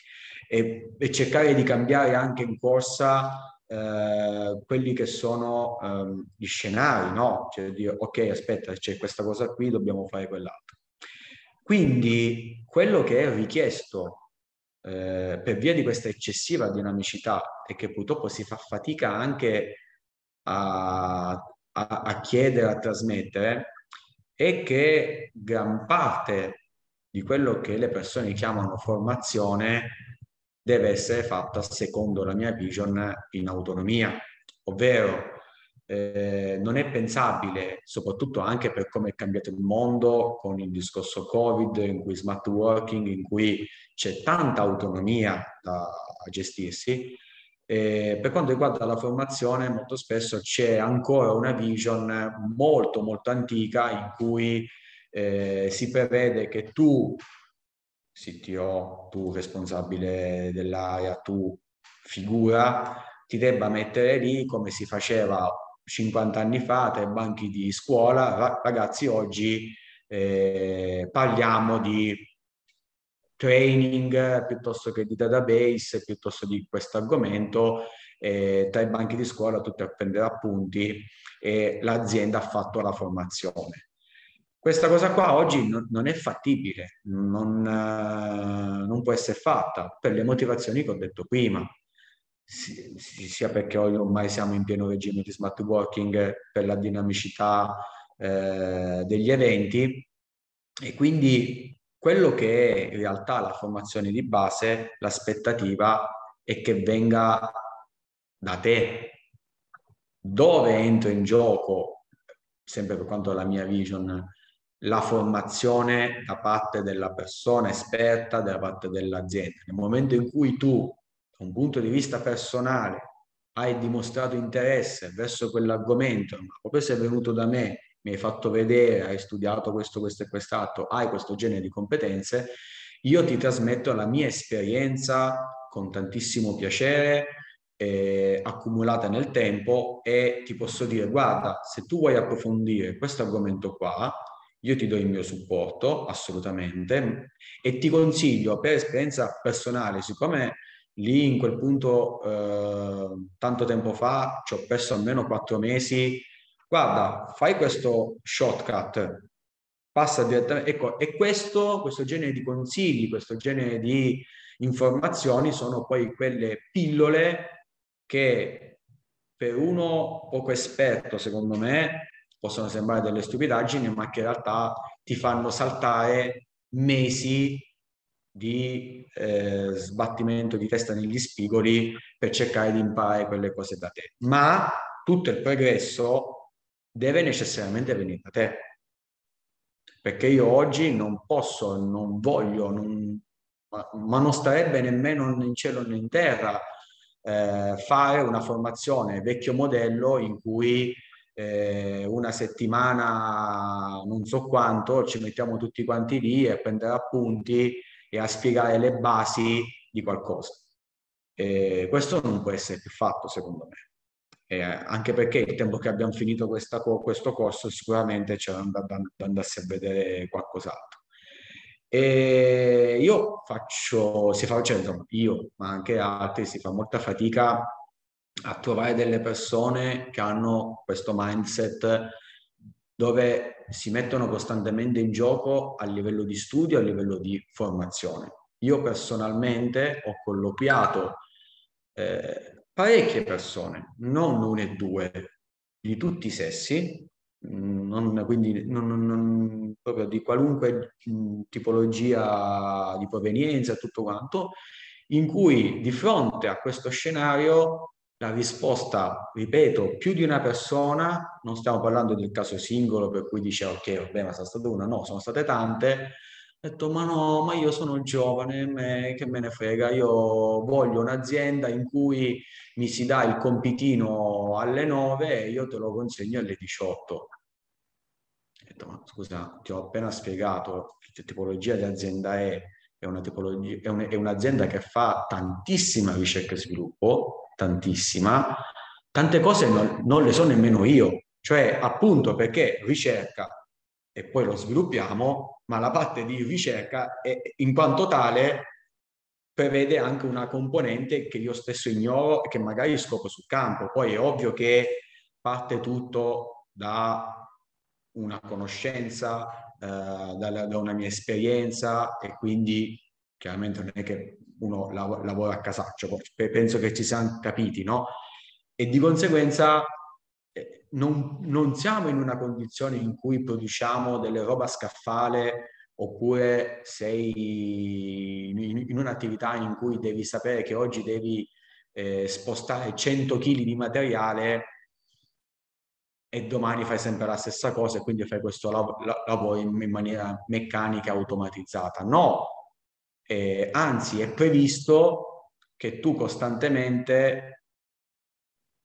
E, 0.48 0.94
e 0.98 1.10
cercare 1.10 1.54
di 1.54 1.62
cambiare 1.62 2.14
anche 2.14 2.42
in 2.42 2.58
corsa 2.58 3.60
eh, 3.66 4.60
quelli 4.66 4.92
che 4.92 5.06
sono 5.06 5.78
eh, 5.80 6.24
gli 6.36 6.46
scenari, 6.46 7.14
no? 7.14 7.48
Cioè 7.50 7.72
dire, 7.72 7.96
ok, 7.98 8.28
aspetta, 8.30 8.72
c'è 8.74 8.98
questa 8.98 9.24
cosa 9.24 9.48
qui, 9.48 9.70
dobbiamo 9.70 10.06
fare 10.08 10.28
quell'altro. 10.28 10.76
Quindi 11.62 12.64
quello 12.66 13.02
che 13.02 13.20
è 13.20 13.34
richiesto 13.34 14.30
eh, 14.82 15.40
per 15.42 15.58
via 15.58 15.72
di 15.72 15.82
questa 15.82 16.08
eccessiva 16.08 16.70
dinamicità 16.70 17.62
e 17.66 17.76
che 17.76 17.92
purtroppo 17.92 18.28
si 18.28 18.42
fa 18.44 18.56
fatica 18.56 19.12
anche 19.12 19.76
a, 20.44 21.30
a, 21.30 21.40
a 21.70 22.20
chiedere, 22.20 22.66
a 22.66 22.78
trasmettere, 22.78 23.72
è 24.34 24.62
che 24.62 25.30
gran 25.34 25.86
parte 25.86 26.70
di 27.08 27.22
quello 27.22 27.60
che 27.60 27.76
le 27.76 27.88
persone 27.88 28.32
chiamano 28.32 28.76
formazione 28.76 30.16
deve 30.60 30.88
essere 30.88 31.22
fatta 31.22 31.62
secondo 31.62 32.24
la 32.24 32.34
mia 32.34 32.52
vision 32.52 33.12
in 33.32 33.48
autonomia, 33.48 34.18
ovvero 34.64 35.41
eh, 35.86 36.58
non 36.62 36.76
è 36.76 36.90
pensabile, 36.90 37.80
soprattutto 37.84 38.40
anche 38.40 38.72
per 38.72 38.88
come 38.88 39.10
è 39.10 39.14
cambiato 39.14 39.50
il 39.50 39.58
mondo 39.58 40.36
con 40.40 40.58
il 40.60 40.70
discorso 40.70 41.26
Covid, 41.26 41.76
in 41.78 42.00
cui 42.00 42.16
smart 42.16 42.46
working, 42.48 43.06
in 43.06 43.22
cui 43.22 43.66
c'è 43.94 44.22
tanta 44.22 44.62
autonomia 44.62 45.44
da, 45.60 45.88
gestirsi. 46.30 47.14
Eh, 47.64 48.18
per 48.20 48.30
quanto 48.30 48.52
riguarda 48.52 48.84
la 48.84 48.96
formazione, 48.96 49.68
molto 49.68 49.96
spesso 49.96 50.40
c'è 50.40 50.76
ancora 50.76 51.32
una 51.32 51.52
vision 51.52 52.52
molto, 52.54 53.02
molto 53.02 53.30
antica 53.30 53.90
in 53.90 54.12
cui 54.16 54.66
eh, 55.10 55.68
si 55.70 55.90
prevede 55.90 56.48
che 56.48 56.70
tu, 56.72 57.14
CTO, 58.12 59.08
tu 59.10 59.32
responsabile 59.32 60.50
dell'area, 60.52 61.16
tu 61.16 61.58
figura, 61.80 62.96
ti 63.26 63.38
debba 63.38 63.68
mettere 63.68 64.18
lì 64.18 64.44
come 64.44 64.70
si 64.70 64.84
faceva 64.84 65.50
50 65.84 66.40
anni 66.40 66.60
fa 66.60 66.90
tra 66.90 67.02
i 67.02 67.08
banchi 67.08 67.48
di 67.48 67.72
scuola, 67.72 68.60
ragazzi 68.62 69.06
oggi 69.06 69.74
eh, 70.06 71.08
parliamo 71.10 71.80
di 71.80 72.16
training 73.36 74.46
piuttosto 74.46 74.92
che 74.92 75.04
di 75.04 75.16
database, 75.16 76.04
piuttosto 76.04 76.46
di 76.46 76.66
questo 76.68 76.98
argomento, 76.98 77.86
eh, 78.18 78.68
tra 78.70 78.82
i 78.82 78.86
banchi 78.86 79.16
di 79.16 79.24
scuola 79.24 79.60
tutti 79.60 79.82
a 79.82 79.88
prendere 79.88 80.24
appunti 80.24 81.04
e 81.40 81.80
l'azienda 81.82 82.38
ha 82.38 82.48
fatto 82.48 82.80
la 82.80 82.92
formazione. 82.92 83.88
Questa 84.56 84.86
cosa 84.86 85.10
qua 85.10 85.34
oggi 85.34 85.66
non, 85.66 85.88
non 85.90 86.06
è 86.06 86.12
fattibile, 86.12 87.00
non, 87.06 87.66
uh, 87.66 88.86
non 88.86 89.02
può 89.02 89.12
essere 89.12 89.36
fatta 89.36 89.98
per 90.00 90.12
le 90.12 90.22
motivazioni 90.22 90.84
che 90.84 90.90
ho 90.90 90.96
detto 90.96 91.24
prima 91.24 91.68
sia 92.52 93.48
perché 93.48 93.78
ormai 93.78 94.28
siamo 94.28 94.52
in 94.52 94.64
pieno 94.64 94.86
regime 94.86 95.22
di 95.22 95.32
smart 95.32 95.58
working 95.60 96.34
per 96.52 96.66
la 96.66 96.76
dinamicità 96.76 97.78
eh, 98.18 99.04
degli 99.06 99.30
eventi 99.30 100.06
e 100.82 100.94
quindi 100.94 101.78
quello 101.96 102.34
che 102.34 102.74
è 102.74 102.92
in 102.92 102.98
realtà 102.98 103.40
la 103.40 103.52
formazione 103.52 104.10
di 104.10 104.22
base, 104.22 104.96
l'aspettativa 104.98 106.08
è 106.42 106.60
che 106.60 106.82
venga 106.82 107.50
da 108.36 108.58
te. 108.58 109.10
Dove 110.18 110.74
entra 110.74 111.10
in 111.10 111.24
gioco, 111.24 112.06
sempre 112.64 112.96
per 112.96 113.06
quanto 113.06 113.32
la 113.32 113.44
mia 113.44 113.64
vision, 113.64 114.24
la 114.78 115.00
formazione 115.00 116.22
da 116.26 116.38
parte 116.38 116.82
della 116.82 117.12
persona 117.12 117.70
esperta, 117.70 118.40
da 118.40 118.58
parte 118.58 118.88
dell'azienda. 118.88 119.60
Nel 119.66 119.76
momento 119.76 120.14
in 120.14 120.28
cui 120.30 120.56
tu 120.56 120.92
un 121.42 121.52
punto 121.52 121.80
di 121.80 121.88
vista 121.88 122.20
personale 122.20 123.10
hai 123.54 123.78
dimostrato 123.78 124.34
interesse 124.34 125.12
verso 125.14 125.50
quell'argomento, 125.50 126.36
ma 126.38 126.58
proprio 126.60 126.80
sei 126.80 126.96
venuto 126.96 127.32
da 127.32 127.46
me, 127.46 127.96
mi 128.02 128.12
hai 128.12 128.16
fatto 128.16 128.50
vedere, 128.50 129.02
hai 129.02 129.18
studiato 129.18 129.72
questo, 129.72 130.00
questo 130.00 130.22
e 130.22 130.28
quest'altro, 130.28 130.86
hai 130.86 131.08
questo 131.08 131.34
genere 131.34 131.60
di 131.60 131.68
competenze, 131.68 132.50
io 133.02 133.24
ti 133.24 133.36
trasmetto 133.36 133.92
la 133.92 134.06
mia 134.06 134.26
esperienza 134.26 135.66
con 135.68 135.90
tantissimo 135.90 136.54
piacere, 136.56 137.26
eh, 137.76 138.40
accumulata 138.42 139.08
nel 139.08 139.30
tempo 139.30 140.00
e 140.04 140.42
ti 140.44 140.54
posso 140.54 140.84
dire, 140.84 141.08
guarda, 141.08 141.60
se 141.62 141.82
tu 141.82 141.98
vuoi 141.98 142.14
approfondire 142.14 142.96
questo 142.96 143.22
argomento 143.22 143.74
qua, 143.74 144.12
io 144.60 144.76
ti 144.76 144.86
do 144.86 144.96
il 144.96 145.08
mio 145.08 145.22
supporto, 145.22 146.06
assolutamente, 146.06 147.32
e 147.60 147.78
ti 147.78 147.88
consiglio 147.88 148.60
per 148.60 148.74
esperienza 148.74 149.40
personale, 149.42 150.00
siccome 150.02 150.54
lì 150.94 151.26
in 151.26 151.38
quel 151.38 151.58
punto, 151.58 152.22
eh, 152.22 153.26
tanto 153.38 153.64
tempo 153.64 153.92
fa, 153.92 154.42
ci 154.44 154.54
ho 154.54 154.64
perso 154.66 154.94
almeno 154.94 155.26
quattro 155.26 155.58
mesi. 155.58 156.20
Guarda, 156.68 157.32
fai 157.34 157.56
questo 157.56 158.16
shortcut, 158.22 159.28
passa 159.90 160.24
direttamente. 160.24 160.70
Ecco, 160.70 160.98
e 160.98 161.16
questo, 161.16 161.80
questo 161.80 162.04
genere 162.04 162.32
di 162.32 162.42
consigli, 162.42 163.08
questo 163.08 163.36
genere 163.36 163.78
di 163.78 164.22
informazioni 164.58 165.52
sono 165.52 165.84
poi 165.84 166.14
quelle 166.14 166.68
pillole 166.70 167.66
che 168.06 168.78
per 169.36 169.56
uno 169.56 170.28
poco 170.30 170.50
esperto, 170.50 171.18
secondo 171.18 171.56
me, 171.56 172.08
possono 172.38 172.68
sembrare 172.68 173.02
delle 173.02 173.22
stupidaggini, 173.22 173.92
ma 173.92 174.10
che 174.10 174.20
in 174.20 174.26
realtà 174.26 174.74
ti 175.02 175.14
fanno 175.14 175.50
saltare 175.50 176.48
mesi 176.74 177.58
di 178.34 179.06
eh, 179.14 179.72
sbattimento 179.72 180.56
di 180.56 180.66
testa 180.66 180.94
negli 180.94 181.18
spigoli 181.18 181.94
per 182.18 182.30
cercare 182.30 182.72
di 182.72 182.78
imparare 182.78 183.26
quelle 183.26 183.52
cose 183.52 183.76
da 183.76 183.90
te. 183.90 184.14
Ma 184.20 184.72
tutto 185.04 185.30
il 185.30 185.42
progresso 185.42 186.52
deve 186.90 187.22
necessariamente 187.22 187.94
venire 187.94 188.20
da 188.22 188.30
te. 188.30 188.56
Perché 190.00 190.26
io 190.26 190.46
oggi 190.48 190.94
non 190.94 191.24
posso, 191.26 191.76
non 191.76 192.20
voglio, 192.20 192.70
non, 192.70 193.20
ma, 193.68 193.88
ma, 193.92 194.18
non 194.18 194.32
starebbe 194.32 194.80
nemmeno 194.80 195.44
in 195.44 195.54
cielo 195.54 195.86
né 195.86 195.96
in 195.96 196.08
terra 196.08 196.58
eh, 197.20 197.76
fare 197.86 198.20
una 198.22 198.40
formazione 198.40 199.20
vecchio 199.20 199.54
modello 199.54 200.18
in 200.18 200.40
cui 200.40 200.92
eh, 201.34 202.04
una 202.04 202.32
settimana, 202.32 204.02
non 204.04 204.24
so 204.24 204.46
quanto, 204.46 205.04
ci 205.04 205.20
mettiamo 205.20 205.56
tutti 205.56 205.84
quanti 205.84 206.18
lì 206.18 206.48
a 206.48 206.56
prendere 206.56 206.94
appunti 206.94 207.72
e 208.14 208.18
a 208.18 208.26
spiegare 208.26 208.76
le 208.76 208.92
basi 208.98 209.64
di 209.90 210.02
qualcosa. 210.02 210.52
E 211.34 211.86
questo 211.88 212.20
non 212.20 212.42
può 212.42 212.50
essere 212.50 212.78
più 212.78 212.90
fatto, 212.90 213.26
secondo 213.26 213.66
me. 213.70 213.90
E 214.46 214.60
anche 214.60 215.14
perché 215.14 215.38
il 215.38 215.54
tempo 215.54 215.78
che 215.78 215.88
abbiamo 215.88 216.12
finito 216.12 216.46
questa, 216.46 216.82
questo 216.82 217.32
corso 217.32 217.70
sicuramente 217.70 218.36
c'era 218.36 218.62
da, 218.66 218.80
a 218.84 219.66
vedere 219.66 220.28
qualcos'altro. 220.28 221.00
E 221.88 222.98
io 223.00 223.42
faccio, 223.46 224.34
si 224.34 224.44
fa, 224.44 224.60
cioè, 224.60 224.76
insomma, 224.76 225.04
io, 225.08 225.48
ma 225.56 225.70
anche 225.70 225.98
altri, 225.98 226.44
si 226.44 226.58
fa 226.58 226.70
molta 226.70 226.98
fatica 226.98 227.64
a 228.44 228.60
trovare 228.60 228.92
delle 228.92 229.20
persone 229.20 230.10
che 230.10 230.20
hanno 230.20 230.82
questo 230.84 231.14
mindset 231.16 232.08
dove 232.94 233.61
si 233.72 233.90
mettono 233.90 234.28
costantemente 234.28 235.00
in 235.00 235.10
gioco 235.10 235.74
a 235.74 235.86
livello 235.86 236.24
di 236.24 236.34
studio, 236.34 236.78
a 236.78 236.82
livello 236.82 237.18
di 237.18 237.42
formazione. 237.52 238.30
Io 238.58 238.80
personalmente 238.80 240.02
ho 240.04 240.14
colloquiato 240.24 241.16
eh, 241.94 242.64
parecchie 242.72 243.24
persone, 243.24 243.94
non 243.98 244.42
una 244.42 244.62
e 244.62 244.74
due, 244.74 245.38
di 245.80 245.96
tutti 245.96 246.28
i 246.28 246.30
sessi, 246.30 247.06
non, 247.44 248.22
quindi 248.24 248.66
non, 248.66 248.86
non, 249.04 249.74
proprio 249.82 250.06
di 250.06 250.22
qualunque 250.22 250.94
mm, 251.10 251.40
tipologia 251.48 252.96
di 252.98 253.08
provenienza, 253.08 253.74
tutto 253.74 254.02
quanto, 254.04 254.50
in 255.08 255.26
cui 255.26 255.80
di 255.80 255.90
fronte 255.90 256.46
a 256.46 256.60
questo 256.60 256.88
scenario 256.88 257.94
la 258.22 258.30
risposta, 258.30 259.32
ripeto, 259.34 259.96
più 259.96 260.12
di 260.12 260.22
una 260.22 260.40
persona, 260.40 261.40
non 261.42 261.56
stiamo 261.56 261.80
parlando 261.80 262.14
del 262.14 262.30
caso 262.30 262.56
singolo 262.56 263.10
per 263.10 263.26
cui 263.28 263.40
dice 263.40 263.64
ok, 263.64 263.96
vabbè, 263.96 264.22
ma 264.22 264.32
sono 264.32 264.46
stata 264.46 264.68
una, 264.68 264.86
no, 264.86 265.04
sono 265.04 265.18
state 265.18 265.42
tante, 265.42 266.12
ho 266.60 266.68
detto 266.68 266.88
ma 266.92 267.04
no, 267.04 267.44
ma 267.44 267.54
io 267.54 267.72
sono 267.72 268.00
giovane, 268.02 268.64
me, 268.66 269.14
che 269.16 269.26
me 269.26 269.40
ne 269.40 269.50
frega, 269.50 269.90
io 269.90 270.06
voglio 270.06 271.00
un'azienda 271.00 271.66
in 271.66 271.84
cui 271.84 272.40
mi 272.76 272.86
si 272.86 273.06
dà 273.06 273.24
il 273.24 273.38
compitino 273.38 274.56
alle 274.56 274.84
9 274.84 275.42
e 275.42 275.50
io 275.50 275.66
te 275.66 275.76
lo 275.78 275.92
consegno 275.92 276.38
alle 276.38 276.54
18. 276.56 277.14
Ho 277.14 277.28
detto, 278.64 278.86
ma 278.86 279.02
scusa, 279.04 279.58
ti 279.64 279.72
ho 279.72 279.86
appena 279.86 280.12
spiegato 280.12 280.96
che 281.12 281.24
tipologia 281.24 281.74
di 281.74 281.82
azienda 281.82 282.38
è, 282.38 282.62
è, 282.96 283.04
è, 283.04 283.06
un, 283.06 284.06
è 284.08 284.14
un'azienda 284.14 284.68
che 284.68 284.78
fa 284.80 285.26
tantissima 285.28 286.14
ricerca 286.14 286.54
e 286.54 286.58
sviluppo, 286.58 287.41
tantissima, 287.62 288.56
tante 289.10 289.40
cose 289.40 289.68
non, 289.68 290.02
non 290.04 290.24
le 290.24 290.32
so 290.32 290.44
nemmeno 290.44 290.84
io, 290.84 291.24
cioè 291.40 291.78
appunto 291.80 292.34
perché 292.34 292.80
ricerca 292.84 293.48
e 294.12 294.24
poi 294.28 294.44
lo 294.44 294.56
sviluppiamo, 294.56 295.62
ma 295.66 295.78
la 295.78 295.90
parte 295.90 296.24
di 296.24 296.42
ricerca 296.42 297.20
è, 297.20 297.40
in 297.56 297.72
quanto 297.72 298.08
tale 298.08 298.66
prevede 299.54 299.98
anche 299.98 300.26
una 300.26 300.48
componente 300.48 301.28
che 301.28 301.38
io 301.38 301.52
stesso 301.52 301.88
ignoro 301.88 302.44
e 302.44 302.48
che 302.48 302.58
magari 302.58 302.96
scopro 302.98 303.28
sul 303.28 303.46
campo. 303.46 303.90
Poi 303.92 304.12
è 304.12 304.20
ovvio 304.20 304.52
che 304.52 304.98
parte 305.40 305.80
tutto 305.80 306.66
da 306.72 307.48
una 308.16 308.40
conoscenza, 308.40 309.74
eh, 309.78 309.86
da, 309.86 310.66
da, 310.66 310.78
una 310.78 310.92
mia 310.92 311.06
esperienza 311.06 312.18
e 312.18 312.34
quindi 312.36 312.98
chiaramente 313.36 313.80
non 313.80 313.90
è 313.94 314.02
che 314.02 314.38
uno 314.62 314.90
lav- 314.90 315.24
lavora 315.24 315.54
a 315.54 315.60
casaccio, 315.60 316.08
penso 316.34 316.78
che 316.78 316.92
ci 316.92 317.02
siamo 317.02 317.38
capiti, 317.40 317.84
no? 317.84 318.06
E 318.74 318.86
di 318.86 318.98
conseguenza 318.98 319.84
non, 320.90 321.38
non, 321.42 321.74
siamo 321.74 322.08
in 322.08 322.16
una 322.16 322.36
condizione 322.36 322.96
in 322.96 323.16
cui 323.16 323.42
produciamo 323.42 324.18
delle 324.18 324.42
roba 324.42 324.66
scaffale 324.66 325.70
oppure 325.96 326.80
sei 326.82 328.50
in, 328.50 328.58
in 328.88 328.98
un'attività 328.98 329.54
in 329.54 329.76
cui 329.76 329.98
devi 329.98 330.24
sapere 330.24 330.62
che 330.62 330.74
oggi 330.74 331.02
devi 331.02 331.46
eh, 331.92 332.26
spostare 332.28 332.94
100 332.94 333.38
kg 333.38 333.62
di 333.62 333.76
materiale 333.76 334.64
e 336.34 336.46
domani 336.46 336.84
fai 336.84 336.98
sempre 336.98 337.26
la 337.26 337.36
stessa 337.36 337.72
cosa 337.72 337.98
e 337.98 338.00
quindi 338.00 338.24
fai 338.24 338.40
questo 338.40 338.70
lav- 338.70 338.96
lavoro 339.26 339.56
in, 339.56 339.80
in, 339.82 339.90
maniera 339.90 340.42
meccanica 340.46 341.12
automatizzata. 341.12 342.04
No, 342.04 342.46
eh, 343.26 343.68
anzi 343.72 344.20
è 344.20 344.32
previsto 344.32 345.50
che 345.76 346.00
tu 346.00 346.14
costantemente, 346.14 347.64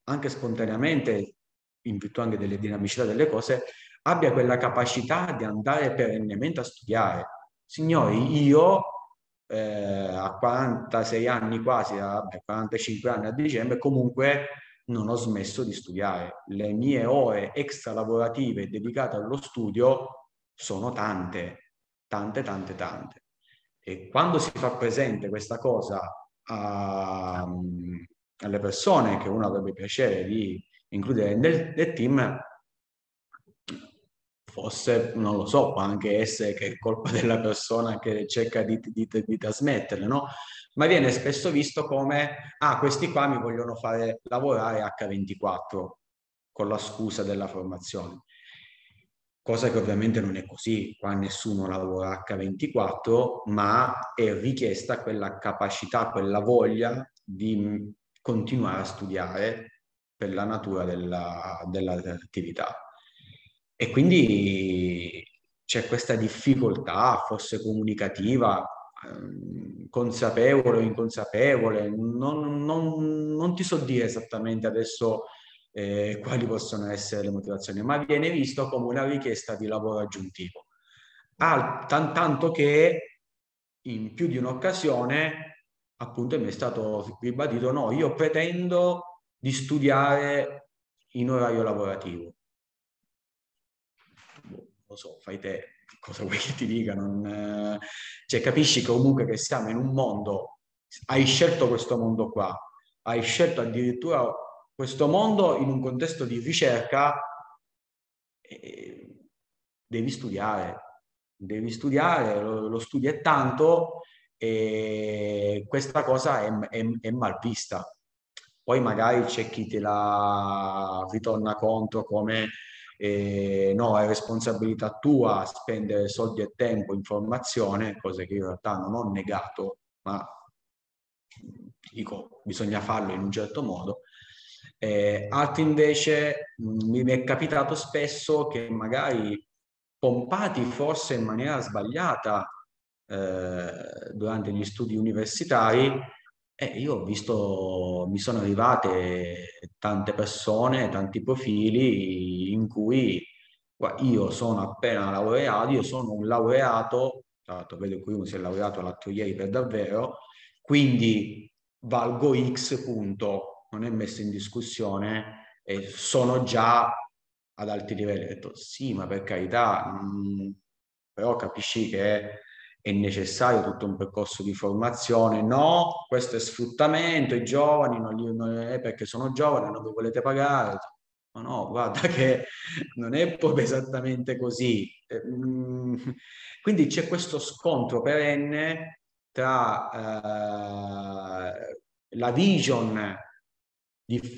anche 0.06 0.30
spontaneamente, 0.30 1.36
in 1.82 1.98
virtù 1.98 2.22
anche 2.22 2.38
delle 2.38 2.58
dinamicità 2.58 3.06
delle 3.06 3.30
cose, 3.30 3.66
abbia 4.04 4.32
quella 4.32 4.58
capacità 4.58 5.34
di 5.34 5.44
andare 5.44 5.94
perennemente 5.94 6.62
a 6.62 6.64
studiare. 6.64 7.26
Signori, 7.66 8.44
io 8.44 8.82
eh, 9.48 9.60
a 9.60 10.38
46 10.38 11.28
anni 11.28 11.62
quasi, 11.62 11.98
a 11.98 12.22
45 12.46 13.10
anni 13.10 13.28
a 13.28 13.32
dicembre, 13.32 13.78
comunque 13.78 14.48
non 14.86 15.10
ho 15.10 15.16
smesso 15.16 15.64
di 15.64 15.74
studiare. 15.74 16.44
Le 16.48 16.72
mie 16.74 17.06
ore 17.06 17.54
extra 17.54 17.94
lavorative 17.94 18.70
dedicate 18.70 19.18
allo 19.18 19.38
studio 19.38 20.32
sono 20.54 20.92
tante, 20.92 21.74
tante, 22.08 22.42
tante, 22.42 22.76
tante. 22.76 23.22
E 23.90 24.10
quando 24.10 24.38
si 24.38 24.52
fa 24.54 24.72
presente 24.72 25.30
questa 25.30 25.58
cosa 25.60 26.14
a, 26.44 27.48
alle 28.40 28.60
persone 28.60 29.18
che 29.18 29.30
uno 29.30 29.48
avrebbe 29.48 29.72
piacere 29.72 30.26
di 30.26 30.62
includere 30.90 31.36
nel, 31.36 31.74
nel 31.74 31.94
team, 31.94 32.38
forse, 34.44 35.14
non 35.16 35.38
lo 35.38 35.46
so, 35.46 35.72
può 35.72 35.80
anche 35.80 36.18
essere 36.18 36.54
che 36.54 36.68
è 36.68 36.78
colpa 36.78 37.12
della 37.12 37.40
persona 37.40 37.98
che 37.98 38.28
cerca 38.28 38.62
di, 38.64 38.78
di, 38.78 39.08
di, 39.08 39.38
trasmetterle, 39.38 40.06
no? 40.06 40.26
Ma 40.74 40.86
viene 40.86 41.10
spesso 41.10 41.50
visto 41.50 41.86
come, 41.86 42.56
ah, 42.58 42.80
questi 42.80 43.10
qua 43.10 43.28
mi 43.28 43.40
vogliono 43.40 43.76
fare 43.76 44.20
lavorare 44.24 44.84
H24 45.00 45.90
con 46.52 46.68
la 46.68 46.78
scusa 46.78 47.24
della 47.24 47.48
formazione. 47.48 48.24
Cosa 49.48 49.72
che 49.72 49.78
ovviamente 49.78 50.20
non 50.20 50.36
è 50.36 50.46
così, 50.46 50.94
qua 51.00 51.14
nessuno 51.14 51.70
lavora 51.70 52.22
H24, 52.28 53.44
ma 53.46 54.12
è 54.14 54.34
richiesta 54.34 55.02
quella 55.02 55.38
capacità, 55.38 56.10
quella 56.10 56.40
voglia 56.40 57.10
di 57.24 57.90
continuare 58.22 58.82
a 58.82 58.84
studiare 58.84 59.84
per 60.18 60.34
la 60.34 60.44
natura 60.44 60.84
della, 60.84 61.62
dell'attività. 61.72 62.76
E 63.74 63.90
quindi 63.90 65.24
c'è 65.64 65.88
questa 65.88 66.16
difficoltà, 66.18 67.24
forse 67.26 67.62
comunicativa, 67.62 68.68
ehm, 69.06 69.88
consapevole 69.90 70.80
o 70.80 70.82
inconsapevole, 70.82 71.90
non, 71.90 72.66
non, 72.66 73.34
non, 73.34 73.56
ti 73.56 73.64
so 73.64 73.78
dire 73.78 74.04
esattamente 74.04 74.68
adesso 74.68 75.22
eh, 75.72 76.20
quali 76.22 76.46
possono 76.46 76.90
essere 76.92 77.24
le 77.24 77.32
motivazioni, 77.32 77.82
ma 77.82 77.98
viene 78.04 78.30
visto 78.32 78.70
come 78.70 78.88
una 78.88 79.06
richiesta 79.06 79.56
di 79.56 79.68
lavoro 79.68 80.00
aggiuntivo. 80.00 80.66
Al, 81.38 81.86
tan, 81.88 82.14
tanto 82.14 82.52
che 82.52 83.20
in 83.82 84.14
più 84.14 84.28
di 84.28 84.38
un'occasione 84.38 85.66
appunto 85.98 86.40
mi 86.40 86.48
è 86.48 86.52
stato 86.52 87.18
ribadito 87.22 87.72
no, 87.72 87.92
io 87.92 88.14
pretendo 88.14 89.22
di 89.38 89.52
studiare 89.52 90.70
in 91.12 91.30
orario 91.30 91.64
lavorativo 91.64 92.34
lo 94.88 94.96
so, 94.96 95.18
fai 95.20 95.40
te, 95.40 95.84
cosa 96.00 96.24
vuoi 96.24 96.38
che 96.38 96.56
ti 96.56 96.66
dica? 96.66 96.94
Non, 96.94 97.26
eh, 97.26 97.80
cioè, 98.26 98.42
capisci 98.42 98.82
comunque 98.82 99.26
che 99.26 99.38
siamo 99.38 99.70
in 99.70 99.76
un 99.76 99.94
mondo, 99.94 100.60
hai 101.08 101.26
scelto 101.26 101.68
questo 101.68 101.98
mondo 101.98 102.32
qua, 102.32 102.58
hai 103.04 103.22
scelto 103.22 103.62
addirittura 103.62 104.24
questo 104.78 105.08
mondo 105.08 105.58
in 105.58 105.70
un 105.70 105.82
contesto 105.82 106.24
di 106.24 106.38
ricerca, 106.38 107.20
eh, 108.40 109.26
devi 109.88 110.12
studiare, 110.12 111.02
devi 111.36 111.72
studiare, 111.72 112.40
lo, 112.40 112.68
lo 112.68 112.78
studi 112.78 113.08
è 113.08 113.20
tanto 113.20 114.02
e 114.38 115.66
questa 115.68 116.04
cosa 116.04 116.44
è, 116.44 116.52
è, 116.70 116.86
è 117.02 117.10
mal 117.10 117.40
vista. 117.42 117.92
Poi 118.62 118.80
magari 118.80 119.24
c'è 119.24 119.50
chi 119.50 119.66
te 119.66 119.80
la 119.80 121.04
ritorna 121.10 121.56
contro 121.56 122.04
come 122.04 122.50
eh, 122.98 123.74
no, 123.76 123.98
è 123.98 124.06
responsabilità 124.06 125.00
tua 125.00 125.44
spendere 125.46 126.08
soldi 126.08 126.44
e 126.44 126.54
tempo 126.56 126.94
in 126.94 127.02
formazione, 127.02 127.98
cose 127.98 128.28
che 128.28 128.36
in 128.36 128.44
realtà 128.44 128.78
non 128.78 128.94
ho 128.94 129.10
negato, 129.10 129.78
ma 130.04 130.24
dico 131.92 132.42
bisogna 132.44 132.80
farlo 132.80 133.14
in 133.14 133.22
un 133.24 133.32
certo 133.32 133.64
modo. 133.64 134.02
Eh, 134.80 135.28
altri 135.30 135.64
invece 135.64 136.54
mh, 136.58 136.90
mi 136.90 137.12
è 137.12 137.24
capitato 137.24 137.76
spesso 137.76 138.48
che 138.48 138.70
magari 138.70 139.44
pompati 139.98 140.64
forse 140.64 141.16
in 141.16 141.24
maniera 141.24 141.60
sbagliata 141.62 142.48
eh, 143.08 143.72
durante 144.14 144.52
gli 144.52 144.64
studi 144.64 144.96
universitari, 144.96 145.92
eh, 146.56 146.66
io 146.66 146.96
ho 146.96 147.04
visto, 147.04 148.08
mi 148.10 148.20
sono 148.20 148.40
arrivate 148.40 149.60
tante 149.80 150.14
persone, 150.14 150.90
tanti 150.90 151.24
profili 151.24 152.52
in 152.52 152.68
cui 152.68 153.24
io 154.00 154.30
sono 154.32 154.62
appena 154.62 155.12
laureato, 155.12 155.70
io 155.72 155.84
sono 155.84 156.14
un 156.14 156.28
laureato, 156.28 157.26
tra 157.44 157.56
l'altro 157.56 157.78
vedo 157.78 158.00
qui 158.02 158.14
uno 158.14 158.26
si 158.26 158.36
è 158.36 158.40
laureato 158.40 158.82
l'altro 158.82 159.12
ieri 159.12 159.36
per 159.36 159.50
davvero, 159.50 160.18
quindi 160.62 161.52
valgo 161.86 162.34
X 162.36 162.84
punto, 162.84 163.57
non 163.72 163.84
è 163.84 163.90
messo 163.90 164.22
in 164.22 164.30
discussione 164.30 165.60
e 165.64 165.88
sono 165.88 166.44
già 166.44 166.92
ad 167.60 167.70
alti 167.70 167.96
livelli. 167.96 168.26
Ho 168.26 168.28
detto 168.28 168.56
sì, 168.56 168.94
ma 168.94 169.08
per 169.08 169.24
carità, 169.24 170.00
mh, 170.02 170.44
mm, 170.46 170.50
però 171.14 171.36
capisci 171.36 171.90
che 171.90 172.40
è 172.82 172.92
necessario 172.92 173.64
tutto 173.64 173.86
un 173.86 173.98
percorso 173.98 174.44
di 174.44 174.54
formazione. 174.54 175.42
No, 175.42 176.06
questo 176.08 176.36
è 176.36 176.40
sfruttamento, 176.40 177.36
i 177.36 177.44
giovani 177.44 178.00
non, 178.00 178.16
li, 178.16 178.34
non 178.36 178.58
è 178.60 178.80
perché 178.80 179.06
sono 179.06 179.32
giovani, 179.32 179.72
non 179.72 179.84
vi 179.84 179.92
volete 179.94 180.22
pagare. 180.22 180.78
No, 181.34 181.42
no, 181.42 181.68
guarda 181.70 182.08
che 182.08 182.46
non 182.96 183.14
è 183.14 183.36
proprio 183.38 183.66
esattamente 183.66 184.38
così. 184.38 184.90
Mm, 185.28 185.96
quindi 186.62 186.88
c'è 186.88 187.08
questo 187.08 187.40
scontro 187.40 188.02
perenne 188.02 189.02
tra 189.32 189.90
eh, 191.52 191.82
la 192.12 192.32
vision 192.32 193.16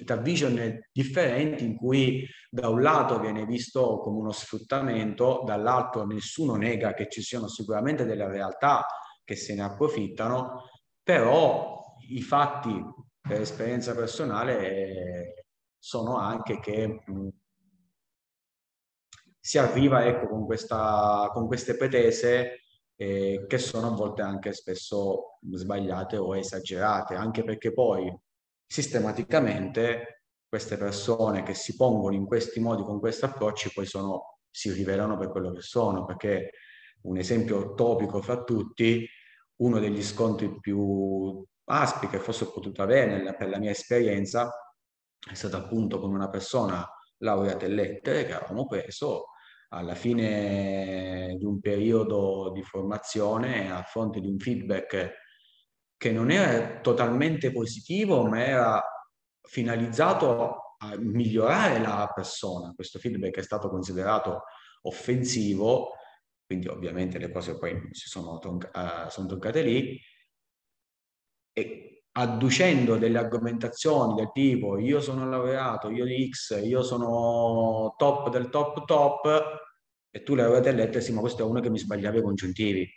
tra 0.04 0.16
vision 0.18 0.80
differenti 0.92 1.64
in 1.64 1.76
cui 1.76 2.28
da 2.50 2.70
un 2.70 2.82
lato 2.82 3.20
viene 3.20 3.46
visto 3.46 4.00
come 4.00 4.18
uno 4.18 4.32
sfruttamento, 4.32 5.44
dall'altro 5.46 6.06
nessuno 6.06 6.56
nega 6.56 6.94
che 6.94 7.08
ci 7.08 7.22
siano 7.22 7.48
sicuramente 7.48 8.06
delle 8.06 8.28
realtà 8.28 8.86
che 9.24 9.36
se 9.36 9.54
ne 9.54 9.62
approfittano, 9.62 10.64
però 11.04 11.96
i 12.10 12.22
fatti 12.22 12.84
per 13.22 13.42
esperienza 13.42 13.94
personale 13.94 15.46
sono 15.78 16.18
anche 16.18 16.60
che 16.60 17.04
si 19.40 19.60
arriva 19.60 20.06
ecco, 20.06 20.28
con, 20.28 20.46
questa, 20.46 21.30
con 21.32 21.46
queste 21.46 21.76
pretese 21.76 22.62
eh, 22.96 23.46
che 23.48 23.58
sono 23.60 23.88
a 23.88 23.96
volte 23.96 24.24
anche 24.24 24.52
spesso 24.52 25.38
sbagliate 25.52 26.18
o 26.18 26.36
esagerate, 26.36 27.14
anche 27.14 27.44
perché 27.44 27.72
poi 27.72 28.12
sistematicamente 28.70 30.26
queste 30.48 30.78
persone 30.78 31.42
che 31.42 31.56
si 31.56 31.76
pongono 31.76 32.16
in 32.16 32.26
questi 32.26 32.60
modi, 32.60 32.84
con 32.84 33.00
questi 33.00 33.26
approcci, 33.26 33.72
poi 33.74 33.86
sono, 33.86 34.40
si 34.50 34.72
rivelano 34.72 35.18
per 35.18 35.30
quello 35.30 35.52
che 35.52 35.62
sono, 35.62 36.06
perché 36.06 36.52
un 37.02 37.18
esempio 37.18 37.74
topico 37.74 38.22
fra 38.22 38.44
tutti, 38.44 39.08
uno 39.58 39.80
degli 39.80 40.04
scontri 40.04 40.60
più 40.60 41.44
aspri 41.66 42.10
che 42.10 42.20
forse 42.20 42.46
ho 42.46 42.52
potuto 42.52 42.82
avere 42.82 43.36
per 43.36 43.50
la 43.50 43.60
mia 43.60 43.72
esperienza 43.72 44.52
è 45.20 45.34
stato 45.34 45.58
appunto 45.58 46.00
con 46.00 46.12
una 46.12 46.30
persona 46.30 46.88
laureata 47.18 47.66
in 47.66 47.76
lettere 47.76 48.26
che 48.26 48.34
avevamo 48.34 48.66
preso 48.66 49.26
alla 49.70 49.96
fine 49.96 51.36
di 51.38 51.46
un 51.46 51.60
periodo 51.60 52.52
di 52.54 52.64
formazione 52.64 53.72
a 53.72 53.84
fronte 53.84 54.20
di 54.20 54.28
un 54.28 54.40
feedback 54.40 55.28
che 56.00 56.12
non 56.14 56.32
era 56.32 56.80
totalmente 56.80 57.52
positivo, 57.52 58.26
ma 58.26 58.42
era 58.46 58.84
finalizzato 59.42 60.78
a 60.80 60.96
migliorare 60.98 61.80
la 61.80 62.10
persona. 62.16 62.72
Questo 62.74 63.00
feedback 63.00 63.36
è 63.38 63.44
stato 63.44 63.70
considerato 63.70 64.44
offensivo, 64.84 65.92
quindi 66.46 66.68
ovviamente 66.70 67.18
le 67.20 67.30
cose 67.32 67.58
poi 67.58 67.90
si 67.92 68.08
sono, 68.08 68.40
tronc- 68.40 68.72
uh, 68.74 69.10
sono 69.10 69.28
toccate 69.28 69.62
lì, 69.62 70.00
e 71.54 72.04
adducendo 72.14 72.98
delle 72.98 73.18
argomentazioni 73.18 74.14
del 74.16 74.32
tipo 74.32 74.78
io 74.78 75.02
sono 75.02 75.28
laureato, 75.30 75.90
io 75.90 76.06
di 76.06 76.30
X, 76.30 76.62
io 76.64 76.82
sono 76.82 77.94
top 77.98 78.30
del 78.30 78.50
top 78.50 78.86
top, 78.86 79.68
E 80.12 80.24
tu 80.24 80.34
l'avete 80.36 80.72
letto 80.72 80.98
e 80.98 81.02
sì, 81.02 81.14
ma 81.14 81.20
questo 81.22 81.44
è 81.44 81.46
uno 81.46 81.60
che 81.60 81.70
mi 81.70 81.78
sbagliava 81.78 82.18
i 82.18 82.22
congiuntivi. 82.24 82.88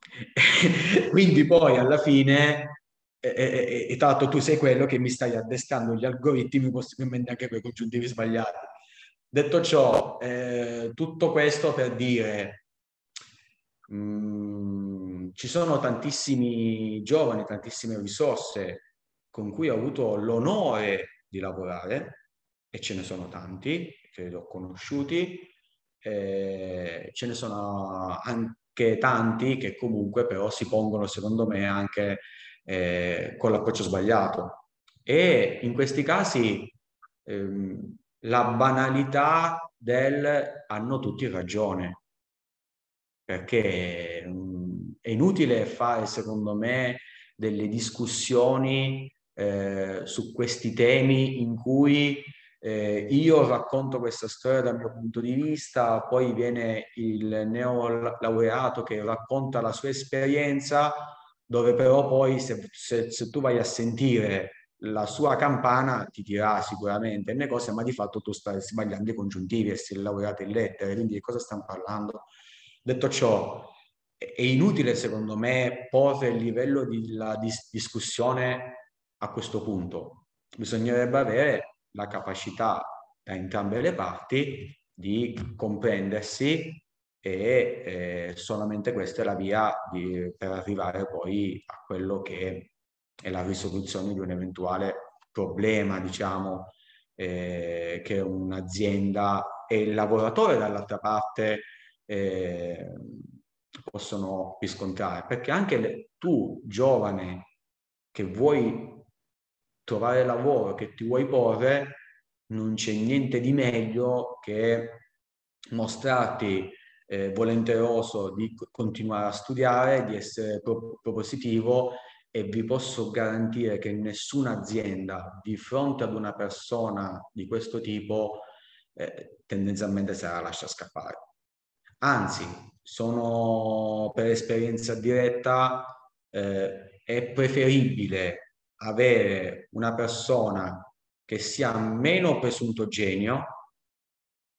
Quindi 1.10 1.44
poi 1.46 1.78
alla 1.78 1.98
fine, 1.98 2.82
e, 3.18 3.30
e, 3.36 3.86
e, 3.90 3.96
tanto 3.96 4.28
tu 4.28 4.38
sei 4.38 4.56
quello 4.56 4.86
che 4.86 4.98
mi 4.98 5.08
stai 5.08 5.34
addestrando 5.34 5.94
gli 5.94 6.04
algoritmi, 6.04 6.70
possibilmente 6.70 7.30
anche 7.30 7.48
quei 7.48 7.60
congiuntivi 7.60 8.06
sbagliati. 8.06 8.58
Detto 9.28 9.62
ciò, 9.62 10.18
eh, 10.20 10.92
tutto 10.94 11.32
questo 11.32 11.74
per 11.74 11.94
dire, 11.94 12.66
mh, 13.88 13.96
mm, 13.96 15.28
ci 15.32 15.48
sono 15.48 15.78
tantissimi 15.78 17.02
giovani, 17.02 17.44
tantissime 17.44 17.98
risorse 18.00 18.94
con 19.30 19.50
cui 19.52 19.68
ho 19.68 19.74
avuto 19.74 20.16
l'onore 20.16 21.24
di 21.28 21.40
lavorare 21.40 22.30
e 22.70 22.80
ce 22.80 22.94
ne 22.94 23.02
sono 23.02 23.28
tanti, 23.28 23.90
che 24.12 24.28
li 24.28 24.34
ho 24.34 24.46
conosciuti, 24.46 25.38
eh, 25.98 27.10
ce 27.12 27.26
ne 27.26 27.34
sono 27.34 28.18
anche 28.22 28.54
tanti 28.98 29.56
che 29.56 29.76
comunque 29.76 30.26
però 30.26 30.50
si 30.50 30.68
pongono 30.68 31.06
secondo 31.06 31.46
me 31.46 31.66
anche 31.66 32.20
eh, 32.64 33.34
con 33.38 33.50
l'approccio 33.50 33.82
sbagliato. 33.82 34.68
E 35.02 35.60
in 35.62 35.72
questi 35.72 36.02
casi 36.02 36.70
ehm, 37.24 37.96
la 38.26 38.44
banalità 38.44 39.70
del 39.76 40.64
hanno 40.66 40.98
tutti 40.98 41.28
ragione, 41.28 42.00
perché 43.24 44.24
mh, 44.26 44.30
mm, 44.30 44.90
è 45.00 45.10
inutile 45.10 45.66
fare 45.66 46.06
secondo 46.06 46.54
me 46.54 46.98
delle 47.36 47.68
discussioni 47.68 49.10
eh, 49.34 50.02
su 50.04 50.32
questi 50.32 50.72
temi 50.72 51.40
in 51.42 51.56
cui 51.56 52.22
eh, 52.66 53.06
io 53.10 53.46
racconto 53.46 54.00
questa 54.00 54.26
storia 54.26 54.60
dal 54.60 54.76
mio 54.76 54.90
punto 54.90 55.20
di 55.20 55.34
vista, 55.34 56.00
poi 56.02 56.32
viene 56.32 56.90
il 56.96 57.46
neolaureato 57.46 58.82
che 58.82 59.04
racconta 59.04 59.60
la 59.60 59.70
sua 59.70 59.90
esperienza, 59.90 60.92
dove 61.44 61.74
però 61.74 62.08
poi 62.08 62.40
se, 62.40 62.66
se, 62.72 63.12
se 63.12 63.30
tu 63.30 63.40
vai 63.40 63.58
a 63.58 63.62
sentire 63.62 64.50
la 64.78 65.06
sua 65.06 65.36
campana 65.36 66.08
ti 66.10 66.22
dirà 66.22 66.60
sicuramente 66.60 67.34
le 67.34 67.46
cose, 67.46 67.70
ma 67.70 67.84
di 67.84 67.92
fatto 67.92 68.20
tu 68.20 68.32
stai 68.32 68.60
sbagliando 68.60 69.12
i 69.12 69.14
congiuntivi 69.14 69.70
e 69.70 69.76
sei 69.76 69.98
laureato 69.98 70.42
in 70.42 70.50
lettere, 70.50 70.94
quindi 70.94 71.14
di 71.14 71.20
cosa 71.20 71.38
stiamo 71.38 71.64
parlando? 71.64 72.24
Detto 72.82 73.08
ciò, 73.08 73.64
è 74.16 74.42
inutile 74.42 74.96
secondo 74.96 75.36
me 75.36 75.86
porre 75.88 76.30
il 76.30 76.42
livello 76.42 76.84
di 76.84 77.16
dis- 77.38 77.68
discussione 77.70 78.90
a 79.18 79.30
questo 79.30 79.62
punto. 79.62 80.26
Bisognerebbe 80.56 81.18
avere 81.18 81.75
la 81.96 82.06
capacità 82.06 82.80
da 83.22 83.32
entrambe 83.34 83.80
le 83.80 83.94
parti 83.94 84.72
di 84.92 85.54
comprendersi 85.56 86.70
e 87.18 87.82
eh, 87.84 88.32
solamente 88.36 88.92
questa 88.92 89.22
è 89.22 89.24
la 89.24 89.34
via 89.34 89.74
di, 89.90 90.32
per 90.36 90.52
arrivare 90.52 91.08
poi 91.08 91.60
a 91.66 91.82
quello 91.84 92.22
che 92.22 92.70
è 93.20 93.30
la 93.30 93.44
risoluzione 93.44 94.12
di 94.12 94.20
un 94.20 94.30
eventuale 94.30 94.94
problema, 95.32 95.98
diciamo, 95.98 96.68
eh, 97.14 98.00
che 98.04 98.20
un'azienda 98.20 99.64
e 99.66 99.78
il 99.78 99.94
lavoratore 99.94 100.56
dall'altra 100.56 100.98
parte 100.98 101.62
eh, 102.04 102.92
possono 103.90 104.56
riscontrare. 104.60 105.24
Perché 105.26 105.50
anche 105.50 105.76
le, 105.78 106.10
tu, 106.18 106.62
giovane, 106.64 107.56
che 108.12 108.24
vuoi 108.24 108.95
trovare 109.86 110.24
lavoro 110.24 110.74
che 110.74 110.94
ti 110.94 111.04
vuoi 111.04 111.26
porre, 111.26 111.94
non 112.46 112.74
c'è 112.74 112.92
niente 112.92 113.38
di 113.40 113.52
meglio 113.52 114.38
che 114.42 115.12
mostrarti 115.70 116.68
eh, 117.06 117.32
volenteroso 117.32 118.34
di 118.34 118.52
continuare 118.70 119.26
a 119.26 119.32
studiare, 119.32 120.04
di 120.04 120.16
essere 120.16 120.60
pro- 120.60 120.98
propositivo 121.00 121.92
e 122.30 122.42
vi 122.42 122.64
posso 122.64 123.10
garantire 123.10 123.78
che 123.78 123.92
nessuna 123.92 124.58
azienda 124.58 125.38
di 125.40 125.56
fronte 125.56 126.02
ad 126.02 126.14
una 126.14 126.34
persona 126.34 127.20
di 127.32 127.46
questo 127.46 127.80
tipo 127.80 128.40
eh, 128.94 129.38
tendenzialmente 129.46 130.14
se 130.14 130.26
la 130.26 130.40
lascia 130.40 130.66
scappare. 130.66 131.16
Anzi, 131.98 132.44
sono 132.82 134.10
per 134.12 134.26
esperienza 134.26 134.94
diretta, 134.94 135.84
eh, 136.28 137.00
è 137.04 137.30
preferibile 137.32 138.45
avere 138.78 139.68
una 139.72 139.94
persona 139.94 140.80
che 141.24 141.38
sia 141.38 141.76
meno 141.76 142.38
presunto 142.38 142.86
genio, 142.88 143.44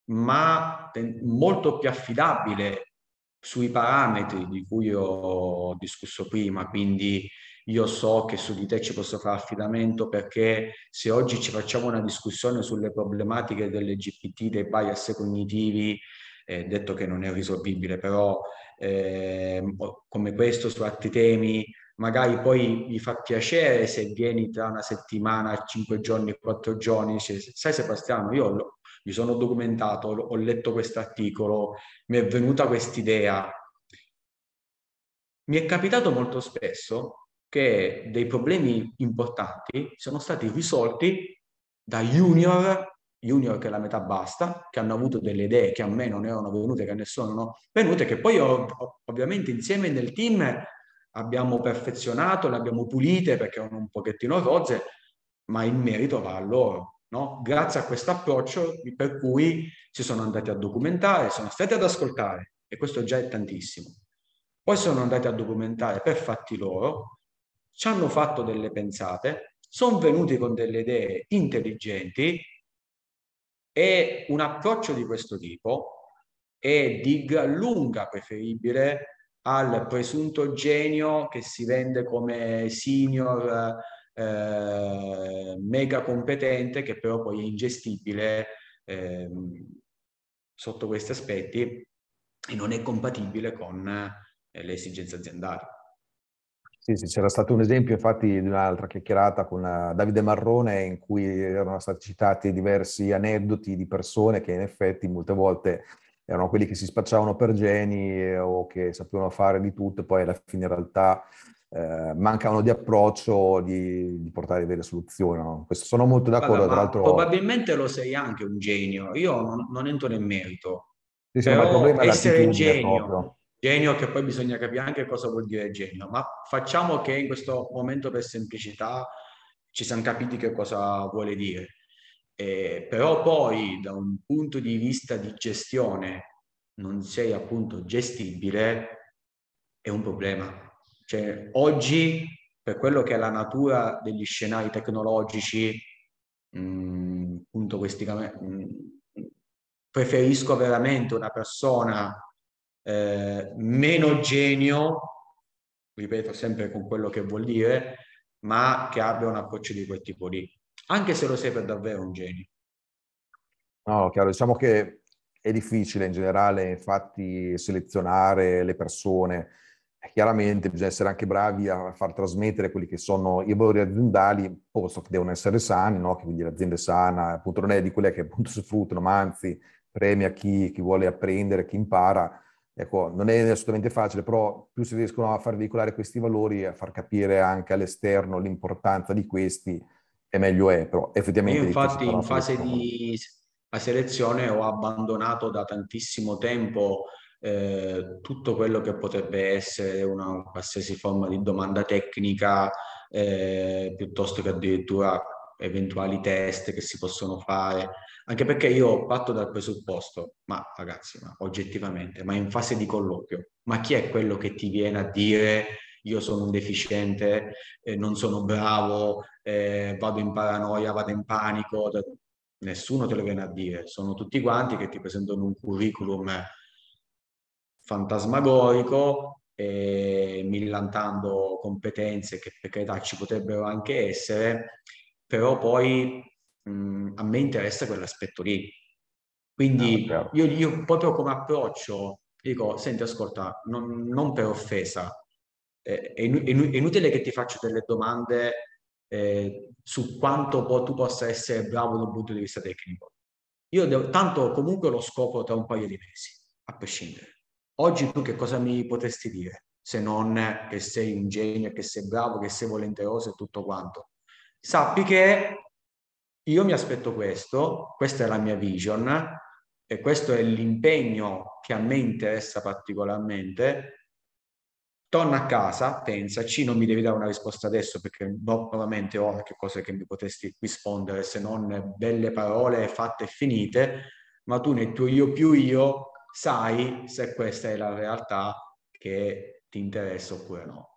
ma 0.10 0.92
molto 1.24 1.78
più 1.78 1.90
affidabile 1.90 2.94
sui 3.40 3.70
parametri 3.70 4.48
di 4.48 4.66
cui 4.66 4.94
ho 4.94 5.76
discusso 5.78 6.28
prima, 6.28 6.68
quindi 6.68 7.30
io 7.66 7.86
so 7.86 8.26
che 8.26 8.38
su 8.38 8.54
di 8.54 8.66
te 8.66 8.82
ci 8.82 8.94
posso 8.94 9.18
fare 9.20 9.38
affidamento 9.38 10.08
perché 10.08 10.74
se 10.90 11.12
oggi 11.12 11.40
ci 11.42 11.52
facciamo 11.52 11.88
una 11.88 12.00
discussione 12.00 12.62
sulle 12.62 12.92
problematiche 12.92 13.70
dell'LGPT, 13.70 14.46
dei 14.46 14.68
bias 14.68 15.14
cognitivi, 15.16 16.00
eh, 16.46 16.64
detto 16.66 16.94
che 16.94 17.06
non 17.06 17.24
è 17.24 17.34
risolvibile, 17.34 17.98
però 17.98 18.40
eh, 18.78 19.62
come 20.08 20.34
questo 20.34 20.70
su 20.70 20.82
altri 20.84 21.10
temi 21.10 21.66
magari 21.98 22.40
poi 22.42 22.88
gli 22.90 23.00
fa 23.00 23.16
piacere 23.16 23.88
se 23.88 24.06
vieni 24.08 24.50
tra 24.50 24.68
una 24.68 24.82
settimana, 24.82 25.64
cinque 25.66 26.00
giorni, 26.00 26.38
quattro 26.40 26.78
giorni, 26.78 27.14
dice, 27.14 27.40
sai 27.40 27.74
Sebastiano, 27.74 28.34
io 28.34 28.50
lo, 28.50 28.80
mi 29.04 29.12
sono 29.12 29.36
documentato, 29.36 30.08
ho 30.08 30.36
letto 30.36 30.74
questo 30.74 31.00
articolo, 31.00 31.76
mi 32.08 32.18
è 32.18 32.28
venuta 32.28 32.68
quest'idea. 32.68 33.50
Mi 35.46 35.58
è 35.58 35.66
capitato 35.66 36.12
molto 36.12 36.40
spesso 36.40 37.30
che 37.48 38.10
dei 38.12 38.28
problemi 38.28 38.94
importanti 38.98 39.94
sono 39.96 40.20
stati 40.20 40.50
risolti 40.50 41.34
da 41.82 42.02
junior, 42.02 42.98
junior 43.18 43.58
che 43.58 43.68
è 43.68 43.70
la 43.70 43.80
metà 43.80 44.02
basta, 44.02 44.68
che 44.70 44.80
hanno 44.80 44.94
avuto 44.94 45.20
delle 45.20 45.44
idee 45.44 45.72
che 45.72 45.84
a 45.84 45.88
me 45.88 46.08
non 46.10 46.26
erano 46.26 46.52
venute, 46.52 46.84
che 46.84 46.92
a 46.92 46.96
nessuno 46.96 47.34
non 47.34 47.52
venute, 47.72 48.06
che 48.06 48.20
poi 48.20 48.40
ho, 48.40 48.68
ovviamente 49.06 49.52
insieme 49.52 49.88
nel 49.90 50.12
team 50.12 50.66
abbiamo 51.18 51.60
perfezionato, 51.60 52.48
le 52.48 52.56
abbiamo 52.56 52.86
pulite 52.86 53.38
perché 53.38 53.60
erano 53.60 53.78
un 53.78 53.90
pochettino 53.90 54.40
rozze, 54.40 54.84
ma 55.46 55.64
il 55.64 55.74
merito 55.74 56.22
va 56.22 56.36
a 56.36 56.40
loro. 56.40 57.02
No? 57.10 57.42
Grazie 57.42 57.80
a 57.80 57.86
questo 57.86 58.12
approccio 58.12 58.74
per 58.96 59.20
cui 59.20 59.70
si 59.92 60.04
sono 60.04 60.22
andati 60.22 60.50
a 60.50 60.56
documentare, 60.56 61.30
sono 61.30 61.50
stati 61.50 61.74
ad 61.74 61.84
ascoltare 61.84 62.54
e 62.68 62.78
questo 62.78 63.04
già 63.04 63.18
è 63.18 63.28
tantissimo. 63.28 63.88
Poi 64.62 64.78
sono 64.78 65.02
andati 65.02 65.28
a 65.28 65.32
documentare 65.32 66.02
per 66.02 66.18
fatti 66.18 66.58
loro, 66.58 67.20
ci 67.72 67.88
hanno 67.88 68.10
fatto 68.10 68.44
delle 68.44 68.72
pensate, 68.72 69.56
sono 69.60 70.00
venuti 70.00 70.38
con 70.38 70.54
delle 70.54 70.80
idee 70.82 71.26
intelligenti 71.30 72.40
e 73.72 74.26
un 74.30 74.40
approccio 74.42 74.94
di 74.94 75.06
questo 75.06 75.38
tipo 75.38 75.94
è 76.60 77.00
di 77.02 77.24
gran 77.24 77.54
lunga 77.54 78.08
preferibile 78.08 79.17
al 79.48 79.88
presunto 79.88 80.52
genio 80.52 81.30
che 81.30 81.42
si 81.42 81.64
vende 81.64 82.04
come 82.04 82.68
senior 82.68 83.78
eh, 84.14 85.58
mega 85.62 86.04
competente 86.04 86.84
che 86.84 87.00
però 87.00 87.22
poi 87.22 87.40
è 87.40 87.44
ingestibile 87.44 88.48
eh, 88.84 89.30
sotto 90.54 90.88
questi 90.88 91.12
aspetti 91.12 91.62
e 92.50 92.56
non 92.56 92.74
è 92.74 92.82
compatibile 92.82 93.54
con 93.54 93.88
eh, 93.88 94.64
le 94.64 94.74
esigenze 94.74 95.16
aziendali. 95.16 95.62
Sì, 96.78 96.96
sì, 96.96 97.06
c'era 97.06 97.30
stato 97.30 97.54
un 97.54 97.62
esempio 97.62 97.94
infatti 97.94 98.28
di 98.28 98.48
un'altra 98.48 98.88
chiacchierata 98.88 99.46
con 99.46 99.62
uh, 99.62 99.94
Davide 99.94 100.22
Marrone 100.22 100.84
in 100.84 101.00
cui 101.00 101.26
erano 101.26 101.80
stati 101.80 102.00
citati 102.00 102.54
diversi 102.54 103.12
aneddoti 103.12 103.76
di 103.76 103.86
persone 103.88 104.40
che 104.40 104.54
in 104.54 104.62
effetti 104.62 105.08
molte 105.08 105.34
volte 105.34 105.84
erano 106.30 106.50
quelli 106.50 106.66
che 106.66 106.76
si 106.76 106.86
spacciavano 106.86 107.38
per 107.38 107.54
geni 107.54 108.12
eh, 108.12 108.38
o 108.38 108.68
che 108.68 108.92
sapevano 108.92 109.30
fare 109.30 109.62
di 109.62 109.74
tutto 109.74 110.02
e 110.02 110.04
poi 110.04 110.24
alla 110.24 110.40
fine 110.46 110.64
in 110.66 110.70
realtà 110.70 111.24
eh, 111.70 112.14
mancavano 112.16 112.62
di 112.62 112.70
approccio 112.70 113.62
di, 113.62 114.22
di, 114.22 114.32
portare 114.32 114.66
delle 114.66 114.84
soluzioni. 114.84 115.42
No? 115.42 115.64
Questo 115.66 115.86
sono 115.86 116.06
molto 116.06 116.30
d'accordo. 116.30 116.66
Guarda, 116.66 116.68
tra 116.68 116.76
l'altro... 116.82 117.02
Probabilmente 117.02 117.76
lo 117.76 117.88
sei 117.88 118.14
anche 118.14 118.44
un 118.44 118.60
genio, 118.60 119.16
io 119.16 119.40
non, 119.40 119.68
non 119.72 119.88
entro 119.88 120.10
nel 120.10 120.22
merito. 120.22 120.96
Sì, 121.32 121.42
sì, 121.42 121.50
Però 121.50 122.02
essere 122.02 122.50
genio, 122.50 122.96
proprio. 123.06 123.38
genio 123.58 123.96
che 123.96 124.10
poi 124.10 124.24
bisogna 124.24 124.58
capire 124.58 124.82
anche 124.82 125.06
cosa 125.06 125.30
vuol 125.30 125.46
dire 125.46 125.72
genio, 125.72 126.10
ma 126.10 126.26
facciamo 126.50 127.00
che 127.00 127.18
in 127.18 127.28
questo 127.28 127.70
momento 127.72 128.10
per 128.10 128.24
semplicità 128.24 129.08
ci 129.72 129.86
siamo 129.86 130.02
capiti 130.02 130.36
che 130.36 130.52
cosa 130.52 131.08
vuole 131.08 131.36
dire. 131.36 131.68
Eh, 132.40 132.86
però 132.88 133.24
poi 133.24 133.80
da 133.82 133.94
un 133.94 134.18
punto 134.24 134.60
di 134.60 134.78
vista 134.78 135.18
di 135.18 135.34
gestione 135.34 136.44
non 136.76 137.02
sei 137.02 137.34
appunto 137.34 137.84
gestibile, 137.84 139.16
è 139.82 139.90
un 139.90 140.04
problema. 140.04 140.54
Cioè, 141.06 141.50
oggi, 141.54 142.28
per 142.62 142.78
quello 142.78 143.02
che 143.02 143.16
è 143.16 143.18
la 143.18 143.32
natura 143.32 144.00
degli 144.04 144.24
scenari 144.24 144.70
tecnologici, 144.70 145.82
mh, 146.50 147.38
appunto 147.46 147.78
questi 147.80 148.06
mh, 148.06 148.66
preferisco 149.90 150.56
veramente 150.56 151.16
una 151.16 151.30
persona 151.30 152.16
eh, 152.84 153.52
meno 153.56 154.20
genio, 154.20 155.00
ripeto 155.96 156.34
sempre 156.34 156.72
con 156.72 156.88
quello 156.88 157.10
che 157.10 157.22
vuol 157.22 157.46
dire, 157.46 157.96
ma 158.46 158.90
che 158.92 159.02
abbia 159.02 159.28
un 159.28 159.36
approccio 159.38 159.74
di 159.74 159.88
quel 159.88 160.02
tipo 160.02 160.28
lì, 160.28 160.48
anche 160.88 161.14
se 161.14 161.28
lo 161.28 161.36
sei 161.36 161.52
per 161.52 161.66
davvero 161.66 162.02
un 162.02 162.14
genio. 162.14 162.46
No, 163.84 164.10
chiaro, 164.10 164.30
diciamo 164.30 164.54
che 164.54 165.02
è 165.42 165.52
difficile 165.52 166.06
in 166.06 166.12
generale, 166.12 166.72
infatti, 166.72 167.58
selezionare 167.58 168.64
le 168.64 168.76
persone. 168.76 169.50
Chiaramente 170.14 170.70
bisogna 170.70 170.90
essere 170.90 171.10
anche 171.10 171.26
bravi 171.26 171.70
a 171.70 171.92
far 171.94 172.14
trasmettere 172.14 172.72
quelli 172.72 172.86
che 172.86 172.98
sono 172.98 173.42
i 173.42 173.54
valori 173.54 173.80
aziendali, 173.80 174.66
posto 174.70 175.02
che 175.02 175.10
devono 175.12 175.32
essere 175.32 175.60
sani, 175.60 176.00
no? 176.00 176.16
quindi 176.16 176.44
l'azienda 176.44 176.76
è 176.76 176.78
sana, 176.78 177.34
appunto 177.34 177.62
non 177.62 177.72
è 177.72 177.82
di 177.82 177.92
quelle 177.92 178.12
che 178.12 178.22
appunto 178.22 178.50
si 178.50 178.62
fruttano, 178.62 179.02
ma 179.02 179.20
anzi 179.20 179.60
premia 179.92 180.32
chi, 180.32 180.72
chi 180.72 180.82
vuole 180.82 181.08
apprendere, 181.08 181.66
chi 181.66 181.76
impara. 181.76 182.42
Ecco, 182.74 183.12
non 183.14 183.30
è 183.30 183.40
assolutamente 183.50 183.90
facile, 183.90 184.24
però 184.24 184.70
più 184.72 184.84
si 184.84 184.96
riescono 184.96 185.34
a 185.34 185.40
far 185.40 185.56
veicolare 185.56 185.94
questi 185.94 186.20
valori, 186.20 186.66
a 186.66 186.74
far 186.74 186.92
capire 186.92 187.42
anche 187.42 187.74
all'esterno 187.74 188.38
l'importanza 188.38 189.14
di 189.14 189.26
questi, 189.26 189.84
e 190.30 190.38
meglio 190.38 190.70
è, 190.70 190.88
però 190.88 191.12
effettivamente... 191.14 191.60
Io 191.62 191.68
infatti 191.68 192.06
in 192.06 192.22
fase 192.22 192.58
di 192.62 193.18
selezione 193.78 194.50
ho 194.50 194.64
abbandonato 194.64 195.50
da 195.50 195.64
tantissimo 195.64 196.38
tempo 196.38 197.06
eh, 197.40 198.20
tutto 198.22 198.56
quello 198.56 198.82
che 198.82 198.96
potrebbe 198.98 199.50
essere 199.50 200.02
una 200.04 200.42
qualsiasi 200.44 200.96
forma 200.96 201.28
di 201.28 201.42
domanda 201.42 201.84
tecnica, 201.84 202.72
eh, 203.10 203.94
piuttosto 203.96 204.42
che 204.42 204.50
addirittura 204.50 205.22
eventuali 205.60 206.20
test 206.22 206.72
che 206.72 206.82
si 206.82 206.98
possono 206.98 207.40
fare, 207.40 207.90
anche 208.26 208.46
perché 208.46 208.68
io 208.68 209.06
parto 209.06 209.32
dal 209.32 209.50
presupposto, 209.50 210.36
ma 210.46 210.64
ragazzi, 210.76 211.20
ma 211.22 211.34
oggettivamente, 211.40 212.24
ma 212.24 212.36
in 212.36 212.52
fase 212.52 212.76
di 212.78 212.86
colloquio, 212.86 213.50
ma 213.64 213.80
chi 213.80 213.94
è 213.94 214.10
quello 214.10 214.38
che 214.38 214.54
ti 214.54 214.70
viene 214.70 215.00
a 215.00 215.10
dire 215.10 215.66
io 216.08 216.20
sono 216.20 216.44
un 216.46 216.52
deficiente, 216.52 217.54
eh, 217.82 217.96
non 217.96 218.16
sono 218.16 218.44
bravo, 218.44 219.24
eh, 219.44 219.96
vado 220.00 220.20
in 220.20 220.32
paranoia, 220.34 220.92
vado 220.92 221.12
in 221.12 221.24
panico, 221.26 221.92
nessuno 222.60 223.06
te 223.06 223.16
lo 223.16 223.24
viene 223.24 223.44
a 223.44 223.52
dire, 223.52 223.88
sono 223.88 224.14
tutti 224.14 224.42
quanti 224.42 224.78
che 224.78 224.90
ti 224.90 225.00
presentano 225.00 225.46
un 225.46 225.56
curriculum 225.56 226.32
fantasmagorico, 227.82 229.42
eh, 229.56 230.42
millantando 230.46 231.60
competenze 231.62 232.40
che 232.40 232.52
per 232.60 232.70
carità 232.70 233.00
ci 233.02 233.18
potrebbero 233.18 233.64
anche 233.64 234.08
essere, 234.08 234.82
però 235.26 235.58
poi 235.58 236.22
mh, 236.64 237.14
a 237.16 237.24
me 237.24 237.40
interessa 237.40 237.88
quell'aspetto 237.88 238.44
lì. 238.44 238.70
Quindi 239.54 240.08
ah, 240.12 240.30
io, 240.34 240.46
io, 240.46 240.86
proprio 240.86 241.14
come 241.14 241.32
approccio 241.32 242.20
dico, 242.40 242.78
senti, 242.78 243.04
ascolta, 243.04 243.62
non, 243.66 244.08
non 244.08 244.34
per 244.34 244.46
offesa, 244.46 245.12
eh, 245.88 246.14
è, 246.14 246.22
è, 246.22 246.22
inutile 246.22 247.10
che 247.10 247.22
ti 247.22 247.32
faccio 247.32 247.60
delle 247.62 247.82
domande 247.86 248.54
eh, 249.08 249.70
su 249.82 250.20
quanto 250.20 250.66
po- 250.66 250.84
tu 250.84 250.94
possa 250.94 251.30
essere 251.30 251.66
bravo 251.70 251.96
dal 251.96 252.12
punto 252.12 252.34
di 252.34 252.42
vista 252.42 252.60
tecnico. 252.60 253.14
Io 253.70 253.88
devo, 253.88 254.10
tanto 254.10 254.52
comunque 254.52 254.90
lo 254.90 255.00
scopro 255.00 255.44
tra 255.44 255.56
un 255.56 255.66
paio 255.66 255.88
di 255.88 255.98
mesi, 255.98 256.32
a 256.66 256.76
prescindere. 256.76 257.44
Oggi 257.76 258.12
tu 258.12 258.22
che 258.22 258.36
cosa 258.36 258.58
mi 258.58 258.86
potresti 258.86 259.30
dire? 259.30 259.64
Se 259.82 260.02
non 260.02 260.68
che 260.70 260.82
sei 260.82 261.14
un 261.14 261.30
genio, 261.30 261.72
che 261.72 261.84
sei 261.84 262.06
bravo, 262.08 262.40
che 262.40 262.50
sei 262.50 262.68
volenteroso 262.68 263.30
e 263.30 263.36
tutto 263.36 263.64
quanto. 263.64 264.10
Sappi 264.60 265.04
che 265.04 265.56
io 266.44 266.66
mi 266.66 266.74
aspetto 266.74 267.14
questo, 267.14 267.94
questa 267.96 268.26
è 268.26 268.28
la 268.28 268.38
mia 268.38 268.56
vision 268.56 269.26
e 269.86 270.02
questo 270.02 270.34
è 270.34 270.42
l'impegno 270.42 271.60
che 271.62 271.72
a 271.72 271.80
me 271.80 271.96
interessa 271.96 272.62
particolarmente 272.62 273.97
torna 275.10 275.44
a 275.44 275.46
casa, 275.46 276.02
pensaci, 276.02 276.64
non 276.64 276.78
mi 276.78 276.86
devi 276.86 277.02
dare 277.02 277.16
una 277.16 277.28
risposta 277.28 277.68
adesso 277.68 278.00
perché 278.02 278.36
nuovamente 278.44 279.18
ho 279.18 279.42
che 279.44 279.56
cose 279.56 279.82
che 279.82 279.94
mi 279.94 280.06
potresti 280.06 280.54
rispondere 280.60 281.24
se 281.24 281.40
non 281.40 281.94
belle 281.96 282.32
parole 282.32 282.88
fatte 282.88 283.24
e 283.24 283.28
finite, 283.28 284.02
ma 284.46 284.60
tu 284.60 284.74
nel 284.74 284.94
tuo 284.94 285.08
io 285.08 285.32
più 285.32 285.54
io 285.54 286.12
sai 286.32 287.04
se 287.06 287.34
questa 287.36 287.70
è 287.70 287.78
la 287.78 287.94
realtà 287.94 288.56
che 288.92 289.64
ti 289.70 289.80
interessa 289.80 290.34
oppure 290.34 290.66
no. 290.66 290.90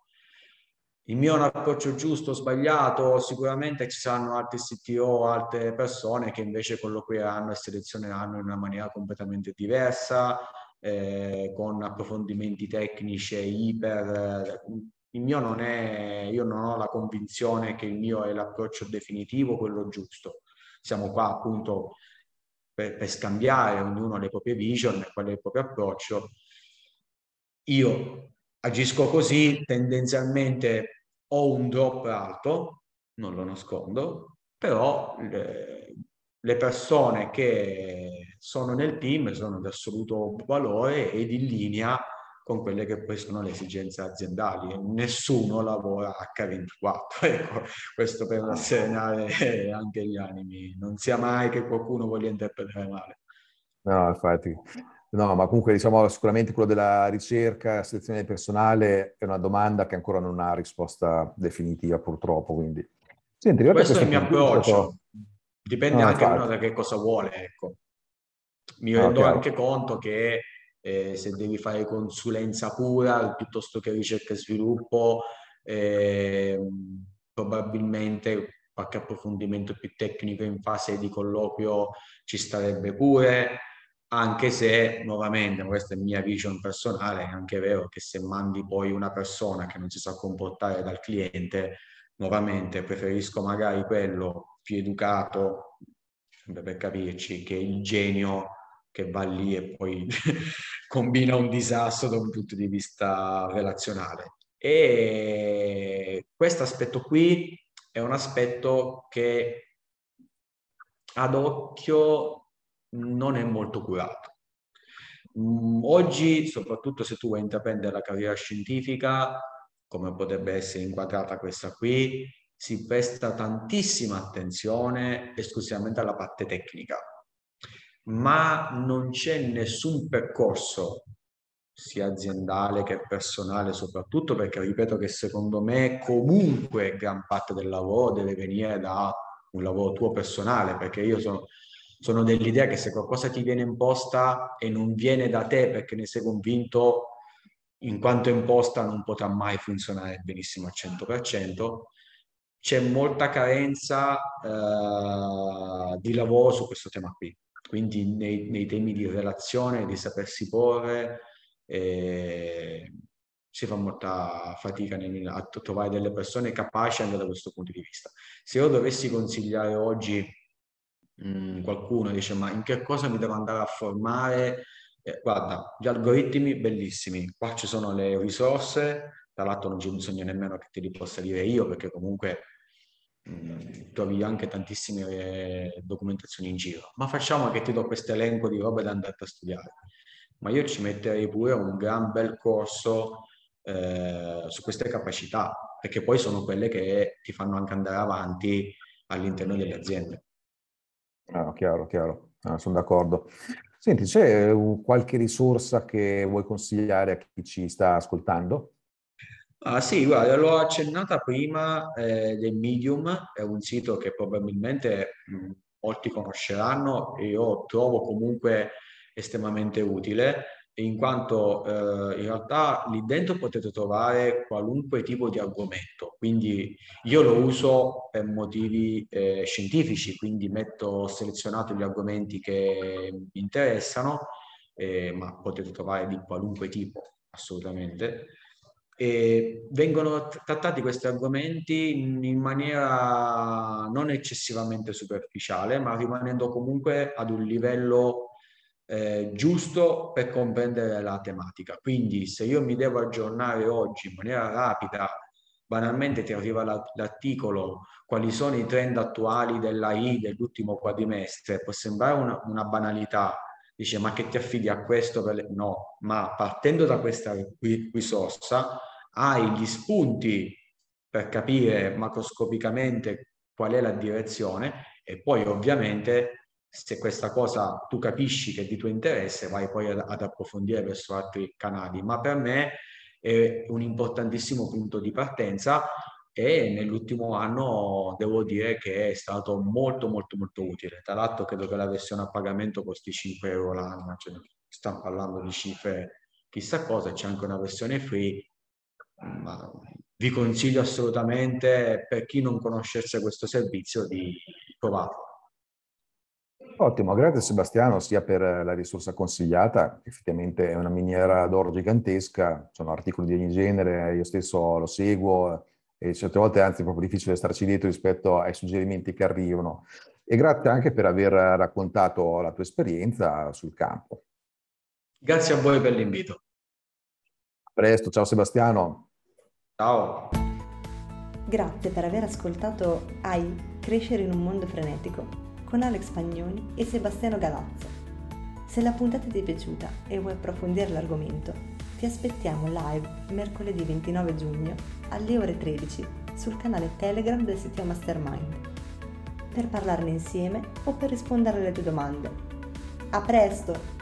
Il 1.05 1.17
mio 1.17 1.33
è 1.33 1.37
un 1.37 1.43
approccio 1.43 1.95
giusto 1.95 2.31
o 2.31 2.33
sbagliato? 2.33 3.19
Sicuramente 3.19 3.89
ci 3.89 3.99
saranno 3.99 4.37
altri 4.37 4.59
CTO, 4.59 5.27
altre 5.27 5.73
persone 5.73 6.31
che 6.31 6.41
invece 6.41 6.79
colloquieranno 6.79 7.51
e 7.51 7.55
selezioneranno 7.55 8.37
in 8.37 8.45
una 8.45 8.55
maniera 8.55 8.89
completamente 8.89 9.51
diversa, 9.55 10.39
eh, 10.81 11.53
con 11.55 11.83
approfondimenti 11.83 12.67
tecnici 12.67 13.35
iper. 13.69 14.63
Il 15.11 15.21
mio 15.21 15.39
non 15.39 15.59
è, 15.59 16.29
io 16.31 16.43
non 16.43 16.63
ho 16.63 16.77
la 16.77 16.87
convinzione 16.87 17.75
che 17.75 17.85
il 17.85 17.95
mio 17.95 18.23
è 18.23 18.33
l'approccio 18.33 18.87
definitivo, 18.89 19.57
quello 19.57 19.87
giusto. 19.89 20.41
Siamo 20.81 21.11
qua 21.11 21.29
appunto 21.35 21.95
per, 22.73 22.97
per 22.97 23.09
scambiare, 23.09 23.79
ognuno 23.81 24.17
le 24.17 24.29
proprie 24.29 24.55
vision, 24.55 25.05
qual 25.13 25.27
è 25.27 25.31
il 25.31 25.41
proprio 25.41 25.63
approccio. 25.63 26.29
Io 27.65 28.31
agisco 28.61 29.07
così, 29.07 29.63
tendenzialmente 29.65 31.05
ho 31.27 31.53
un 31.53 31.69
drop 31.69 32.05
alto, 32.05 32.83
non 33.15 33.35
lo 33.35 33.43
nascondo, 33.43 34.37
però 34.57 35.17
le, 35.19 35.95
le 36.43 36.57
persone 36.57 37.29
che 37.29 38.35
sono 38.39 38.73
nel 38.73 38.97
team 38.97 39.31
sono 39.31 39.59
di 39.59 39.67
assoluto 39.67 40.35
valore 40.45 41.11
ed 41.11 41.31
in 41.31 41.45
linea 41.45 41.99
con 42.43 42.61
quelle 42.61 42.85
che 42.85 43.03
poi 43.03 43.17
sono 43.17 43.41
le 43.41 43.51
esigenze 43.51 44.01
aziendali. 44.01 44.75
Nessuno 44.81 45.61
lavora 45.61 46.11
H24, 46.35 47.21
ecco, 47.21 47.61
questo 47.93 48.25
per 48.25 48.41
rasserenare 48.41 49.71
anche 49.71 50.05
gli 50.05 50.17
animi. 50.17 50.75
Non 50.79 50.97
sia 50.97 51.17
mai 51.17 51.49
che 51.49 51.65
qualcuno 51.65 52.07
voglia 52.07 52.29
interpretare 52.29 52.87
male. 52.87 53.19
No, 53.83 54.07
infatti. 54.09 54.55
No, 55.11 55.35
ma 55.35 55.45
comunque 55.45 55.73
diciamo 55.73 56.07
sicuramente 56.07 56.53
quello 56.53 56.69
della 56.69 57.07
ricerca, 57.07 57.83
selezione 57.83 58.19
del 58.19 58.27
personale 58.27 59.15
è 59.17 59.25
una 59.25 59.37
domanda 59.37 59.85
che 59.85 59.95
ancora 59.95 60.19
non 60.19 60.39
ha 60.39 60.53
risposta 60.53 61.31
definitiva 61.35 61.99
purtroppo, 61.99 62.53
quindi... 62.53 62.87
Senti, 63.37 63.63
questo 63.63 63.97
è 63.97 64.03
il 64.03 64.07
mio 64.07 64.19
approccio. 64.19 64.95
Dipende 65.61 66.01
no, 66.01 66.07
anche 66.07 66.23
uno 66.23 66.47
da 66.47 66.57
che 66.57 66.73
cosa 66.73 66.95
vuole, 66.95 67.33
ecco. 67.33 67.75
Mi 68.79 68.95
rendo 68.95 69.19
okay. 69.21 69.31
anche 69.31 69.53
conto 69.53 69.97
che 69.97 70.41
eh, 70.79 71.15
se 71.15 71.31
devi 71.31 71.57
fare 71.57 71.85
consulenza 71.85 72.73
pura 72.73 73.33
piuttosto 73.35 73.79
che 73.79 73.91
ricerca 73.91 74.33
e 74.33 74.37
sviluppo, 74.37 75.23
eh, 75.63 76.59
probabilmente 77.31 78.61
qualche 78.73 78.97
approfondimento 78.97 79.75
più 79.79 79.93
tecnico 79.95 80.43
in 80.43 80.61
fase 80.61 80.97
di 80.97 81.09
colloquio 81.09 81.89
ci 82.23 82.37
starebbe 82.37 82.95
pure, 82.95 83.59
anche 84.13 84.49
se 84.49 85.03
nuovamente, 85.03 85.63
questa 85.63 85.93
è 85.93 85.97
mia 85.97 86.21
vision 86.21 86.59
personale, 86.59 87.21
è 87.21 87.27
anche 87.27 87.59
vero 87.59 87.87
che 87.87 87.99
se 87.99 88.19
mandi 88.19 88.65
poi 88.65 88.91
una 88.91 89.11
persona 89.11 89.65
che 89.67 89.77
non 89.77 89.89
si 89.89 89.99
sa 89.99 90.15
comportare 90.15 90.83
dal 90.83 90.99
cliente, 90.99 91.77
nuovamente 92.21 92.83
preferisco 92.83 93.41
magari 93.41 93.83
quello 93.83 94.59
più 94.61 94.77
educato, 94.77 95.77
per 96.45 96.77
capirci, 96.77 97.43
che 97.43 97.55
il 97.55 97.81
genio 97.81 98.49
che 98.91 99.09
va 99.09 99.23
lì 99.23 99.55
e 99.55 99.75
poi 99.75 100.07
combina 100.87 101.35
un 101.35 101.49
disastro 101.49 102.09
da 102.09 102.17
un 102.17 102.29
punto 102.29 102.55
di 102.55 102.67
vista 102.67 103.47
relazionale. 103.51 104.35
E 104.57 106.27
questo 106.35 106.61
aspetto 106.61 107.01
qui 107.01 107.57
è 107.89 107.99
un 107.99 108.11
aspetto 108.11 109.07
che 109.09 109.77
ad 111.15 111.33
occhio 111.33 112.51
non 112.89 113.35
è 113.35 113.43
molto 113.43 113.81
curato. 113.81 114.35
Mm, 115.39 115.83
oggi, 115.85 116.47
soprattutto 116.47 117.03
se 117.03 117.15
tu 117.15 117.29
vuoi 117.29 117.39
intraprendere 117.39 117.93
la 117.93 118.01
carriera 118.01 118.35
scientifica, 118.35 119.39
come 119.91 120.15
potrebbe 120.15 120.53
essere 120.53 120.85
inquadrata 120.85 121.37
questa 121.37 121.73
qui, 121.73 122.25
si 122.55 122.85
presta 122.85 123.33
tantissima 123.33 124.15
attenzione 124.15 125.33
esclusivamente 125.35 125.99
alla 125.99 126.15
parte 126.15 126.45
tecnica. 126.45 126.97
Ma 128.03 128.69
non 128.69 129.09
c'è 129.09 129.45
nessun 129.47 130.07
percorso 130.07 131.03
sia 131.73 132.05
aziendale 132.05 132.83
che 132.83 133.01
personale 133.05 133.73
soprattutto 133.73 134.33
perché 134.33 134.61
ripeto 134.61 134.95
che 134.95 135.09
secondo 135.09 135.61
me 135.61 135.99
comunque 135.99 136.95
gran 136.95 137.25
parte 137.27 137.53
del 137.53 137.67
lavoro 137.67 138.13
deve 138.13 138.35
venire 138.35 138.79
da 138.79 139.13
un 139.51 139.63
lavoro 139.63 139.91
tuo 139.91 140.11
personale 140.11 140.77
perché 140.77 141.01
io 141.01 141.19
sono, 141.19 141.47
sono 141.99 142.23
dell'idea 142.23 142.67
che 142.67 142.77
se 142.77 142.91
qualcosa 142.91 143.29
ti 143.29 143.43
viene 143.43 143.61
imposta 143.61 144.55
e 144.57 144.69
non 144.69 144.93
viene 144.93 145.27
da 145.27 145.45
te 145.47 145.69
perché 145.69 145.95
ne 145.95 146.05
sei 146.05 146.23
convinto 146.23 147.10
in 147.81 147.99
quanto 147.99 148.29
imposta 148.29 148.83
non 148.83 149.03
potrà 149.03 149.27
mai 149.27 149.57
funzionare 149.57 150.21
benissimo 150.23 150.67
al 150.67 150.73
100% 150.75 151.81
c'è 152.59 152.79
molta 152.79 153.29
carenza 153.29 154.17
eh, 154.43 155.97
di 155.99 156.13
lavoro 156.13 156.51
su 156.51 156.67
questo 156.67 156.89
tema 156.89 157.11
qui 157.11 157.35
quindi 157.71 158.03
nei, 158.05 158.49
nei 158.49 158.65
temi 158.65 158.91
di 158.91 159.07
relazione, 159.07 159.85
di 159.85 159.95
sapersi 159.95 160.49
porre, 160.49 161.21
eh, 161.65 162.91
si 163.49 163.65
fa 163.65 163.75
molta 163.75 164.55
fatica 164.59 164.97
nel, 164.97 165.25
a 165.25 165.41
trovare 165.45 165.87
delle 165.87 166.11
persone 166.11 166.51
capaci 166.51 167.01
anche 167.01 167.15
da 167.15 167.25
questo 167.25 167.51
punto 167.53 167.71
di 167.71 167.79
vista. 167.79 168.09
Se 168.43 168.57
io 168.57 168.67
dovessi 168.67 169.09
consigliare 169.09 169.73
oggi 169.75 170.25
mh, 171.15 171.29
mm, 171.29 171.63
qualcuno, 171.63 172.11
dice 172.11 172.33
ma 172.33 172.51
in 172.51 172.63
che 172.63 172.81
cosa 172.81 173.07
mi 173.07 173.17
devo 173.17 173.35
andare 173.35 173.59
a 173.59 173.65
formare? 173.65 174.65
Eh, 175.03 175.19
guarda, 175.23 175.75
gli 175.79 175.87
algoritmi 175.87 176.55
bellissimi, 176.55 177.27
qua 177.35 177.55
ci 177.55 177.65
sono 177.65 177.93
le 177.93 178.19
risorse, 178.19 179.27
tra 179.33 179.43
l'altro 179.43 179.69
non 179.69 179.79
c'è 179.79 179.89
bisogno 179.89 180.23
nemmeno 180.23 180.57
che 180.57 180.67
te 180.71 180.79
li 180.79 180.91
possa 180.91 181.21
dire 181.21 181.41
io 181.41 181.67
perché 181.67 181.89
comunque 181.89 182.39
mh, 183.23 183.33
mm, 183.33 183.91
trovi 183.93 184.21
anche 184.21 184.47
tantissime 184.47 185.07
eh, 185.07 185.81
documentazioni 185.83 186.49
in 186.49 186.55
giro, 186.55 186.91
ma 186.95 187.07
facciamo 187.07 187.49
che 187.49 187.61
ti 187.61 187.73
do 187.73 187.85
questo 187.85 188.13
elenco 188.13 188.47
di 188.47 188.59
robe 188.59 188.83
da 188.83 188.91
andare 188.91 189.15
a 189.17 189.25
studiare. 189.25 189.73
Ma 190.39 190.49
io 190.49 190.63
ci 190.65 190.81
metterei 190.81 191.27
pure 191.29 191.53
un 191.53 191.77
gran 191.77 192.11
bel 192.11 192.37
corso 192.37 193.25
eh, 193.63 194.45
su 194.47 194.61
queste 194.61 194.89
capacità, 194.89 195.55
perché 195.79 196.03
poi 196.03 196.17
sono 196.17 196.43
quelle 196.43 196.67
che 196.67 197.19
ti 197.23 197.31
fanno 197.31 197.57
anche 197.57 197.73
andare 197.73 197.97
avanti 197.97 198.73
all'interno 199.07 199.55
delle 199.55 199.75
aziende. 199.75 200.25
Ah, 201.33 201.53
chiaro, 201.53 201.87
chiaro, 201.87 202.33
ah, 202.41 202.57
sono 202.57 202.75
d'accordo. 202.75 203.29
Senti, 203.83 204.03
c'è 204.03 204.53
qualche 204.83 205.17
risorsa 205.17 205.85
che 205.85 206.23
vuoi 206.23 206.43
consigliare 206.43 207.13
a 207.13 207.17
chi 207.17 207.43
ci 207.43 207.67
sta 207.67 207.95
ascoltando? 207.95 208.75
Ah, 209.63 209.81
sì, 209.81 210.05
guarda, 210.05 210.35
l'ho 210.35 210.59
accennata 210.59 211.17
prima 211.17 211.91
eh, 211.93 212.35
del 212.35 212.53
Medium, 212.53 213.31
è 213.33 213.41
un 213.41 213.59
sito 213.59 213.97
che 213.97 214.13
probabilmente 214.13 215.13
mh, 215.25 215.51
molti 215.79 216.11
conosceranno 216.11 217.15
e 217.15 217.29
io 217.29 217.65
trovo 217.65 218.01
comunque 218.01 218.69
estremamente 219.15 219.81
utile 219.81 220.43
in 220.75 220.97
quanto 220.97 221.65
eh, 221.65 222.19
in 222.19 222.23
realtà 222.23 222.85
lì 222.89 223.03
dentro 223.05 223.37
potete 223.37 223.71
trovare 223.71 224.45
qualunque 224.47 225.03
tipo 225.03 225.29
di 225.29 225.39
argomento, 225.39 226.15
quindi 226.17 226.75
io 227.03 227.21
lo 227.21 227.35
uso 227.35 228.09
per 228.09 228.25
motivi 228.25 229.05
eh, 229.09 229.43
scientifici, 229.45 230.15
quindi 230.15 230.47
metto 230.47 231.07
selezionato 231.07 231.73
gli 231.73 231.83
argomenti 231.83 232.39
che 232.39 233.09
mi 233.11 233.41
interessano, 233.41 234.27
eh, 234.75 235.11
ma 235.11 235.35
potete 235.35 235.71
trovare 235.71 236.07
di 236.07 236.17
qualunque 236.25 236.69
tipo, 236.69 237.01
assolutamente. 237.29 238.27
E 238.95 239.67
vengono 239.71 240.27
trattati 240.27 240.79
questi 240.79 241.07
argomenti 241.07 241.99
in 241.99 242.39
maniera 242.39 243.87
non 243.91 244.11
eccessivamente 244.11 244.93
superficiale, 244.93 245.79
ma 245.79 245.95
rimanendo 245.95 246.49
comunque 246.49 247.11
ad 247.15 247.31
un 247.31 247.43
livello 247.43 248.30
eh, 248.91 249.31
giusto 249.33 250.11
per 250.11 250.29
comprendere 250.29 251.01
la 251.01 251.21
tematica. 251.21 251.77
Quindi 251.81 252.27
se 252.27 252.43
io 252.43 252.61
mi 252.61 252.75
devo 252.75 252.99
aggiornare 252.99 253.65
oggi 253.65 254.09
in 254.09 254.15
maniera 254.17 254.49
rapida, 254.49 255.09
banalmente 255.65 256.23
ti 256.23 256.33
arriva 256.33 256.65
l'articolo 256.95 257.83
quali 258.05 258.31
sono 258.31 258.57
i 258.57 258.65
trend 258.65 258.97
attuali 258.97 259.59
dell'AI 259.59 260.19
dell'ultimo 260.19 260.75
quadrimestre, 260.75 261.61
può 261.61 261.71
sembrare 261.71 262.19
una, 262.19 262.41
una 262.43 262.65
banalità, 262.65 263.39
dice 263.73 263.97
ma 263.97 264.11
che 264.11 264.27
ti 264.27 264.35
affidi 264.35 264.67
a 264.67 264.83
questo? 264.83 265.23
Per 265.23 265.35
le... 265.35 265.47
No, 265.49 265.95
ma 266.01 266.35
partendo 266.35 266.85
da 266.85 266.99
questa 266.99 267.33
risorsa 267.93 268.77
hai 269.13 269.51
gli 269.51 269.65
spunti 269.65 270.53
per 271.09 271.29
capire 271.29 271.95
macroscopicamente 271.95 273.35
qual 273.55 273.71
è 273.71 273.79
la 273.79 273.91
direzione 273.91 274.83
e 275.05 275.21
poi 275.21 275.43
ovviamente 275.43 276.40
se 276.73 276.97
questa 276.99 277.31
cosa 277.33 277.85
tu 277.89 277.99
capisci 277.99 278.53
che 278.53 278.61
è 278.61 278.65
di 278.65 278.77
tuo 278.77 278.87
interesse, 278.87 279.49
vai 279.49 279.69
poi 279.69 279.91
ad, 279.91 280.05
ad 280.07 280.21
approfondire 280.21 280.81
verso 280.81 281.15
altri 281.15 281.53
canali. 281.57 282.01
Ma 282.01 282.21
per 282.21 282.37
me 282.37 282.71
è 283.19 283.65
un 283.67 283.81
importantissimo 283.81 284.69
punto 284.69 284.99
di 284.99 285.11
partenza 285.11 285.85
e 286.31 286.69
nell'ultimo 286.69 287.35
anno 287.35 288.15
devo 288.17 288.45
dire 288.45 288.77
che 288.77 289.09
è 289.09 289.13
stato 289.13 289.61
molto 289.61 290.07
molto 290.07 290.37
molto 290.37 290.63
utile. 290.63 291.01
Tra 291.03 291.13
l'altro 291.13 291.43
credo 291.43 291.67
che 291.67 291.75
la 291.75 291.89
versione 291.89 292.21
a 292.21 292.29
pagamento 292.29 292.83
costi 292.83 293.11
5 293.11 293.49
euro 293.49 293.73
l'anno, 293.73 294.15
cioè, 294.17 294.33
stiamo 294.67 295.01
parlando 295.01 295.41
di 295.41 295.51
cifre 295.51 296.21
chissà 296.49 296.85
cosa, 296.85 297.11
c'è 297.11 297.27
anche 297.27 297.45
una 297.45 297.59
versione 297.59 297.99
free, 297.99 298.49
ma 299.43 299.69
vi 300.15 300.29
consiglio 300.29 300.81
assolutamente 300.81 302.05
per 302.07 302.25
chi 302.25 302.41
non 302.41 302.59
conoscesse 302.59 303.19
questo 303.19 303.45
servizio 303.45 304.07
di 304.07 304.33
provarlo. 304.79 305.30
Ottimo, 306.77 307.13
grazie 307.13 307.41
Sebastiano 307.41 307.99
sia 307.99 308.21
per 308.21 308.41
la 308.41 308.73
risorsa 308.73 309.13
consigliata, 309.13 310.01
effettivamente 310.03 310.69
è 310.69 310.75
una 310.75 310.89
miniera 310.89 311.45
d'oro 311.47 311.71
gigantesca, 311.71 312.69
sono 312.71 312.91
articoli 312.91 313.27
di 313.27 313.33
ogni 313.33 313.49
genere, 313.49 314.15
io 314.15 314.23
stesso 314.23 314.77
lo 314.77 314.85
seguo 314.85 315.65
e 315.97 316.13
certe 316.13 316.39
volte 316.39 316.59
è 316.59 316.63
anzi 316.63 316.83
proprio 316.83 317.07
difficile 317.07 317.35
starci 317.35 317.65
dietro 317.65 317.87
rispetto 317.87 318.39
ai 318.39 318.53
suggerimenti 318.53 319.13
che 319.13 319.23
arrivano. 319.23 319.85
E 320.23 320.35
grazie 320.35 320.69
anche 320.69 320.91
per 320.91 321.05
aver 321.05 321.31
raccontato 321.31 322.41
la 322.41 322.51
tua 322.51 322.63
esperienza 322.63 323.51
sul 323.53 323.73
campo. 323.73 324.23
Grazie 325.17 325.55
a 325.55 325.61
voi 325.61 325.79
per 325.79 325.93
l'invito. 325.93 326.41
A 327.63 327.71
presto, 327.73 328.09
ciao 328.09 328.25
Sebastiano. 328.25 329.09
Ciao. 329.75 330.29
Grazie 331.47 331.89
per 331.91 332.05
aver 332.05 332.23
ascoltato 332.23 333.05
AI 333.21 333.77
Crescere 333.79 334.23
in 334.23 334.31
un 334.31 334.41
mondo 334.41 334.65
frenetico 334.65 335.50
con 335.71 335.83
Alex 335.83 336.09
Pagnoni 336.09 336.73
e 336.75 336.83
Sebastiano 336.83 337.37
Galazzo. 337.37 337.87
Se 338.67 338.81
la 338.81 338.91
puntata 338.91 339.25
ti 339.25 339.39
è 339.39 339.41
piaciuta 339.41 339.89
e 340.05 340.19
vuoi 340.19 340.33
approfondire 340.33 340.89
l'argomento, 340.89 341.53
ti 341.97 342.05
aspettiamo 342.05 342.67
live 342.67 343.07
mercoledì 343.29 343.81
29 343.81 344.35
giugno 344.35 344.75
alle 345.07 345.37
ore 345.37 345.57
13 345.57 346.05
sul 346.35 346.57
canale 346.57 346.89
Telegram 346.97 347.41
del 347.45 347.57
sito 347.57 347.83
Mastermind 347.83 348.69
per 349.53 349.67
parlarne 349.67 350.09
insieme 350.09 350.61
o 350.83 350.91
per 350.91 351.09
rispondere 351.09 351.59
alle 351.59 351.71
tue 351.71 351.83
domande. 351.83 352.29
A 353.11 353.21
presto! 353.21 354.00